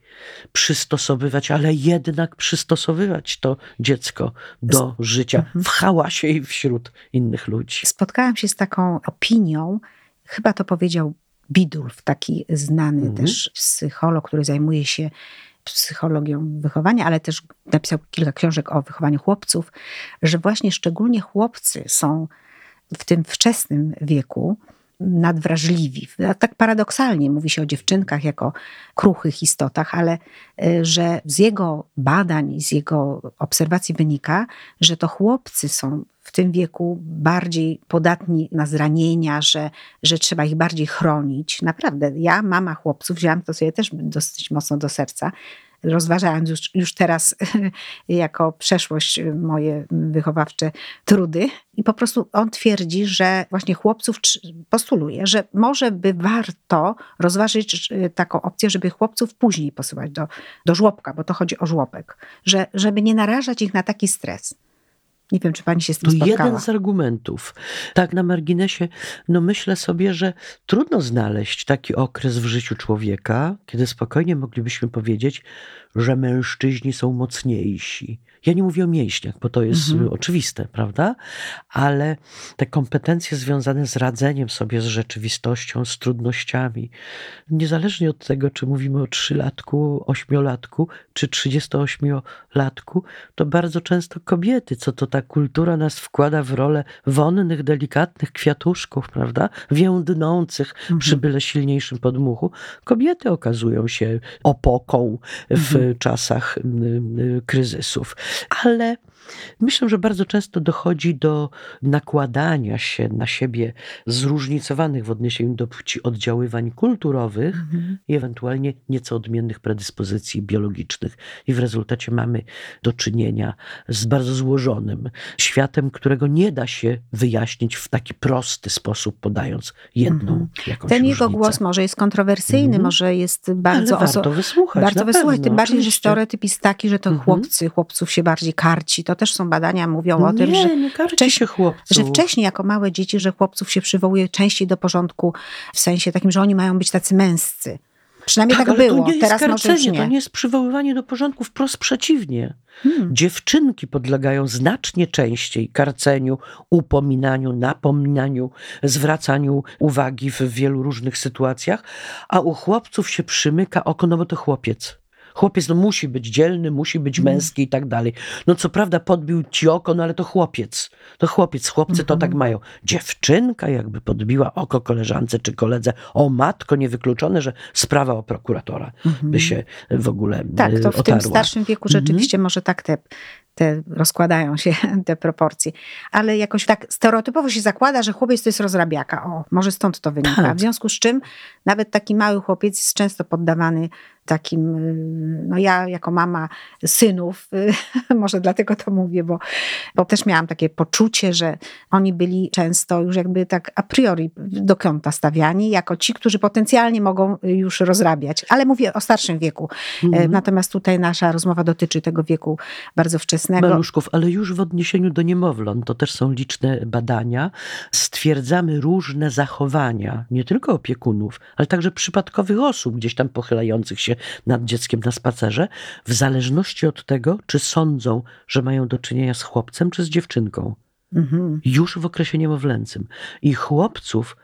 przystosowywać, 0.52 1.50
ale 1.50 1.74
jednak 1.74 2.36
przystosowywać 2.36 3.40
to 3.40 3.56
dziecko 3.80 4.32
do 4.62 4.94
życia 4.98 5.38
mhm. 5.38 5.64
w 5.64 5.68
hałasie 5.68 6.28
i 6.28 6.42
wśród 6.42 6.92
innych 7.12 7.48
ludzi. 7.48 7.86
Spotkałam 7.86 8.36
się 8.36 8.48
z 8.48 8.56
taką 8.56 9.00
opinią, 9.06 9.80
chyba 10.24 10.52
to 10.52 10.64
powiedział 10.64 11.14
Bidulf, 11.50 12.02
taki 12.02 12.44
znany 12.48 13.06
mhm. 13.06 13.16
też 13.16 13.50
psycholog, 13.54 14.28
który 14.28 14.44
zajmuje 14.44 14.84
się 14.84 15.10
psychologią 15.64 16.60
wychowania, 16.60 17.04
ale 17.04 17.20
też 17.20 17.42
napisał 17.66 17.98
kilka 18.10 18.32
książek 18.32 18.72
o 18.72 18.82
wychowaniu 18.82 19.18
chłopców, 19.18 19.72
że 20.22 20.38
właśnie 20.38 20.72
szczególnie 20.72 21.20
chłopcy 21.20 21.84
są 21.86 22.28
w 22.98 23.04
tym 23.04 23.24
wczesnym 23.24 23.94
wieku 24.00 24.58
nadwrażliwi. 25.00 26.08
Tak 26.38 26.54
paradoksalnie 26.54 27.30
mówi 27.30 27.50
się 27.50 27.62
o 27.62 27.66
dziewczynkach 27.66 28.24
jako 28.24 28.52
kruchych 28.94 29.42
istotach, 29.42 29.94
ale 29.94 30.18
y, 30.64 30.84
że 30.84 31.20
z 31.24 31.38
jego 31.38 31.86
badań, 31.96 32.60
z 32.60 32.72
jego 32.72 33.32
obserwacji 33.38 33.94
wynika, 33.94 34.46
że 34.80 34.96
to 34.96 35.08
chłopcy 35.08 35.68
są 35.68 36.04
w 36.26 36.32
tym 36.32 36.52
wieku 36.52 36.98
bardziej 37.00 37.80
podatni 37.88 38.48
na 38.52 38.66
zranienia, 38.66 39.42
że, 39.42 39.70
że 40.02 40.18
trzeba 40.18 40.44
ich 40.44 40.54
bardziej 40.54 40.86
chronić. 40.86 41.62
Naprawdę, 41.62 42.12
ja, 42.16 42.42
mama 42.42 42.74
chłopców, 42.74 43.16
wzięłam 43.16 43.42
to 43.42 43.54
sobie 43.54 43.72
też 43.72 43.90
dosyć 43.92 44.50
mocno 44.50 44.76
do 44.76 44.88
serca, 44.88 45.32
rozważając 45.82 46.50
już, 46.50 46.70
już 46.74 46.94
teraz 46.94 47.34
jako 48.08 48.52
przeszłość 48.52 49.20
moje 49.34 49.86
wychowawcze 49.90 50.70
trudy. 51.04 51.48
I 51.76 51.84
po 51.84 51.94
prostu 51.94 52.28
on 52.32 52.50
twierdzi, 52.50 53.06
że 53.06 53.46
właśnie 53.50 53.74
chłopców 53.74 54.16
postuluje, 54.70 55.26
że 55.26 55.44
może 55.54 55.90
by 55.90 56.14
warto 56.14 56.96
rozważyć 57.18 57.92
taką 58.14 58.42
opcję, 58.42 58.70
żeby 58.70 58.90
chłopców 58.90 59.34
później 59.34 59.72
posyłać 59.72 60.10
do, 60.10 60.28
do 60.66 60.74
żłobka, 60.74 61.14
bo 61.14 61.24
to 61.24 61.34
chodzi 61.34 61.58
o 61.58 61.66
żłobek, 61.66 62.18
że, 62.44 62.66
żeby 62.74 63.02
nie 63.02 63.14
narażać 63.14 63.62
ich 63.62 63.74
na 63.74 63.82
taki 63.82 64.08
stres. 64.08 64.54
Nie 65.32 65.40
wiem, 65.40 65.52
czy 65.52 65.62
pani 65.62 65.82
się 65.82 65.94
z 65.94 65.98
tym 65.98 66.10
to 66.10 66.16
spotkała. 66.16 66.46
jeden 66.48 66.60
z 66.60 66.68
argumentów. 66.68 67.54
Tak 67.94 68.12
na 68.12 68.22
marginesie, 68.22 68.88
no 69.28 69.40
myślę 69.40 69.76
sobie, 69.76 70.14
że 70.14 70.32
trudno 70.66 71.00
znaleźć 71.00 71.64
taki 71.64 71.94
okres 71.94 72.38
w 72.38 72.46
życiu 72.46 72.76
człowieka, 72.76 73.56
kiedy 73.66 73.86
spokojnie 73.86 74.36
moglibyśmy 74.36 74.88
powiedzieć, 74.88 75.44
że 75.96 76.16
mężczyźni 76.16 76.92
są 76.92 77.12
mocniejsi. 77.12 78.20
Ja 78.46 78.52
nie 78.52 78.62
mówię 78.62 78.84
o 78.84 78.86
mięśniach, 78.86 79.34
bo 79.40 79.48
to 79.48 79.62
jest 79.62 79.90
mhm. 79.90 80.12
oczywiste, 80.12 80.68
prawda? 80.72 81.14
Ale 81.68 82.16
te 82.56 82.66
kompetencje 82.66 83.36
związane 83.36 83.86
z 83.86 83.96
radzeniem 83.96 84.48
sobie 84.48 84.80
z 84.80 84.84
rzeczywistością, 84.84 85.84
z 85.84 85.98
trudnościami, 85.98 86.90
niezależnie 87.50 88.10
od 88.10 88.26
tego, 88.26 88.50
czy 88.50 88.66
mówimy 88.66 89.02
o 89.02 89.06
trzylatku, 89.06 90.04
ośmiolatku, 90.06 90.88
czy 91.12 91.26
38-latku, 91.26 93.02
to 93.34 93.46
bardzo 93.46 93.80
często 93.80 94.20
kobiety, 94.20 94.76
co 94.76 94.92
to 94.92 95.06
ta 95.16 95.22
kultura 95.22 95.76
nas 95.76 95.98
wkłada 95.98 96.42
w 96.42 96.52
rolę 96.52 96.84
wonnych, 97.06 97.62
delikatnych 97.62 98.32
kwiatuszków, 98.32 99.08
prawda? 99.08 99.48
Więdnących 99.70 100.74
mhm. 100.80 100.98
przy 100.98 101.16
byle 101.16 101.40
silniejszym 101.40 101.98
podmuchu. 101.98 102.50
Kobiety 102.84 103.30
okazują 103.30 103.88
się 103.88 104.20
opoką 104.44 105.18
w 105.50 105.74
mhm. 105.74 105.98
czasach 105.98 106.58
kryzysów. 107.46 108.16
Ale 108.64 108.96
Myślę, 109.60 109.88
że 109.88 109.98
bardzo 109.98 110.24
często 110.24 110.60
dochodzi 110.60 111.14
do 111.14 111.50
nakładania 111.82 112.78
się 112.78 113.08
na 113.08 113.26
siebie 113.26 113.72
zróżnicowanych 114.06 115.04
w 115.04 115.10
odniesieniu 115.10 115.54
do 115.54 115.66
płci 115.66 116.02
oddziaływań 116.02 116.70
kulturowych 116.70 117.54
mhm. 117.54 117.98
i 118.08 118.14
ewentualnie 118.14 118.72
nieco 118.88 119.16
odmiennych 119.16 119.60
predyspozycji 119.60 120.42
biologicznych. 120.42 121.16
I 121.46 121.54
w 121.54 121.58
rezultacie 121.58 122.12
mamy 122.12 122.42
do 122.82 122.92
czynienia 122.92 123.54
z 123.88 124.06
bardzo 124.06 124.34
złożonym 124.34 125.10
światem, 125.38 125.90
którego 125.90 126.26
nie 126.26 126.52
da 126.52 126.66
się 126.66 126.98
wyjaśnić 127.12 127.76
w 127.76 127.88
taki 127.88 128.14
prosty 128.14 128.70
sposób, 128.70 129.20
podając 129.20 129.74
jedną 129.94 130.32
mhm. 130.32 130.48
jakąś 130.66 130.88
Ten 130.88 130.98
różnicę. 130.98 131.24
jego 131.24 131.30
głos 131.30 131.60
może 131.60 131.82
jest 131.82 131.96
kontrowersyjny, 131.96 132.66
mhm. 132.66 132.82
może 132.82 133.16
jest 133.16 133.52
bardzo... 133.54 133.98
Ale 133.98 134.06
warto 134.06 134.30
wysłuchać. 134.30 134.82
Bardzo 134.82 135.04
wysłuchać, 135.04 135.40
tym 135.40 135.56
bardziej, 135.56 135.82
że 135.82 135.90
stereotyp 135.90 136.44
jest 136.44 136.60
taki, 136.60 136.88
że 136.88 136.98
to 136.98 137.10
mhm. 137.10 137.24
chłopcy, 137.24 137.68
chłopców 137.68 138.10
się 138.12 138.22
bardziej 138.22 138.54
karci. 138.54 139.04
To 139.04 139.15
też 139.16 139.34
są 139.34 139.50
badania 139.50 139.86
mówią 139.86 140.26
o 140.26 140.32
nie, 140.32 140.38
tym, 140.38 140.54
że, 140.54 140.76
nie 140.76 140.90
wcześniej, 140.90 141.48
że 141.90 142.04
wcześniej 142.04 142.44
jako 142.44 142.62
małe 142.62 142.92
dzieci, 142.92 143.20
że 143.20 143.32
chłopców 143.32 143.72
się 143.72 143.80
przywołuje 143.80 144.28
częściej 144.28 144.68
do 144.68 144.76
porządku 144.76 145.34
w 145.74 145.80
sensie 145.80 146.12
takim, 146.12 146.30
że 146.30 146.40
oni 146.40 146.54
mają 146.54 146.78
być 146.78 146.90
tacy 146.90 147.14
męscy. 147.14 147.78
Przynajmniej 148.26 148.58
tak, 148.58 148.66
tak 148.66 148.76
było. 148.76 149.06
To 149.06 149.12
nie 149.12 149.20
Teraz 149.20 149.40
jest 149.40 149.52
karcenie, 149.52 149.74
może 149.74 149.90
nie. 149.90 149.98
to 149.98 150.06
nie 150.06 150.14
jest 150.14 150.30
przywoływanie 150.30 150.94
do 150.94 151.02
porządku, 151.02 151.44
wprost 151.44 151.76
przeciwnie. 151.76 152.54
Hmm. 152.82 153.14
Dziewczynki 153.14 153.86
podlegają 153.86 154.46
znacznie 154.46 155.06
częściej 155.06 155.68
karceniu, 155.68 156.38
upominaniu, 156.70 157.52
napominaniu, 157.52 158.50
zwracaniu 158.82 159.62
uwagi 159.78 160.30
w 160.30 160.40
wielu 160.40 160.82
różnych 160.82 161.18
sytuacjach, 161.18 161.82
a 162.28 162.40
u 162.40 162.54
chłopców 162.54 163.10
się 163.10 163.22
przymyka 163.22 163.84
oko, 163.84 164.06
no 164.06 164.16
bo 164.16 164.26
to 164.26 164.36
chłopiec. 164.36 164.98
Chłopiec 165.36 165.68
no, 165.68 165.74
musi 165.74 166.08
być 166.08 166.26
dzielny, 166.26 166.70
musi 166.70 167.00
być 167.00 167.18
mm. 167.18 167.34
męski 167.34 167.62
i 167.62 167.68
tak 167.68 167.88
dalej. 167.88 168.12
No 168.46 168.54
co 168.54 168.68
prawda 168.68 169.00
podbił 169.00 169.42
ci 169.50 169.68
oko, 169.68 169.94
no 169.94 170.02
ale 170.02 170.14
to 170.14 170.24
chłopiec. 170.24 170.90
To 171.18 171.26
chłopiec, 171.26 171.68
chłopcy 171.68 172.04
to 172.04 172.16
tak 172.16 172.28
mhm. 172.28 172.38
mają. 172.38 172.58
Dziewczynka 172.84 173.68
jakby 173.68 174.00
podbiła 174.00 174.54
oko 174.54 174.80
koleżance 174.80 175.38
czy 175.38 175.52
koledze. 175.52 175.92
O 176.14 176.28
matko, 176.28 176.76
niewykluczone, 176.76 177.42
że 177.42 177.52
sprawa 177.74 178.12
o 178.12 178.22
prokuratora 178.22 178.92
by 179.04 179.10
mhm. 179.10 179.38
się 179.40 179.64
w 179.90 180.08
ogóle 180.08 180.44
Tak, 180.56 180.72
to 180.72 180.92
w 180.92 181.00
otarła. 181.00 181.20
tym 181.20 181.30
starszym 181.30 181.64
wieku 181.64 181.88
rzeczywiście 181.88 182.38
może 182.38 182.62
tak 182.62 182.82
te 182.82 182.98
te 183.56 183.82
rozkładają 183.90 184.56
się 184.56 184.74
te 185.06 185.16
proporcje. 185.16 185.72
Ale 186.12 186.36
jakoś 186.36 186.66
tak 186.66 186.86
stereotypowo 186.88 187.50
się 187.50 187.60
zakłada, 187.60 188.02
że 188.02 188.12
chłopiec 188.12 188.42
to 188.42 188.48
jest 188.48 188.60
rozrabiaka. 188.60 189.24
O, 189.24 189.44
może 189.50 189.72
stąd 189.72 190.00
to 190.00 190.12
wynika. 190.12 190.42
Tak. 190.42 190.56
W 190.56 190.60
związku 190.60 190.88
z 190.88 190.98
czym 190.98 191.20
nawet 191.66 191.90
taki 191.90 192.14
mały 192.14 192.40
chłopiec 192.40 192.78
jest 192.78 192.94
często 192.94 193.24
poddawany 193.24 193.88
takim, 194.26 194.76
y, 194.76 195.46
no 195.48 195.58
ja 195.58 195.88
jako 195.88 196.10
mama 196.10 196.48
synów, 196.86 197.48
y, 198.10 198.14
może 198.14 198.40
dlatego 198.40 198.76
to 198.76 198.90
mówię, 198.90 199.24
bo, 199.24 199.38
bo 199.94 200.04
też 200.04 200.26
miałam 200.26 200.46
takie 200.46 200.68
poczucie, 200.68 201.34
że 201.34 201.58
oni 201.90 202.12
byli 202.12 202.50
często 202.50 203.02
już 203.02 203.16
jakby 203.16 203.46
tak 203.46 203.72
a 203.74 203.82
priori 203.82 204.30
do 204.36 204.76
kąta 204.76 205.12
stawiani, 205.12 205.70
jako 205.70 205.96
ci, 205.96 206.14
którzy 206.14 206.38
potencjalnie 206.38 207.00
mogą 207.00 207.36
już 207.42 207.80
rozrabiać. 207.80 208.46
Ale 208.48 208.64
mówię 208.64 208.92
o 208.92 209.00
starszym 209.00 209.38
wieku. 209.38 209.68
Mhm. 210.04 210.30
Natomiast 210.30 210.72
tutaj 210.72 210.98
nasza 210.98 211.32
rozmowa 211.32 211.64
dotyczy 211.64 212.00
tego 212.00 212.24
wieku 212.24 212.58
bardzo 212.96 213.18
wczesnego. 213.18 213.68
Maluszków, 213.68 214.08
ale 214.12 214.30
już 214.30 214.54
w 214.54 214.60
odniesieniu 214.60 215.10
do 215.10 215.22
niemowląt, 215.22 215.84
to 215.84 215.94
też 215.94 216.12
są 216.12 216.32
liczne 216.32 216.80
badania, 216.86 217.50
stwierdzamy 217.92 218.80
różne 218.80 219.30
zachowania, 219.30 220.24
nie 220.30 220.44
tylko 220.44 220.72
opiekunów, 220.72 221.40
ale 221.56 221.66
także 221.66 221.90
przypadkowych 221.90 222.60
osób 222.60 222.96
gdzieś 222.96 223.14
tam 223.14 223.28
pochylających 223.28 224.00
się 224.00 224.15
nad 224.46 224.64
dzieckiem 224.64 225.00
na 225.04 225.12
spacerze, 225.12 225.68
w 226.04 226.12
zależności 226.12 226.86
od 226.86 227.04
tego, 227.04 227.38
czy 227.46 227.58
sądzą, 227.58 228.22
że 228.48 228.62
mają 228.62 228.88
do 228.88 228.98
czynienia 228.98 229.34
z 229.34 229.42
chłopcem 229.42 229.90
czy 229.90 230.04
z 230.04 230.08
dziewczynką. 230.08 230.74
Mhm. 231.14 231.60
Już 231.64 231.98
w 231.98 232.06
okresie 232.06 232.38
niemowlęcym. 232.38 233.08
I 233.42 233.54
chłopców 233.54 234.36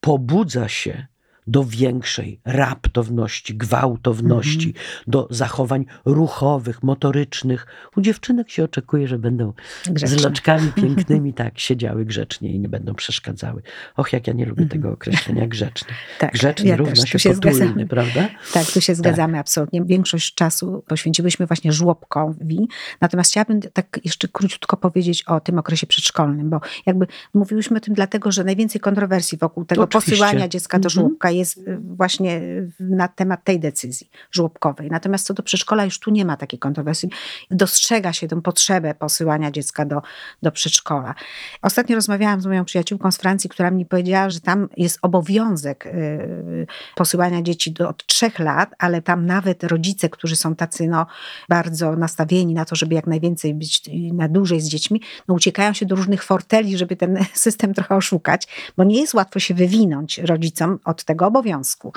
pobudza 0.00 0.68
się 0.68 1.06
do 1.46 1.64
większej 1.64 2.40
raptowności, 2.44 3.54
gwałtowności, 3.54 4.68
mm 4.68 4.72
-hmm. 4.72 5.02
do 5.06 5.28
zachowań 5.30 5.84
ruchowych, 6.04 6.82
motorycznych. 6.82 7.66
U 7.96 8.00
dziewczynek 8.00 8.50
się 8.50 8.64
oczekuje, 8.64 9.08
że 9.08 9.18
będą 9.18 9.52
Grzeczne. 9.86 10.18
z 10.18 10.24
loczkami 10.24 10.72
pięknymi 10.82 11.34
tak 11.34 11.58
siedziały 11.58 12.04
grzecznie 12.04 12.50
i 12.50 12.58
nie 12.58 12.68
będą 12.68 12.94
przeszkadzały. 12.94 13.62
Och, 13.96 14.12
jak 14.12 14.26
ja 14.26 14.32
nie 14.32 14.46
lubię 14.46 14.62
mm 14.62 14.68
-hmm. 14.68 14.72
tego 14.72 14.92
określenia 14.92 15.46
grzeczny. 15.46 15.94
tak, 16.18 16.32
Grzeczny 16.32 16.68
ja 16.68 16.76
równa 16.76 17.06
się, 17.06 17.18
się 17.18 17.34
potulny, 17.34 17.86
prawda? 17.86 18.28
Tak, 18.52 18.66
tu 18.66 18.80
się 18.80 18.94
zgadzamy 18.94 19.32
tak. 19.32 19.40
absolutnie. 19.40 19.84
Większość 19.84 20.34
czasu 20.34 20.84
poświęciłyśmy 20.88 21.46
właśnie 21.46 21.72
żłobkowi. 21.72 22.68
Natomiast 23.00 23.30
chciałabym 23.30 23.60
tak 23.60 24.00
jeszcze 24.04 24.28
króciutko 24.28 24.76
powiedzieć 24.76 25.22
o 25.22 25.40
tym 25.40 25.58
okresie 25.58 25.86
przedszkolnym, 25.86 26.50
bo 26.50 26.60
jakby 26.86 27.06
mówiłyśmy 27.34 27.76
o 27.76 27.80
tym 27.80 27.94
dlatego, 27.94 28.32
że 28.32 28.44
najwięcej 28.44 28.80
kontrowersji 28.80 29.38
wokół 29.38 29.64
tego 29.64 29.82
Oczywiście. 29.82 30.10
posyłania 30.10 30.48
dziecka 30.48 30.78
do 30.78 30.86
mhm. 30.86 30.90
żłobka 30.90 31.29
jest 31.30 31.58
y, 31.58 31.78
właśnie 31.80 32.36
y, 32.36 32.70
na 32.80 33.08
temat 33.08 33.44
tej 33.44 33.60
decyzji 33.60 34.10
żłobkowej. 34.30 34.90
Natomiast 34.90 35.26
co 35.26 35.34
do 35.34 35.42
przedszkola 35.42 35.84
już 35.84 35.98
tu 35.98 36.10
nie 36.10 36.24
ma 36.24 36.36
takiej 36.36 36.58
kontrowersji. 36.58 37.10
Dostrzega 37.50 38.12
się 38.12 38.28
tę 38.28 38.42
potrzebę 38.42 38.94
posyłania 38.94 39.50
dziecka 39.50 39.84
do, 39.84 40.02
do 40.42 40.52
przedszkola. 40.52 41.14
Ostatnio 41.62 41.96
rozmawiałam 41.96 42.40
z 42.40 42.46
moją 42.46 42.64
przyjaciółką 42.64 43.10
z 43.10 43.16
Francji, 43.16 43.50
która 43.50 43.70
mi 43.70 43.86
powiedziała, 43.86 44.30
że 44.30 44.40
tam 44.40 44.68
jest 44.76 44.98
obowiązek 45.02 45.86
y, 45.86 46.66
posyłania 46.94 47.42
dzieci 47.42 47.72
do, 47.72 47.88
od 47.88 48.06
trzech 48.06 48.38
lat, 48.38 48.70
ale 48.78 49.02
tam 49.02 49.26
nawet 49.26 49.64
rodzice, 49.64 50.08
którzy 50.08 50.36
są 50.36 50.54
tacy 50.54 50.88
no, 50.88 51.06
bardzo 51.48 51.96
nastawieni 51.96 52.54
na 52.54 52.64
to, 52.64 52.76
żeby 52.76 52.94
jak 52.94 53.06
najwięcej 53.06 53.54
być 53.54 53.90
na 54.12 54.28
dłużej 54.28 54.60
z 54.60 54.68
dziećmi, 54.68 55.02
no, 55.28 55.34
uciekają 55.34 55.72
się 55.72 55.86
do 55.86 55.96
różnych 55.96 56.24
forteli, 56.24 56.78
żeby 56.78 56.96
ten 56.96 57.24
system 57.34 57.74
trochę 57.74 57.96
oszukać, 57.96 58.72
bo 58.76 58.84
nie 58.84 59.00
jest 59.00 59.14
łatwo 59.14 59.40
się 59.40 59.54
wywinąć 59.54 60.18
rodzicom 60.18 60.78
od 60.84 61.04
tego 61.04 61.19
obowiązku. 61.26 61.92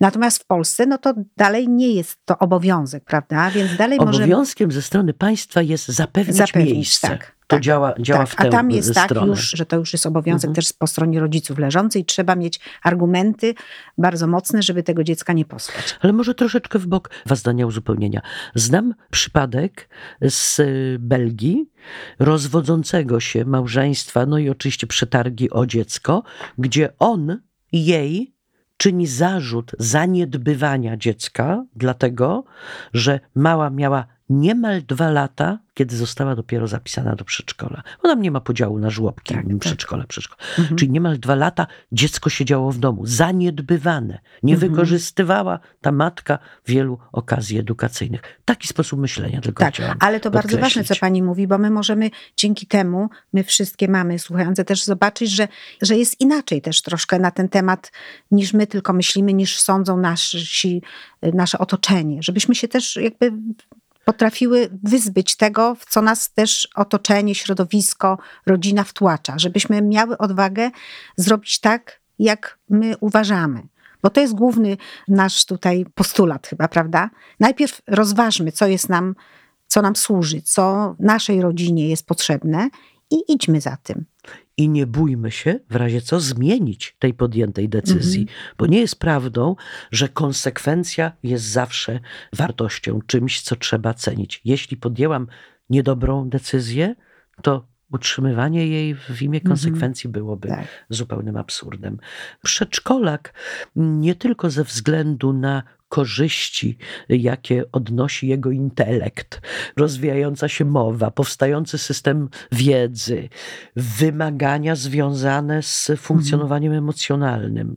Natomiast 0.00 0.42
w 0.42 0.46
Polsce, 0.46 0.86
no 0.86 0.98
to 0.98 1.14
dalej 1.36 1.68
nie 1.68 1.92
jest 1.92 2.18
to 2.24 2.38
obowiązek, 2.38 3.04
prawda? 3.04 3.50
Więc 3.50 3.76
dalej 3.76 3.98
Obowiązkiem 3.98 4.72
ze 4.72 4.82
strony 4.82 5.14
państwa 5.14 5.62
jest 5.62 5.88
zapewnić, 5.88 6.36
zapewnić 6.36 6.74
miejsce. 6.74 7.08
Tak. 7.08 7.38
To 7.48 7.56
tak, 7.56 7.62
działa, 7.62 7.94
działa 8.00 8.20
tak. 8.20 8.28
w 8.28 8.36
tę 8.36 8.48
A 8.48 8.50
tam 8.50 8.70
jest 8.70 8.90
stronę. 8.90 9.20
tak 9.20 9.26
już, 9.26 9.50
że 9.50 9.66
to 9.66 9.76
już 9.76 9.92
jest 9.92 10.06
obowiązek 10.06 10.48
mhm. 10.48 10.54
też 10.54 10.72
po 10.72 10.86
stronie 10.86 11.20
rodziców 11.20 11.58
leżącej. 11.58 12.04
Trzeba 12.04 12.36
mieć 12.36 12.60
argumenty 12.82 13.54
bardzo 13.98 14.26
mocne, 14.26 14.62
żeby 14.62 14.82
tego 14.82 15.04
dziecka 15.04 15.32
nie 15.32 15.44
posłać. 15.44 15.96
Ale 16.00 16.12
może 16.12 16.34
troszeczkę 16.34 16.78
w 16.78 16.86
bok 16.86 17.10
was 17.26 17.38
zdania 17.38 17.66
uzupełnienia. 17.66 18.20
Znam 18.54 18.94
przypadek 19.10 19.88
z 20.22 20.60
Belgii 20.98 21.70
rozwodzącego 22.18 23.20
się 23.20 23.44
małżeństwa, 23.44 24.26
no 24.26 24.38
i 24.38 24.48
oczywiście 24.48 24.86
przetargi 24.86 25.50
o 25.50 25.66
dziecko, 25.66 26.22
gdzie 26.58 26.92
on 26.98 27.40
jej 27.72 28.37
czyni 28.78 29.06
zarzut 29.06 29.72
zaniedbywania 29.78 30.96
dziecka, 30.96 31.64
dlatego 31.76 32.44
że 32.94 33.20
mała 33.34 33.70
miała 33.70 34.06
niemal 34.30 34.82
dwa 34.82 35.10
lata, 35.10 35.58
kiedy 35.74 35.96
została 35.96 36.34
dopiero 36.34 36.66
zapisana 36.66 37.16
do 37.16 37.24
przedszkola. 37.24 37.82
Bo 38.02 38.08
tam 38.08 38.22
nie 38.22 38.30
ma 38.30 38.40
podziału 38.40 38.78
na 38.78 38.90
żłobki, 38.90 39.34
tak, 39.34 39.46
tak. 39.48 39.58
przedszkole, 39.58 40.02
tak. 40.02 40.08
przedszkole. 40.08 40.42
Mhm. 40.58 40.76
Czyli 40.76 40.90
niemal 40.90 41.18
dwa 41.18 41.34
lata 41.34 41.66
dziecko 41.92 42.30
siedziało 42.30 42.72
w 42.72 42.78
domu, 42.78 43.06
zaniedbywane. 43.06 44.18
Nie 44.42 44.54
mhm. 44.54 44.72
wykorzystywała 44.72 45.58
ta 45.80 45.92
matka 45.92 46.38
wielu 46.66 46.98
okazji 47.12 47.58
edukacyjnych. 47.58 48.22
Taki 48.44 48.68
sposób 48.68 49.00
myślenia 49.00 49.40
tylko 49.40 49.64
Tak, 49.64 49.74
ale 50.00 50.20
to 50.20 50.30
bardzo 50.30 50.58
ważne, 50.58 50.84
co 50.84 50.94
pani 50.96 51.22
mówi, 51.22 51.46
bo 51.46 51.58
my 51.58 51.70
możemy 51.70 52.10
dzięki 52.36 52.66
temu, 52.66 53.08
my 53.32 53.44
wszystkie 53.44 53.88
mamy 53.88 54.18
słuchające 54.18 54.64
też 54.64 54.84
zobaczyć, 54.84 55.30
że, 55.30 55.48
że 55.82 55.96
jest 55.96 56.20
inaczej 56.20 56.62
też 56.62 56.82
troszkę 56.82 57.18
na 57.18 57.30
ten 57.30 57.48
temat, 57.48 57.92
niż 58.30 58.52
my 58.52 58.66
tylko 58.66 58.92
myślimy, 58.92 59.32
niż 59.34 59.60
sądzą 59.60 59.96
nasi, 59.96 60.82
nasze 61.22 61.58
otoczenie. 61.58 62.22
Żebyśmy 62.22 62.54
się 62.54 62.68
też 62.68 62.96
jakby 62.96 63.32
potrafiły 64.08 64.68
wyzbyć 64.82 65.36
tego, 65.36 65.74
w 65.74 65.84
co 65.84 66.02
nas 66.02 66.32
też 66.32 66.68
otoczenie, 66.74 67.34
środowisko, 67.34 68.18
rodzina 68.46 68.84
wtłacza, 68.84 69.38
żebyśmy 69.38 69.82
miały 69.82 70.18
odwagę 70.18 70.70
zrobić 71.16 71.60
tak, 71.60 72.00
jak 72.18 72.58
my 72.70 72.96
uważamy. 73.00 73.62
Bo 74.02 74.10
to 74.10 74.20
jest 74.20 74.34
główny 74.34 74.76
nasz 75.08 75.44
tutaj 75.44 75.86
postulat 75.94 76.46
chyba, 76.46 76.68
prawda? 76.68 77.10
Najpierw 77.40 77.82
rozważmy, 77.86 78.52
co 78.52 78.66
jest 78.66 78.88
nam, 78.88 79.14
co 79.66 79.82
nam 79.82 79.96
służy, 79.96 80.42
co 80.42 80.94
naszej 80.98 81.42
rodzinie 81.42 81.88
jest 81.88 82.06
potrzebne 82.06 82.68
i 83.10 83.32
idźmy 83.32 83.60
za 83.60 83.76
tym 83.76 84.04
i 84.58 84.68
nie 84.68 84.86
bójmy 84.86 85.30
się 85.30 85.60
w 85.70 85.76
razie 85.76 86.00
co 86.00 86.20
zmienić 86.20 86.96
tej 86.98 87.14
podjętej 87.14 87.68
decyzji, 87.68 88.20
mhm. 88.20 88.38
bo 88.58 88.66
nie 88.66 88.80
jest 88.80 88.98
prawdą, 88.98 89.56
że 89.90 90.08
konsekwencja 90.08 91.12
jest 91.22 91.44
zawsze 91.44 92.00
wartością, 92.32 93.00
czymś, 93.06 93.40
co 93.40 93.56
trzeba 93.56 93.94
cenić. 93.94 94.40
Jeśli 94.44 94.76
podjęłam 94.76 95.26
niedobrą 95.70 96.28
decyzję, 96.28 96.94
to 97.42 97.66
utrzymywanie 97.92 98.66
jej 98.66 98.94
w 98.94 99.22
imię 99.22 99.38
mhm. 99.38 99.48
konsekwencji 99.48 100.10
byłoby 100.10 100.48
tak. 100.48 100.66
zupełnym 100.88 101.36
absurdem. 101.36 101.98
Przedszkolak 102.42 103.34
nie 103.76 104.14
tylko 104.14 104.50
ze 104.50 104.64
względu 104.64 105.32
na 105.32 105.62
korzyści, 105.88 106.78
jakie 107.08 107.64
odnosi 107.72 108.28
jego 108.28 108.50
intelekt, 108.50 109.40
rozwijająca 109.76 110.48
się 110.48 110.64
mowa, 110.64 111.10
powstający 111.10 111.78
system 111.78 112.28
wiedzy, 112.52 113.28
wymagania 113.76 114.74
związane 114.74 115.62
z 115.62 115.90
funkcjonowaniem 115.96 116.72
mhm. 116.72 116.84
emocjonalnym, 116.84 117.76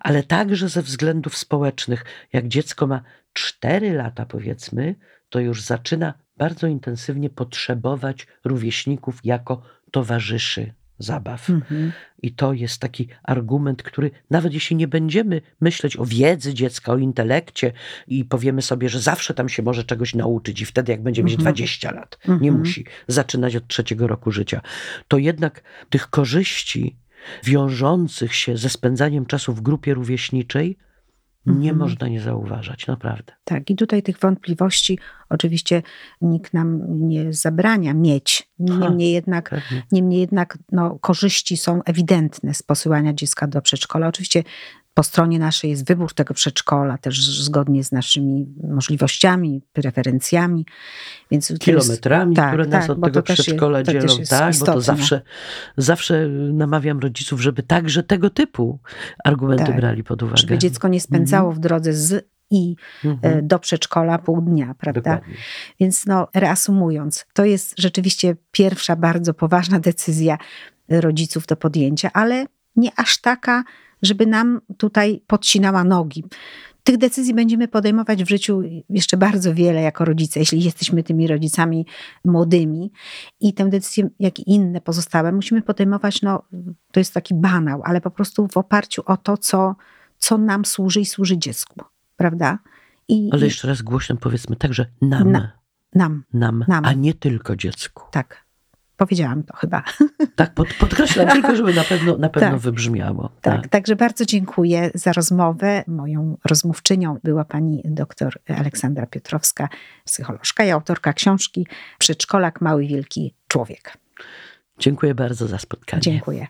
ale 0.00 0.22
także 0.22 0.68
ze 0.68 0.82
względów 0.82 1.36
społecznych. 1.36 2.04
Jak 2.32 2.48
dziecko 2.48 2.86
ma 2.86 3.02
4 3.32 3.92
lata, 3.92 4.26
powiedzmy, 4.26 4.94
to 5.28 5.40
już 5.40 5.62
zaczyna 5.62 6.14
bardzo 6.36 6.66
intensywnie 6.66 7.30
potrzebować 7.30 8.26
rówieśników 8.44 9.18
jako 9.24 9.62
towarzyszy 9.90 10.72
zabaw. 11.02 11.50
Mhm. 11.50 11.92
I 12.22 12.32
to 12.32 12.52
jest 12.52 12.80
taki 12.80 13.08
argument, 13.22 13.82
który 13.82 14.10
nawet 14.30 14.54
jeśli 14.54 14.76
nie 14.76 14.88
będziemy 14.88 15.40
myśleć 15.60 15.96
o 15.96 16.06
wiedzy 16.06 16.54
dziecka, 16.54 16.92
o 16.92 16.98
intelekcie 16.98 17.72
i 18.08 18.24
powiemy 18.24 18.62
sobie, 18.62 18.88
że 18.88 19.00
zawsze 19.00 19.34
tam 19.34 19.48
się 19.48 19.62
może 19.62 19.84
czegoś 19.84 20.14
nauczyć 20.14 20.60
i 20.60 20.66
wtedy 20.66 20.92
jak 20.92 21.02
będzie 21.02 21.24
mieć 21.24 21.36
20 21.36 21.88
mhm. 21.88 22.00
lat, 22.00 22.18
nie 22.28 22.48
mhm. 22.48 22.58
musi 22.58 22.84
zaczynać 23.08 23.56
od 23.56 23.68
trzeciego 23.68 24.06
roku 24.06 24.30
życia, 24.30 24.60
to 25.08 25.18
jednak 25.18 25.62
tych 25.90 26.10
korzyści 26.10 26.96
wiążących 27.44 28.34
się 28.34 28.56
ze 28.56 28.68
spędzaniem 28.68 29.26
czasu 29.26 29.52
w 29.54 29.60
grupie 29.60 29.94
rówieśniczej 29.94 30.76
nie 31.46 31.70
mhm. 31.70 31.78
można 31.78 32.08
nie 32.08 32.20
zauważać, 32.20 32.86
naprawdę. 32.86 33.32
Tak, 33.44 33.70
i 33.70 33.76
tutaj 33.76 34.02
tych 34.02 34.18
wątpliwości 34.18 34.98
oczywiście 35.28 35.82
nikt 36.20 36.54
nam 36.54 36.80
nie 37.08 37.32
zabrania 37.32 37.94
mieć. 37.94 38.48
Niemniej 38.58 39.12
jednak, 39.12 39.60
niemniej 39.92 40.20
jednak 40.20 40.58
no, 40.72 40.98
korzyści 41.00 41.56
są 41.56 41.82
ewidentne 41.84 42.54
z 42.54 42.62
posyłania 42.62 43.14
dziecka 43.14 43.46
do 43.46 43.62
przedszkola. 43.62 44.08
Oczywiście 44.08 44.42
po 44.94 45.02
stronie 45.02 45.38
naszej 45.38 45.70
jest 45.70 45.86
wybór 45.86 46.14
tego 46.14 46.34
przedszkola, 46.34 46.98
też 46.98 47.40
zgodnie 47.40 47.84
z 47.84 47.92
naszymi 47.92 48.46
możliwościami, 48.62 49.62
preferencjami. 49.72 50.66
Więc 51.30 51.52
Kilometrami, 51.58 52.34
jest, 52.36 52.48
które 52.48 52.64
tak, 52.64 52.72
nas 52.72 52.86
tak, 52.86 52.96
od 52.96 53.04
tego 53.04 53.22
przedszkola 53.22 53.82
dzielą. 53.82 54.16
Tak, 54.30 54.50
istotne. 54.50 54.72
bo 54.72 54.72
to 54.72 54.80
zawsze, 54.80 55.22
zawsze 55.76 56.28
namawiam 56.52 56.98
rodziców, 56.98 57.40
żeby 57.40 57.62
także 57.62 58.02
tego 58.02 58.30
typu 58.30 58.78
argumenty 59.24 59.64
tak, 59.64 59.76
brali 59.76 60.04
pod 60.04 60.22
uwagę. 60.22 60.36
Żeby 60.36 60.58
dziecko 60.58 60.88
nie 60.88 61.00
spędzało 61.00 61.48
mhm. 61.48 61.56
w 61.56 61.60
drodze 61.60 61.92
z 61.92 62.32
i 62.50 62.76
e, 63.04 63.08
mhm. 63.08 63.48
do 63.48 63.58
przedszkola 63.58 64.18
pół 64.18 64.40
dnia, 64.40 64.74
prawda? 64.78 65.00
Dokładnie. 65.00 65.34
Więc 65.80 66.06
no, 66.06 66.28
reasumując, 66.34 67.26
to 67.32 67.44
jest 67.44 67.74
rzeczywiście 67.78 68.36
pierwsza 68.50 68.96
bardzo 68.96 69.34
poważna 69.34 69.80
decyzja 69.80 70.38
rodziców 70.88 71.46
do 71.46 71.56
podjęcia, 71.56 72.10
ale 72.12 72.46
nie 72.76 72.90
aż 72.96 73.20
taka 73.20 73.64
żeby 74.02 74.26
nam 74.26 74.60
tutaj 74.76 75.22
podcinała 75.26 75.84
nogi. 75.84 76.24
tych 76.84 76.96
decyzji 76.96 77.34
będziemy 77.34 77.68
podejmować 77.68 78.24
w 78.24 78.28
życiu 78.28 78.62
jeszcze 78.90 79.16
bardzo 79.16 79.54
wiele 79.54 79.82
jako 79.82 80.04
rodzice, 80.04 80.40
jeśli 80.40 80.64
jesteśmy 80.64 81.02
tymi 81.02 81.26
rodzicami 81.26 81.86
młodymi. 82.24 82.92
I 83.40 83.54
tę 83.54 83.68
decyzję, 83.68 84.10
jak 84.20 84.38
i 84.38 84.50
inne 84.50 84.80
pozostałe, 84.80 85.32
musimy 85.32 85.62
podejmować, 85.62 86.22
no 86.22 86.42
to 86.92 87.00
jest 87.00 87.14
taki 87.14 87.34
banał, 87.34 87.82
ale 87.84 88.00
po 88.00 88.10
prostu 88.10 88.48
w 88.48 88.56
oparciu 88.56 89.02
o 89.06 89.16
to, 89.16 89.36
co, 89.36 89.76
co 90.18 90.38
nam 90.38 90.64
służy 90.64 91.00
i 91.00 91.06
służy 91.06 91.38
dziecku, 91.38 91.80
prawda? 92.16 92.58
I, 93.08 93.30
ale 93.32 93.44
jeszcze 93.44 93.68
raz 93.68 93.82
głośno 93.82 94.16
powiedzmy 94.16 94.56
także 94.56 94.86
nam. 95.02 95.32
Na, 95.32 95.52
nam, 95.94 96.24
nam. 96.32 96.64
Nam, 96.68 96.84
a 96.84 96.92
nie 96.92 97.14
tylko 97.14 97.56
dziecku. 97.56 98.02
Tak. 98.10 98.44
Powiedziałam 99.02 99.42
to 99.42 99.56
chyba. 99.56 99.82
Tak, 100.36 100.54
pod, 100.54 100.74
podkreślam 100.74 101.28
tylko, 101.28 101.56
żeby 101.56 101.74
na 101.74 101.84
pewno, 101.84 102.16
na 102.16 102.28
pewno 102.28 102.50
tak, 102.50 102.58
wybrzmiało. 102.58 103.30
Tak. 103.40 103.62
tak, 103.62 103.68
także 103.68 103.96
bardzo 103.96 104.24
dziękuję 104.24 104.90
za 104.94 105.12
rozmowę. 105.12 105.84
Moją 105.86 106.36
rozmówczynią 106.44 107.18
była 107.24 107.44
pani 107.44 107.82
doktor 107.84 108.38
Aleksandra 108.48 109.06
Piotrowska, 109.06 109.68
psycholożka 110.04 110.64
i 110.64 110.70
autorka 110.70 111.12
książki 111.12 111.66
Przedszkolak 111.98 112.60
Mały 112.60 112.86
Wielki 112.86 113.34
Człowiek. 113.48 113.98
Dziękuję 114.78 115.14
bardzo 115.14 115.46
za 115.48 115.58
spotkanie. 115.58 116.02
Dziękuję. 116.02 116.46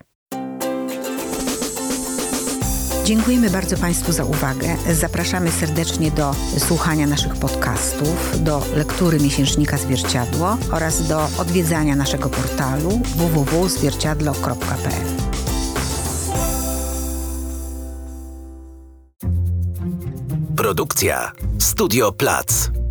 Dziękujemy 3.03 3.49
bardzo 3.49 3.77
Państwu 3.77 4.11
za 4.11 4.25
uwagę. 4.25 4.77
Zapraszamy 4.93 5.51
serdecznie 5.51 6.11
do 6.11 6.35
słuchania 6.57 7.07
naszych 7.07 7.35
podcastów, 7.35 8.43
do 8.43 8.65
lektury 8.75 9.19
miesięcznika 9.19 9.77
Zwierciadło 9.77 10.57
oraz 10.71 11.07
do 11.07 11.27
odwiedzania 11.37 11.95
naszego 11.95 12.29
portalu 12.29 13.01
www.zwierciadlo.pl. 13.15 15.03
Produkcja 20.55 21.31
Studio 21.59 22.11
Plac. 22.11 22.82